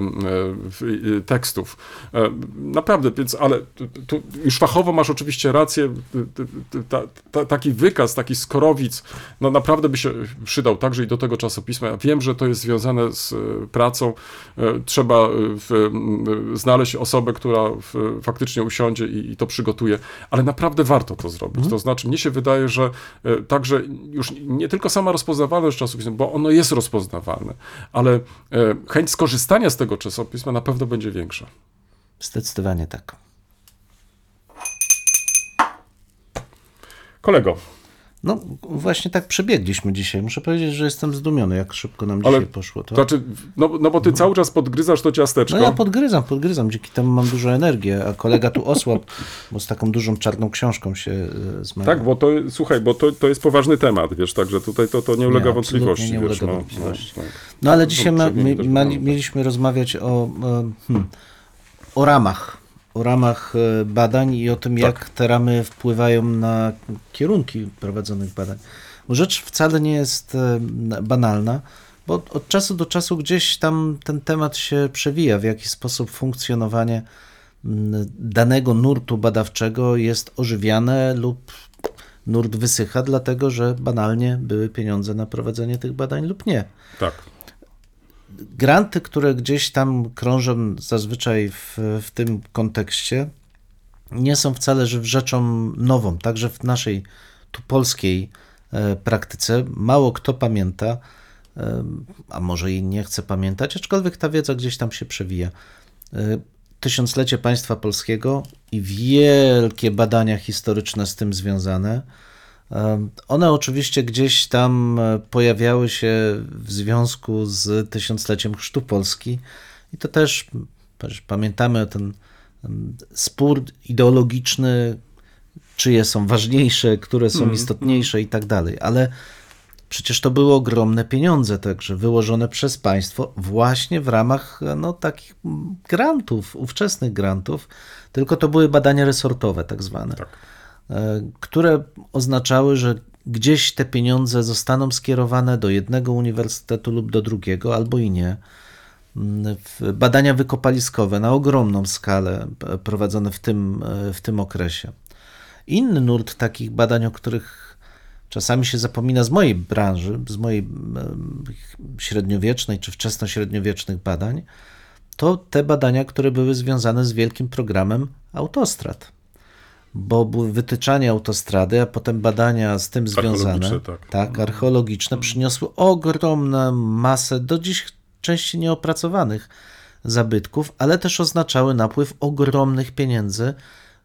w, 0.70 0.82
e, 1.18 1.20
tekstów. 1.20 1.76
E, 2.14 2.30
Naprawdę, 2.56 3.10
więc, 3.10 3.34
ale 3.40 3.60
tu- 4.06 4.22
już 4.44 4.58
fachowo 4.58 4.92
masz 4.92 5.10
oczywiście 5.10 5.52
rację. 5.52 5.94
Ta, 6.88 7.02
ta, 7.30 7.44
taki 7.44 7.72
wykaz, 7.72 8.14
taki 8.14 8.36
skorowic, 8.36 9.02
no 9.40 9.50
naprawdę 9.50 9.88
by 9.88 9.96
się 9.96 10.10
przydał 10.44 10.76
także 10.76 11.04
i 11.04 11.06
do 11.06 11.18
tego 11.18 11.36
czasopisma. 11.36 11.88
Ja 11.88 11.96
wiem, 11.96 12.20
że 12.20 12.34
to 12.34 12.46
jest 12.46 12.60
związane 12.60 13.12
z 13.12 13.32
e, 13.32 13.36
pracą. 13.72 14.14
E, 14.58 14.62
Trzeba 14.84 15.14
e, 15.16 15.30
w, 15.68 15.90
znaleźć 16.54 16.96
osobę, 16.96 17.32
która 17.32 17.62
faktycznie 18.22 18.62
usiądzie 18.62 19.01
i, 19.06 19.30
i 19.30 19.36
to 19.36 19.46
przygotuje, 19.46 19.98
ale 20.30 20.42
naprawdę 20.42 20.84
warto 20.84 21.16
to 21.16 21.28
zrobić. 21.30 21.68
To 21.68 21.78
znaczy, 21.78 22.08
mnie 22.08 22.18
się 22.18 22.30
wydaje, 22.30 22.68
że 22.68 22.90
e, 23.24 23.42
także 23.42 23.82
już 24.10 24.30
nie 24.40 24.68
tylko 24.68 24.90
sama 24.90 25.12
rozpoznawalność 25.12 25.78
czasopisma, 25.78 26.12
bo 26.12 26.32
ono 26.32 26.50
jest 26.50 26.72
rozpoznawalne, 26.72 27.54
ale 27.92 28.14
e, 28.14 28.20
chęć 28.88 29.10
skorzystania 29.10 29.70
z 29.70 29.76
tego 29.76 29.96
czasopisma 29.96 30.52
na 30.52 30.60
pewno 30.60 30.86
będzie 30.86 31.10
większa. 31.10 31.46
Zdecydowanie 32.20 32.86
tak. 32.86 33.16
Kolego, 37.20 37.56
No 38.24 38.40
właśnie 38.62 39.10
tak 39.10 39.28
przebiegliśmy 39.28 39.92
dzisiaj. 39.92 40.22
Muszę 40.22 40.40
powiedzieć, 40.40 40.74
że 40.74 40.84
jestem 40.84 41.14
zdumiony, 41.14 41.56
jak 41.56 41.72
szybko 41.72 42.06
nam 42.06 42.20
Ale 42.24 42.38
dzisiaj 42.38 42.52
poszło. 42.52 42.84
To... 42.84 42.94
znaczy, 42.94 43.22
no, 43.56 43.70
no 43.80 43.90
bo 43.90 44.00
ty 44.00 44.12
cały 44.12 44.34
czas 44.34 44.50
podgryzasz 44.50 45.02
to 45.02 45.12
ciasteczko. 45.12 45.56
No 45.56 45.62
ja 45.62 45.72
podgryzam, 45.72 46.22
podgryzam, 46.22 46.70
dzięki 46.70 46.90
temu 46.90 47.12
mam 47.12 47.28
dużo 47.28 47.52
energii, 47.52 47.92
a 47.92 48.12
kolega 48.14 48.50
tu 48.50 48.68
osłabł, 48.68 49.04
bo 49.52 49.60
z 49.60 49.66
taką 49.66 49.92
dużą 49.92 50.16
czarną 50.16 50.50
książką 50.50 50.94
się 50.94 51.10
e, 51.10 51.64
zmagał. 51.64 51.94
Tak, 51.94 52.04
bo 52.04 52.16
to, 52.16 52.26
słuchaj, 52.50 52.80
bo 52.80 52.94
to, 52.94 53.12
to 53.12 53.28
jest 53.28 53.42
poważny 53.42 53.78
temat, 53.78 54.14
wiesz, 54.14 54.34
także 54.34 54.60
tutaj 54.60 54.88
to, 54.88 55.02
to 55.02 55.16
nie 55.16 55.28
ulega 55.28 55.46
Nie, 55.46 55.52
wątpliwości. 55.52 56.12
nie 56.12 56.20
ulega 56.20 56.46
no, 56.46 56.52
wątpliwości. 56.54 57.12
no, 57.16 57.22
no. 57.22 57.28
No 57.62 57.72
ale 57.72 57.86
dzisiaj 57.86 58.12
ma, 58.12 58.24
Poprzednio 58.24 58.84
mi, 58.84 58.98
mieliśmy 58.98 59.42
rozmawiać 59.42 59.96
o, 59.96 60.28
e, 60.42 60.70
hmm, 60.88 61.08
o 61.94 62.04
ramach, 62.04 62.61
o 62.94 63.02
ramach 63.02 63.54
e, 63.56 63.84
badań 63.84 64.34
i 64.34 64.50
o 64.50 64.56
tym, 64.56 64.74
Tak. 64.76 64.82
jak 64.82 65.10
te 65.10 65.26
ramy 65.26 65.64
wpływają 65.64 66.22
na 66.22 66.72
kierunki 67.12 67.68
prowadzonych 67.80 68.34
badań. 68.34 68.58
Bo 69.08 69.14
rzecz 69.14 69.42
wcale 69.42 69.80
nie 69.80 69.92
jest 69.92 70.34
e, 70.34 70.60
banalna, 71.02 71.60
bo 72.06 72.14
od, 72.14 72.36
od 72.36 72.48
czasu 72.48 72.74
do 72.74 72.86
czasu 72.86 73.16
gdzieś 73.16 73.56
tam 73.58 73.98
ten 74.04 74.20
temat 74.20 74.56
się 74.56 74.88
przewija, 74.92 75.38
w 75.38 75.44
jaki 75.44 75.68
sposób 75.68 76.10
funkcjonowanie 76.10 77.02
danego 78.18 78.74
nurtu 78.74 79.18
badawczego 79.18 79.96
jest 79.96 80.32
ożywiane 80.36 81.14
lub 81.14 81.52
nurt 82.26 82.56
wysycha, 82.56 83.02
dlatego 83.02 83.50
że 83.50 83.74
banalnie 83.80 84.38
były 84.42 84.68
pieniądze 84.68 85.14
na 85.14 85.26
prowadzenie 85.26 85.78
tych 85.78 85.92
badań 85.92 86.26
lub 86.26 86.46
nie 86.46 86.64
Tak. 87.00 87.14
Granty, 88.58 89.00
które 89.00 89.34
gdzieś 89.34 89.70
tam 89.70 90.10
krążą 90.10 90.76
zazwyczaj 90.78 91.50
w, 91.50 91.78
w 92.02 92.10
tym 92.10 92.40
kontekście, 92.52 93.30
nie 94.12 94.36
są 94.36 94.54
wcale 94.54 94.86
rzeczą 94.86 95.42
nową. 95.76 96.18
Także 96.18 96.50
w 96.50 96.64
naszej 96.64 97.02
tu 97.50 97.62
polskiej 97.62 98.30
e, 98.72 98.96
praktyce 98.96 99.64
mało 99.68 100.12
kto 100.12 100.34
pamięta, 100.34 100.98
e, 101.56 101.84
a 102.28 102.40
może 102.40 102.72
i 102.72 102.82
nie 102.82 103.04
chce 103.04 103.22
pamiętać, 103.22 103.76
aczkolwiek 103.76 104.16
ta 104.16 104.28
wiedza 104.28 104.54
gdzieś 104.54 104.76
tam 104.76 104.92
się 104.92 105.06
przewija. 105.06 105.50
E, 106.12 106.38
Tysiąclecie 106.80 107.38
państwa 107.38 107.76
polskiego 107.76 108.42
i 108.72 108.80
wielkie 108.80 109.90
badania 109.90 110.38
historyczne 110.38 111.06
z 111.06 111.16
tym 111.16 111.34
związane. 111.34 112.02
One 113.28 113.52
oczywiście 113.52 114.02
gdzieś 114.02 114.46
tam 114.46 114.98
e, 114.98 115.18
pojawiały 115.30 115.88
się 115.88 116.12
w 116.50 116.72
związku 116.72 117.46
z 117.46 117.90
tysiącleciem 117.90 118.54
Chrztu 118.54 118.82
Polski. 118.82 119.38
I 119.94 119.98
to 119.98 120.08
też 120.08 120.46
pamiętamy 121.26 121.80
o 121.80 121.86
ten 121.86 122.12
spór 123.14 123.64
ideologiczny, 123.88 124.98
czyje 125.76 126.04
są 126.04 126.26
ważniejsze, 126.26 126.98
które 126.98 127.30
są 127.30 127.50
istotniejsze 127.50 128.20
i 128.20 128.26
tak 128.26 128.44
dalej, 128.44 128.78
ale 128.80 129.08
przecież 129.88 130.20
to 130.20 130.30
były 130.30 130.54
ogromne 130.54 131.04
pieniądze 131.04 131.58
także 131.58 131.96
wyłożone 131.96 132.48
przez 132.48 132.78
państwo 132.78 133.32
właśnie 133.36 134.00
w 134.00 134.08
ramach 134.08 134.60
no, 134.76 134.92
takich 134.92 135.34
mm, 135.44 135.76
grantów, 135.88 136.56
ówczesnych 136.56 137.12
grantów, 137.12 137.68
tylko 138.12 138.36
to 138.36 138.48
były 138.48 138.68
badania 138.68 139.04
resortowe 139.04 139.64
tak 139.64 139.82
zwane. 139.82 140.14
Tak. 140.14 140.28
E, 140.92 141.22
które 141.40 141.82
oznaczały, 142.12 142.76
że 142.76 142.94
gdzieś 143.26 143.72
te 143.72 143.84
pieniądze 143.84 144.42
zostaną 144.42 144.90
skierowane 144.90 145.58
do 145.58 145.68
jednego 145.70 146.12
uniwersytetu 146.12 146.90
lub 146.90 147.12
do 147.12 147.22
drugiego, 147.22 147.74
albo 147.74 147.98
i 147.98 148.10
nie. 148.10 148.36
Mm, 149.16 149.56
Badania 149.94 150.34
wykopaliskowe 150.34 151.20
na 151.20 151.32
ogromną 151.32 151.86
skalę 151.86 152.46
p- 152.58 152.78
prowadzone 152.78 153.30
w 153.30 153.38
tym, 153.38 153.82
e, 153.82 154.12
w 154.12 154.20
tym 154.20 154.40
okresie. 154.40 154.92
Inny 155.66 156.00
nurt 156.00 156.34
takich 156.34 156.70
badań, 156.70 157.06
o 157.06 157.10
których 157.10 157.78
czasami 158.28 158.66
się 158.66 158.78
zapomina 158.78 159.24
z 159.24 159.30
mojej 159.30 159.54
branży, 159.54 160.20
z 160.28 160.36
mojej 160.36 160.68
średniowiecznej 161.98 162.78
czy 162.78 162.92
wczesnośredniowiecznych 162.92 163.98
badań, 164.02 164.42
to 165.16 165.36
te 165.36 165.64
badania, 165.64 166.04
które 166.04 166.30
były 166.30 166.54
związane 166.54 167.04
z 167.04 167.12
wielkim 167.12 167.48
programem 167.48 168.06
autostrad 168.32 169.11
bo 169.94 170.24
wytyczanie 170.24 171.10
autostrady, 171.10 171.80
a 171.80 171.86
potem 171.86 172.20
badania 172.20 172.78
z 172.78 172.90
tym 172.90 173.08
związane, 173.08 173.52
Archeologiczne, 173.52 173.96
tak. 174.10 174.38
archeologiczne, 174.38 175.18
przyniosły 175.18 175.68
ogromną 175.76 176.72
masę 176.72 177.40
do 177.40 177.58
dziś 177.58 177.86
części 178.20 178.58
nieopracowanych 178.58 179.48
zabytków, 180.04 180.72
ale 180.78 180.98
też 180.98 181.20
oznaczały 181.20 181.74
napływ 181.74 182.14
ogromnych 182.20 182.92
pieniędzy 182.92 183.54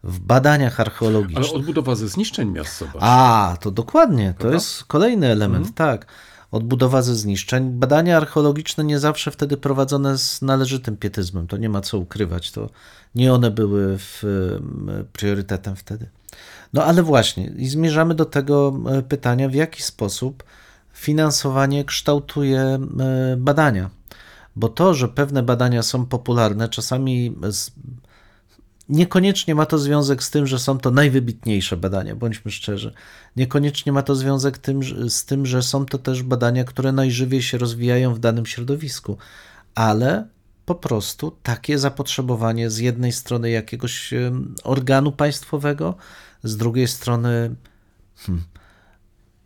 w 0.04 0.20
badaniach 0.20 0.80
archeologicznych. 0.80 1.48
Ale 1.48 1.54
odbudowa 1.54 1.94
ze 1.94 2.08
zniszczeń 2.08 2.50
miast, 2.50 2.78
zobacz. 2.78 2.96
A, 3.00 3.56
to 3.60 3.70
dokładnie, 3.70 4.34
to 4.38 4.52
jest 4.52 4.84
kolejny 4.84 5.26
element, 5.26 5.74
tak. 5.74 6.06
Odbudowa 6.50 7.02
ze 7.02 7.14
zniszczeń. 7.14 7.70
Badania 7.70 8.16
archeologiczne 8.16 8.84
nie 8.84 8.98
zawsze 8.98 9.30
wtedy 9.30 9.56
prowadzone 9.56 10.18
z 10.18 10.42
należytym 10.42 10.96
pietyzmem, 10.96 11.46
to 11.46 11.56
nie 11.56 11.68
ma 11.68 11.80
co 11.80 11.98
ukrywać, 11.98 12.50
to 12.50 12.70
nie 13.14 13.32
one 13.32 13.50
były 13.50 13.98
w, 13.98 14.24
em, 14.24 15.06
priorytetem 15.12 15.76
wtedy. 15.76 16.08
No 16.72 16.84
ale 16.84 17.02
właśnie, 17.02 17.46
i 17.46 17.68
zmierzamy 17.68 18.14
do 18.14 18.24
tego 18.24 18.80
e, 18.90 19.02
pytania, 19.02 19.48
w 19.48 19.54
jaki 19.54 19.82
sposób 19.82 20.44
finansowanie 20.92 21.84
kształtuje 21.84 22.60
e, 22.60 22.78
badania. 23.36 23.90
Bo 24.56 24.68
to, 24.68 24.94
że 24.94 25.08
pewne 25.08 25.42
badania 25.42 25.82
są 25.82 26.06
popularne, 26.06 26.68
czasami 26.68 27.36
z, 27.50 27.70
Niekoniecznie 28.88 29.54
ma 29.54 29.66
to 29.66 29.78
związek 29.78 30.22
z 30.22 30.30
tym, 30.30 30.46
że 30.46 30.58
są 30.58 30.78
to 30.78 30.90
najwybitniejsze 30.90 31.76
badania, 31.76 32.16
bądźmy 32.16 32.50
szczerzy. 32.50 32.92
Niekoniecznie 33.36 33.92
ma 33.92 34.02
to 34.02 34.14
związek 34.14 34.58
tym, 34.58 34.80
z 35.10 35.24
tym, 35.24 35.46
że 35.46 35.62
są 35.62 35.86
to 35.86 35.98
też 35.98 36.22
badania, 36.22 36.64
które 36.64 36.92
najżywiej 36.92 37.42
się 37.42 37.58
rozwijają 37.58 38.14
w 38.14 38.18
danym 38.18 38.46
środowisku, 38.46 39.18
ale 39.74 40.28
po 40.66 40.74
prostu 40.74 41.36
takie 41.42 41.78
zapotrzebowanie 41.78 42.70
z 42.70 42.78
jednej 42.78 43.12
strony 43.12 43.50
jakiegoś 43.50 44.14
organu 44.64 45.12
państwowego, 45.12 45.94
z 46.42 46.56
drugiej 46.56 46.88
strony 46.88 47.54
hmm, 48.16 48.44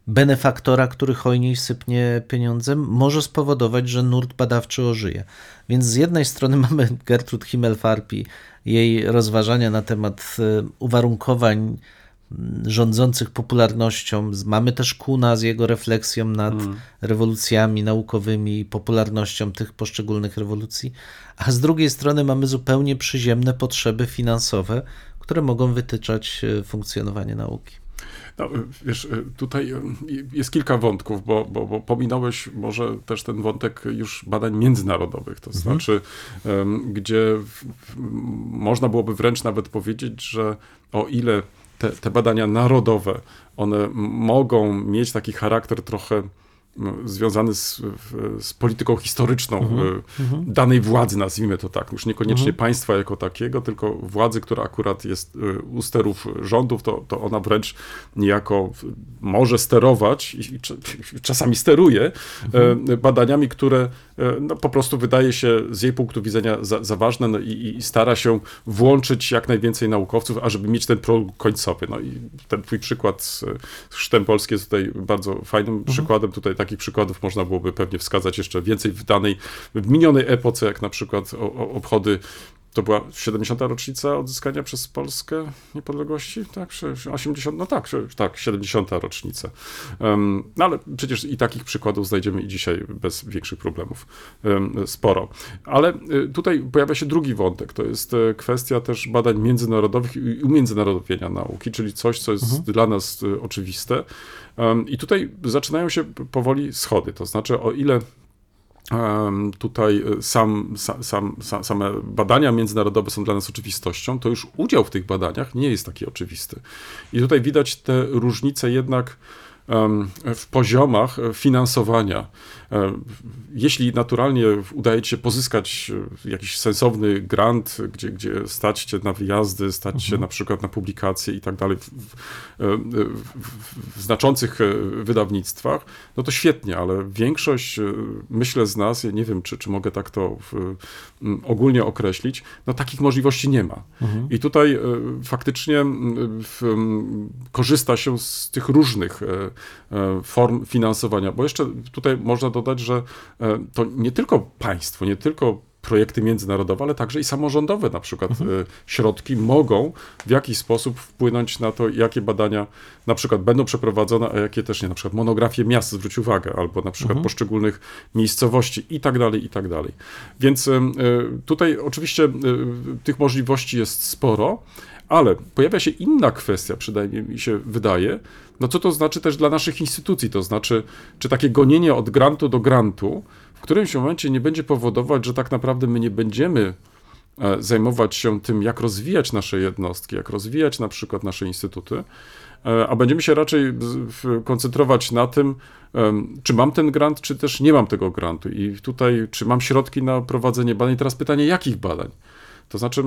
benefaktora, 0.07 0.89
który 0.89 1.15
hojniej 1.15 1.57
sypnie 1.57 2.23
pieniądzem, 2.29 2.79
może 2.79 3.23
spowodować, 3.23 3.89
że 3.89 4.03
nurt 4.03 4.35
badawczy 4.35 4.83
ożyje. 4.83 5.25
Więc 5.69 5.85
z 5.85 5.95
jednej 5.95 6.25
strony 6.25 6.57
mamy 6.71 6.89
Gertrud 7.07 7.45
Himmelfarb 7.45 8.13
i 8.13 8.27
jej 8.65 9.07
rozważania 9.07 9.71
na 9.71 9.83
temat 9.83 10.37
e, 10.39 10.69
uwarunkowań 10.79 11.79
rządzących 12.67 13.31
popularnością. 13.31 14.33
Mamy 14.47 14.73
też 14.73 14.95
Kuna 14.95 15.37
z 15.37 15.43
jego 15.43 15.67
refleksją 15.67 16.25
nad 16.25 16.55
rewolucjami 17.01 17.83
naukowymi 17.83 18.61
i 18.61 18.65
popularnością 18.65 19.53
tych 19.53 19.73
poszczególnych 19.73 20.37
rewolucji, 20.37 20.93
a 21.37 21.51
z 21.51 21.61
drugiej 21.61 21.91
strony 21.91 22.25
mamy 22.25 22.47
zupełnie 22.47 22.97
przyziemne 22.97 23.55
potrzeby 23.55 24.07
finansowe, 24.07 24.83
które 25.19 25.43
mogą 25.43 25.73
wytyczać 25.73 26.41
e, 26.45 26.63
funkcjonowanie 26.63 27.35
nauki. 27.35 27.82
No, 28.39 28.49
wiesz, 28.85 29.09
tutaj 29.37 29.73
jest 30.33 30.51
kilka 30.51 30.79
wątków, 30.79 31.25
bo, 31.25 31.45
bo, 31.45 31.67
bo 31.67 31.81
pominąłeś 31.81 32.49
może 32.55 32.97
też 33.07 33.23
ten 33.23 33.43
wątek 33.43 33.83
już 33.93 34.25
badań 34.27 34.57
międzynarodowych, 34.57 35.41
to 35.41 35.51
Mhm. 35.51 35.63
znaczy, 35.63 36.01
gdzie 36.85 37.37
w, 37.37 37.65
można 38.51 38.89
byłoby 38.89 39.15
wręcz 39.15 39.45
nawet 39.45 39.69
powiedzieć, 39.69 40.23
że 40.23 40.57
o 40.93 41.07
ile 41.07 41.43
te, 41.79 41.91
te 41.91 42.11
badania 42.11 42.47
narodowe, 42.47 43.21
one 43.57 43.89
mogą 43.95 44.73
mieć 44.85 45.13
taki 45.13 45.33
charakter 45.33 45.83
trochę 45.83 46.23
związany 47.05 47.55
z, 47.55 47.83
z 48.41 48.55
polityką 48.55 48.97
historyczną 48.97 49.59
Mhm. 49.59 50.03
e, 50.20 50.45
danej 50.47 50.81
władzy, 50.81 51.18
nazwijmy 51.18 51.59
to 51.59 51.68
tak, 51.68 51.93
już 51.93 52.07
niekoniecznie 52.07 52.53
państwa 52.53 52.97
jako 52.97 53.16
takiego, 53.16 53.61
tylko 53.61 53.95
władzy, 53.95 54.41
która 54.41 54.62
akurat 54.62 55.05
jest 55.05 55.37
e, 55.37 55.59
u 55.59 55.83
sterów 55.83 56.27
rządów, 56.43 56.83
to, 56.83 57.05
to 57.09 57.20
ona 57.20 57.41
wręcz 57.41 57.75
niejako 58.16 58.70
może 59.20 59.59
sterować 59.59 60.35
i, 60.35 60.55
i 60.55 60.59
cza- 60.59 60.77
czasami 61.23 61.57
steruje 61.57 62.12
e, 62.89 62.97
badaniami, 62.97 63.49
które 63.49 63.89
no, 64.41 64.57
po 64.57 64.68
prostu 64.70 64.99
wydaje 64.99 65.33
się 65.33 65.61
z 65.70 65.83
jej 65.83 65.93
punktu 65.93 66.23
widzenia 66.23 66.59
za, 66.61 66.85
za 66.85 66.97
ważne 66.97 67.29
no, 67.29 67.39
i, 67.39 67.75
i 67.79 67.83
stara 67.83 68.16
się 68.16 68.41
włączyć 68.66 69.31
jak 69.31 69.49
najwięcej 69.49 69.89
naukowców, 69.89 70.39
ażeby 70.43 70.68
mieć 70.68 70.87
ten 70.87 70.99
produkt 70.99 71.37
końcowy. 71.37 71.87
No 71.91 72.01
i 72.01 72.12
ten 72.49 72.62
twój 72.62 72.79
przykład 72.79 73.23
z 73.23 73.45
z 73.91 73.95
Chrztem 73.95 74.25
Polski 74.25 74.55
jest 74.55 74.64
tutaj 74.64 74.91
bardzo 74.95 75.35
fajnym 75.45 75.85
przykładem. 75.85 76.33
Tutaj 76.33 76.55
takich 76.65 76.79
przykładów 76.79 77.23
można 77.23 77.45
byłoby 77.45 77.73
pewnie 77.73 77.99
wskazać 77.99 78.39
jeszcze 78.39 78.63
więcej 78.63 78.93
w 78.93 79.05
danej, 79.05 79.37
w 79.75 79.89
minionej 79.89 80.25
epoce, 80.27 80.67
jak 80.67 80.83
na 80.83 80.89
przykład 80.89 81.31
obchody 81.75 82.19
to 82.73 82.83
była 82.83 83.01
70. 83.12 83.61
rocznica 83.61 84.16
odzyskania 84.16 84.62
przez 84.62 84.89
Polskę 84.89 85.53
niepodległości? 85.75 86.45
Tak, 86.47 86.70
80, 87.12 87.59
no 87.59 87.66
tak, 87.66 87.89
tak, 88.16 88.37
70. 88.37 88.91
rocznica. 88.91 89.51
No 90.57 90.64
ale 90.64 90.79
przecież 90.97 91.25
i 91.25 91.37
takich 91.37 91.64
przykładów 91.64 92.09
znajdziemy 92.09 92.43
i 92.43 92.49
dzisiaj 92.49 92.85
bez 92.89 93.25
większych 93.25 93.59
problemów 93.59 94.07
sporo. 94.87 95.29
Ale 95.64 95.95
y, 95.95 96.29
tutaj 96.29 96.64
pojawia 96.73 96.95
się 96.95 97.07
drugi 97.07 97.35
wątek, 97.35 97.73
to 97.73 97.83
jest 97.83 98.14
y, 98.14 98.35
kwestia 98.37 98.81
też 98.81 99.09
badań 99.09 99.39
międzynarodowych 99.39 100.16
i 100.16 100.43
umiędzynarodowienia 100.43 101.29
nauki, 101.29 101.70
czyli 101.70 101.93
coś, 101.93 102.18
co 102.18 102.33
jest 102.33 102.62
dla 102.70 102.87
nas 102.87 103.23
y, 103.23 103.41
oczywiste. 103.41 104.05
I 104.87 104.99
tutaj 104.99 105.31
zaczynają 105.45 105.89
się 105.89 106.05
powoli 106.31 106.73
schody, 106.73 107.12
to 107.12 107.27
znaczy 107.27 107.61
o 107.61 107.73
ile 107.73 108.01
tutaj 109.59 110.03
y, 110.18 110.22
sam, 110.22 110.74
sam, 110.76 111.05
sam, 111.05 111.36
sam, 111.40 111.64
same 111.64 111.90
badania 112.03 112.53
międzynarodowe 112.53 113.11
są 113.11 113.24
dla 113.24 113.34
nas 113.34 113.51
oczywistością, 113.51 114.18
to 114.18 114.28
już 114.28 114.47
udział 114.57 114.84
w 114.84 114.90
tych 114.90 115.07
badaniach 115.07 115.55
nie 115.55 115.70
jest 115.70 115.86
taki 115.86 116.07
oczywisty. 116.07 116.61
I 117.12 117.20
tutaj 117.20 117.40
widać 117.40 117.76
te 117.76 118.07
różnice 118.07 118.70
jednak 118.70 119.16
w 120.35 120.47
poziomach 120.51 121.17
finansowania. 121.35 122.27
Em, 122.71 123.05
Jeśli 123.55 123.93
naturalnie 123.93 124.47
udaje 124.75 125.03
ci 125.03 125.11
się 125.11 125.17
pozyskać 125.17 125.93
e, 126.25 126.31
jakiś 126.31 126.59
sensowny 126.59 127.21
grant, 127.21 127.79
gdzie, 127.93 128.11
gdzie 128.11 128.49
stać 128.49 128.85
cię 128.85 128.99
na 129.05 129.13
wyjazdy, 129.13 129.73
stać 129.73 130.03
się 130.03 130.19
na 130.19 130.29
przykład 130.29 130.63
na 130.63 130.69
publikacje 130.69 131.35
i 131.35 131.41
tak 131.41 131.57
dalej 131.57 131.77
w, 131.79 132.17
znaczących 134.03 134.61
e, 134.61 134.75
wydawnictwach, 135.05 135.85
no 136.17 136.23
to 136.23 136.31
świetnie, 136.31 136.77
ale 136.77 137.11
większość, 137.11 137.79
e, 137.79 137.83
myślę 138.31 138.67
z 138.67 138.77
nas, 138.77 139.05
ja 139.05 139.11
nie 139.11 139.25
wiem, 139.25 139.43
czy, 139.43 139.59
czy 139.59 139.71
mogę 139.71 139.91
tak 139.91 140.11
to 140.11 140.37
w, 140.53 140.77
ogólnie 141.45 141.85
określić, 141.85 142.43
no 142.67 142.75
takich 142.75 143.01
możliwości 143.01 143.49
nie 143.49 143.65
ma. 143.65 143.83
I 144.31 144.39
tutaj 144.39 144.75
e, 144.75 144.81
faktycznie 145.25 145.85
w, 146.43 146.77
korzysta 147.53 147.97
się 147.97 148.19
z 148.19 148.51
tych 148.51 148.69
różnych 148.69 149.23
e, 149.23 149.27
e, 149.27 149.51
form 150.25 150.67
finansowania, 150.67 151.33
bo 151.33 151.43
jeszcze 151.43 151.67
tutaj 151.93 152.17
można 152.17 152.51
dodać, 152.51 152.81
że 152.81 153.03
e, 153.41 153.59
to 153.75 153.85
nie 153.97 154.13
tylko 154.13 154.39
państwo, 154.59 155.05
nie 155.05 155.17
tylko 155.17 155.73
projekty 155.83 156.23
międzynarodowe, 156.23 156.85
ale 156.85 156.95
także 156.95 157.21
i 157.21 157.25
samorządowe 157.25 157.91
na 157.91 158.01
przykład 158.01 158.31
e, 158.31 158.35
środki 158.87 159.37
mogą 159.37 159.93
w 160.27 160.31
jakiś 160.31 160.59
sposób 160.59 160.99
wpłynąć 160.99 161.59
na 161.59 161.73
to, 161.73 161.89
jakie 161.89 162.21
badania 162.21 162.67
na 163.07 163.15
przykład 163.15 163.43
będą 163.43 163.65
przeprowadzone, 163.65 164.31
a 164.35 164.39
jakie 164.39 164.63
też 164.63 164.83
nie, 164.83 164.89
na 164.89 164.95
przykład 164.95 165.15
monografie 165.15 165.65
miast, 165.65 165.93
zwróć 165.93 166.19
uwagę, 166.19 166.55
albo 166.57 166.81
na 166.81 166.91
przykład 166.91 167.19
poszczególnych 167.23 167.81
miejscowości 168.15 168.87
i 168.91 169.01
tak 169.01 169.19
dalej, 169.19 169.45
i 169.45 169.49
tak 169.49 169.69
dalej. 169.69 169.93
Więc 170.41 170.69
e, 170.69 170.81
tutaj 171.47 171.79
oczywiście 171.79 172.25
e, 172.25 172.31
tych 173.05 173.19
możliwości 173.19 173.79
jest 173.79 174.05
sporo, 174.05 174.63
ale 175.09 175.35
pojawia 175.55 175.81
się 175.81 175.91
inna 175.91 176.31
kwestia, 176.31 176.77
przynajmniej 176.77 177.23
mi 177.23 177.39
się 177.39 177.59
wydaje, 177.59 178.19
no 178.63 178.69
co 178.69 178.79
to 178.79 178.93
znaczy 178.93 179.21
też 179.21 179.37
dla 179.37 179.49
naszych 179.49 179.81
instytucji, 179.81 180.31
to 180.31 180.43
znaczy, 180.43 180.83
czy 181.19 181.29
takie 181.29 181.51
gonienie 181.51 181.95
od 181.95 182.11
grantu 182.11 182.49
do 182.49 182.61
grantu 182.61 183.23
w 183.55 183.61
którymś 183.61 183.95
momencie 183.95 184.31
nie 184.31 184.41
będzie 184.41 184.65
powodować, 184.65 185.27
że 185.27 185.35
tak 185.35 185.51
naprawdę 185.51 185.87
my 185.87 186.01
nie 186.01 186.11
będziemy 186.11 186.75
e, 187.39 187.63
zajmować 187.63 188.15
się 188.15 188.41
tym, 188.41 188.63
jak 188.63 188.81
rozwijać 188.81 189.33
nasze 189.33 189.59
jednostki, 189.59 190.17
jak 190.17 190.29
rozwijać 190.29 190.79
na 190.79 190.89
przykład 190.89 191.25
nasze 191.25 191.47
instytuty, 191.47 192.05
e, 192.67 192.89
a 192.89 192.97
będziemy 192.97 193.23
się 193.23 193.35
raczej 193.35 193.73
koncentrować 194.45 195.13
na 195.13 195.27
tym, 195.27 195.55
czy 196.43 196.55
mam 196.55 196.73
ten 196.73 196.91
grant, 196.91 197.21
czy 197.21 197.37
też 197.37 197.61
nie 197.61 197.73
mam 197.73 197.87
tego 197.87 198.11
grantu. 198.11 198.49
I 198.49 198.77
tutaj, 198.83 199.29
czy 199.31 199.47
mam 199.47 199.61
środki 199.61 200.03
na 200.03 200.21
prowadzenie 200.21 200.75
badań. 200.75 200.97
Teraz 200.97 201.15
pytanie, 201.15 201.47
jakich 201.47 201.77
badań? 201.77 202.11
To 202.69 202.79
znaczy, 202.79 203.03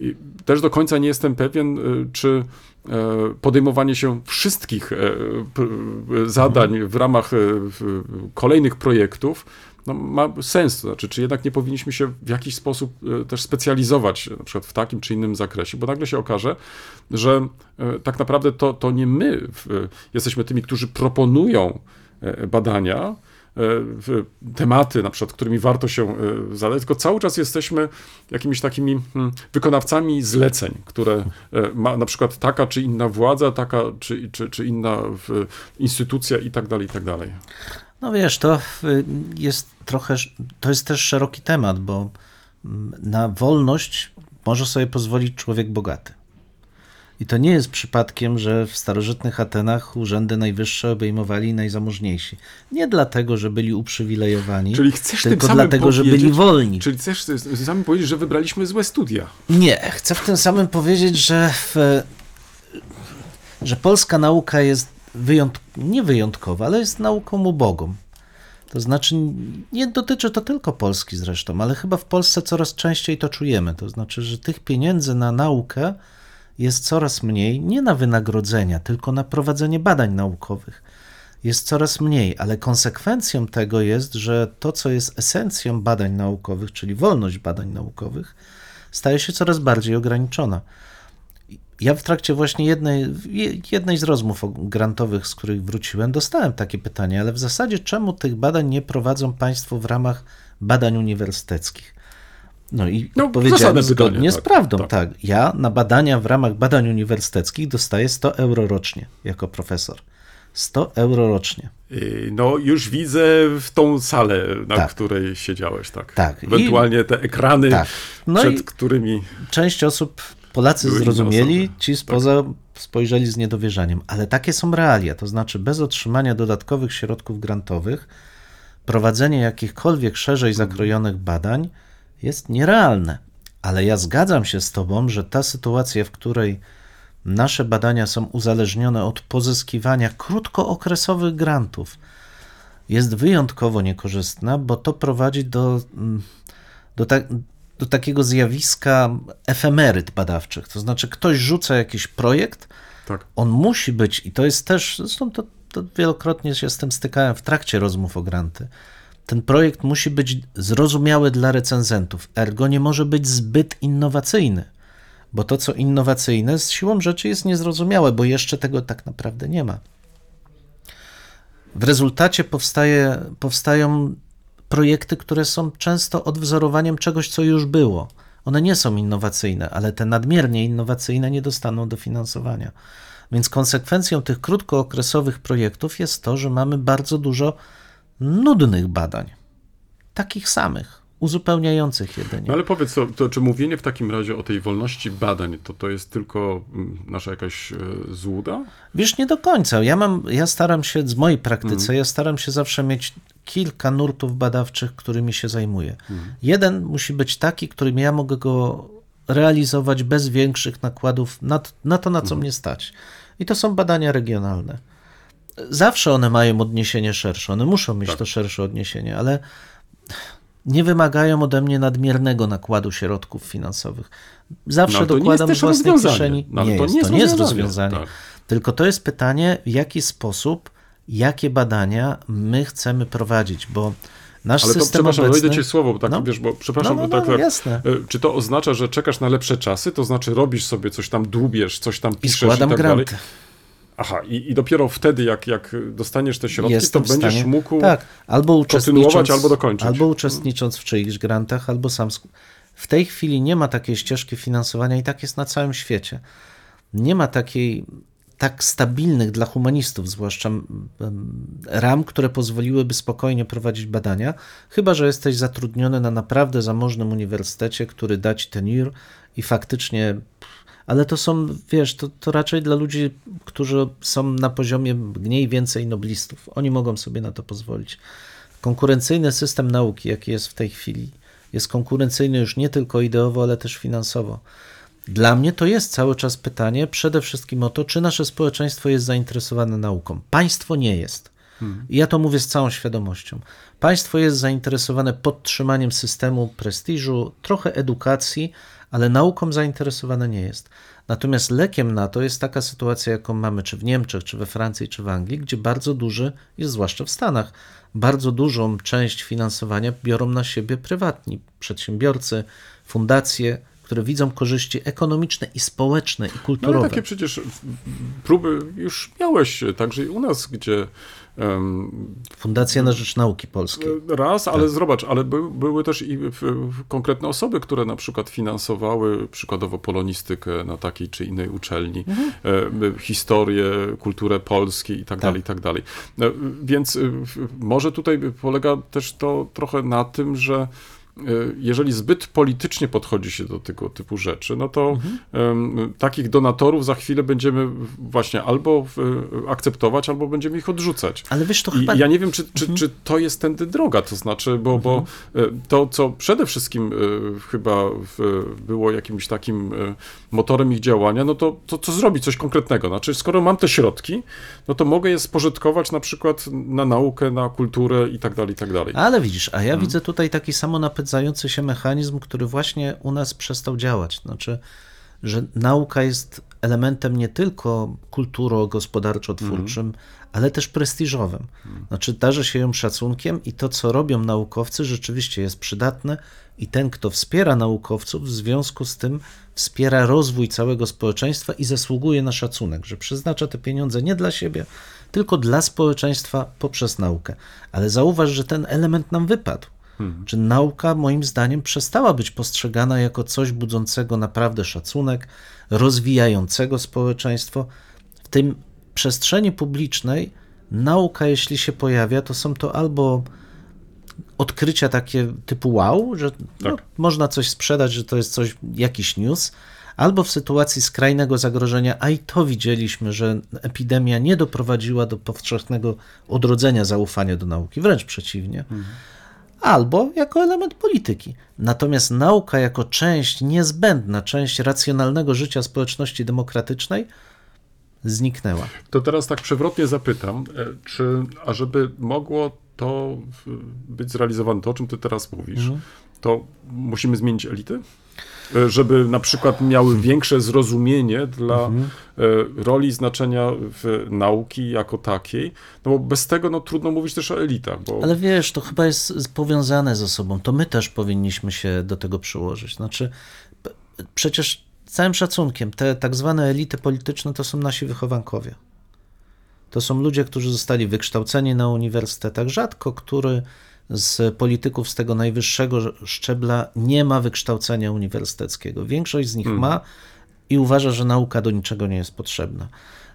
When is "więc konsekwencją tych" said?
183.32-184.40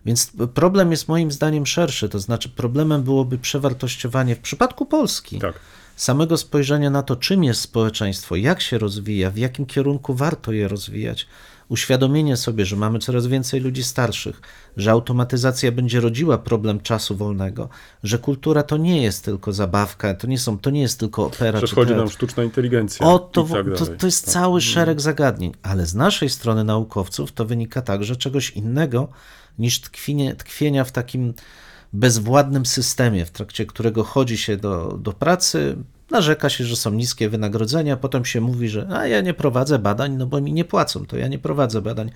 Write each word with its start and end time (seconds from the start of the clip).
Więc 0.05 0.31
problem 0.53 0.91
jest 0.91 1.07
moim 1.07 1.31
zdaniem 1.31 1.65
szerszy, 1.65 2.09
to 2.09 2.19
znaczy 2.19 2.49
problemem 2.49 3.03
byłoby 3.03 3.37
przewartościowanie 3.37 4.35
w 4.35 4.39
przypadku 4.39 4.85
Polski 4.85 5.39
tak. 5.39 5.59
samego 5.95 6.37
spojrzenia 6.37 6.89
na 6.89 7.03
to, 7.03 7.15
czym 7.15 7.43
jest 7.43 7.61
społeczeństwo, 7.61 8.35
jak 8.35 8.61
się 8.61 8.77
rozwija, 8.77 9.31
w 9.31 9.37
jakim 9.37 9.65
kierunku 9.65 10.13
warto 10.13 10.51
je 10.51 10.67
rozwijać, 10.67 11.27
uświadomienie 11.69 12.37
sobie, 12.37 12.65
że 12.65 12.75
mamy 12.75 12.99
coraz 12.99 13.27
więcej 13.27 13.61
ludzi 13.61 13.83
starszych, 13.83 14.41
że 14.77 14.91
automatyzacja 14.91 15.71
będzie 15.71 15.99
rodziła 15.99 16.37
problem 16.37 16.79
czasu 16.79 17.15
wolnego, 17.15 17.69
że 18.03 18.17
kultura 18.17 18.63
to 18.63 18.77
nie 18.77 19.01
jest 19.01 19.25
tylko 19.25 19.53
zabawka, 19.53 20.13
to 20.13 20.27
nie, 20.27 20.39
są, 20.39 20.59
to 20.59 20.69
nie 20.69 20.81
jest 20.81 20.99
tylko 20.99 21.25
opera 21.25 21.59
teatr. 21.61 21.95
nam 21.97 22.09
sztuczna 22.09 22.43
inteligencja 22.43 23.05
O, 23.07 23.19
to, 23.19 23.43
tak 23.43 23.65
to, 23.77 23.85
to 23.85 24.05
jest 24.05 24.25
Tak. 24.25 24.33
cały 24.33 24.61
szereg 24.61 25.01
zagadnień, 25.01 25.51
ale 25.61 25.85
z 25.85 25.95
naszej 25.95 26.29
strony 26.29 26.63
naukowców 26.63 27.31
to 27.31 27.45
wynika 27.45 27.81
także 27.81 28.15
czegoś 28.15 28.49
innego 28.49 29.07
niż 29.59 29.81
tkwienie, 29.81 30.35
tkwienia 30.35 30.83
w 30.83 30.91
takim 30.91 31.33
bezwładnym 31.93 32.65
systemie, 32.65 33.25
w 33.25 33.31
trakcie 33.31 33.65
którego 33.65 34.03
chodzi 34.03 34.37
się 34.37 34.57
do, 34.57 34.97
do 35.01 35.13
pracy, 35.13 35.75
narzeka 36.11 36.49
się, 36.49 36.63
że 36.63 36.75
są 36.75 36.91
niskie 36.91 37.29
wynagrodzenia, 37.29 37.97
potem 37.97 38.25
się 38.25 38.41
mówi, 38.41 38.69
że 38.69 38.87
a 38.91 39.07
ja 39.07 39.21
nie 39.21 39.33
prowadzę 39.33 39.79
badań, 39.79 40.15
no 40.15 40.25
bo 40.25 40.41
mi 40.41 40.53
nie 40.53 40.65
płacą, 40.65 41.05
to 41.05 41.17
ja 41.17 41.27
nie 41.27 41.39
prowadzę 41.39 41.81
badań. 41.81 42.11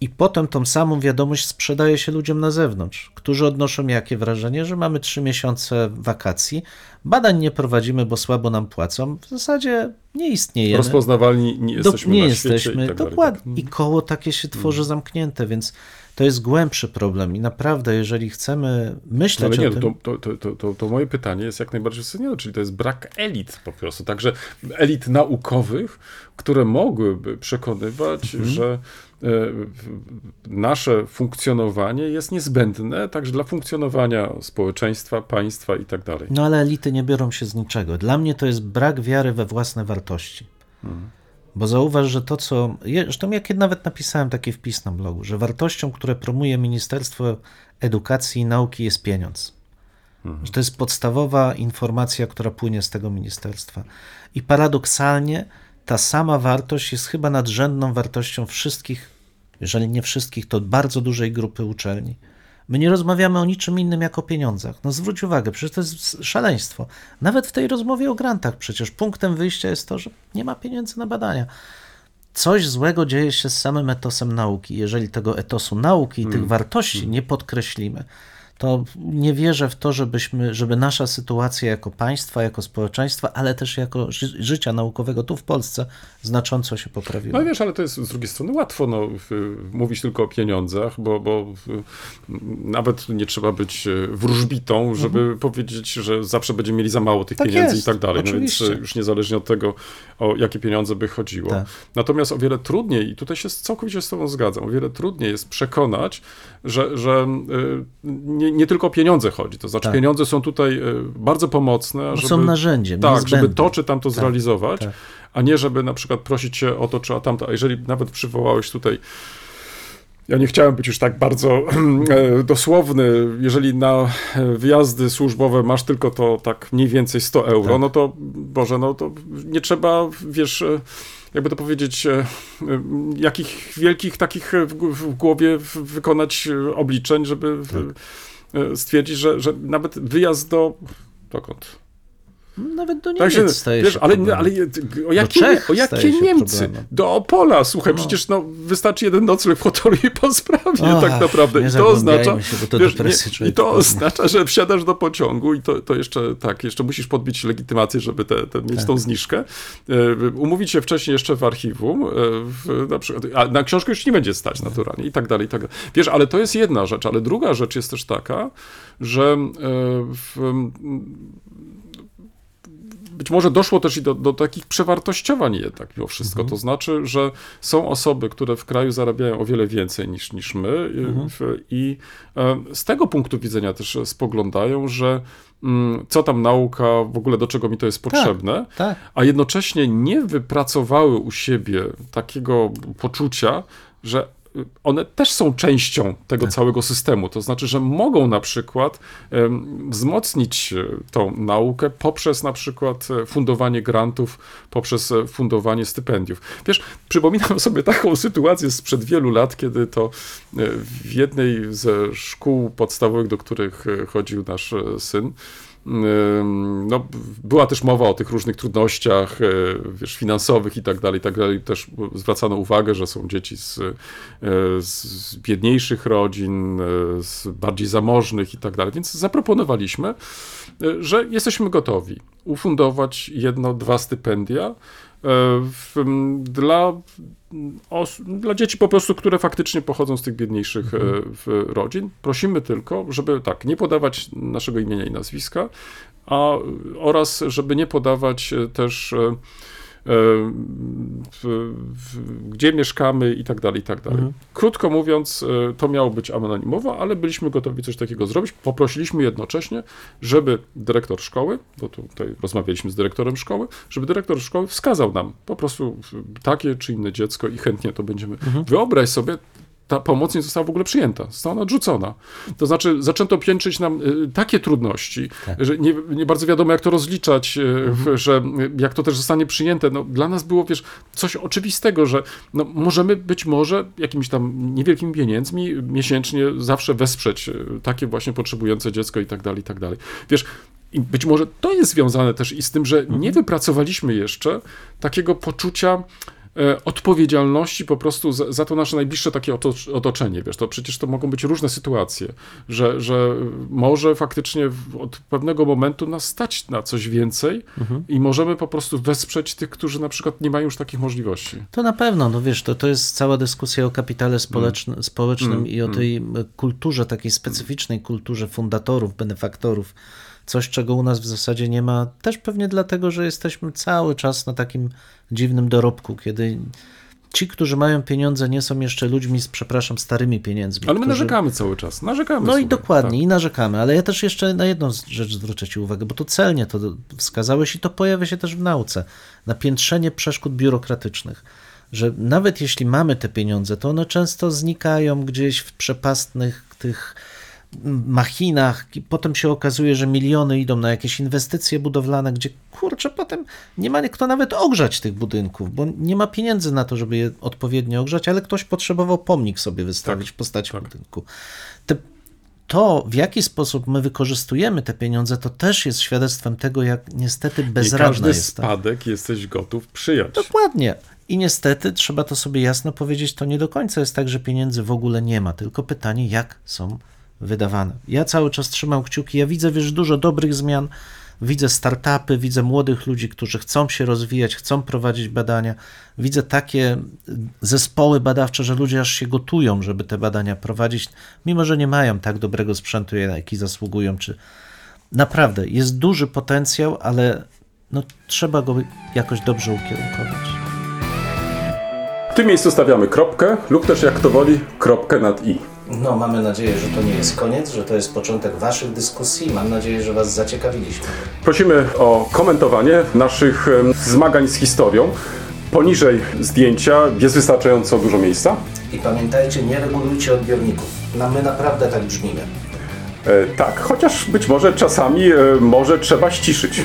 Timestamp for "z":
37.46-37.54, 52.82-52.90, 73.50-73.60, 87.96-88.08, 104.02-104.08, 182.72-182.84, 223.56-223.78, 224.80-225.36, 227.22-227.48, 240.16-240.22, 262.90-262.94, 292.62-292.70, 329.40-329.48, 414.48-414.54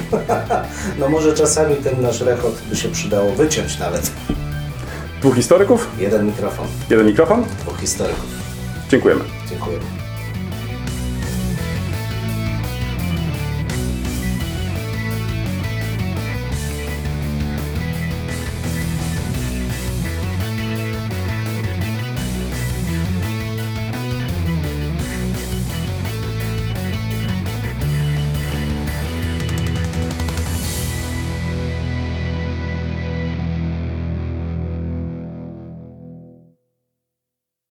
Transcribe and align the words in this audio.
No 1.00 1.10
może 1.10 1.34
czasami 1.34 1.76
ten 1.76 2.02
nasz 2.02 2.22
rechot 2.22 2.54
by 2.70 2.76
się 2.76 2.90
przydało 2.90 3.32
wyciąć 3.32 3.80
nawet. 3.80 4.12
Dwóch 5.22 5.36
historyków, 5.36 5.88
Jeden 6.00 6.26
mikrofon, 6.26 6.68
jeden 6.90 7.08
mikrofon. 7.08 7.44
dwóch 7.62 7.80
historyków. 7.80 8.41
Dziękujemy. 8.92 9.24
Dziękuję. 9.50 10.01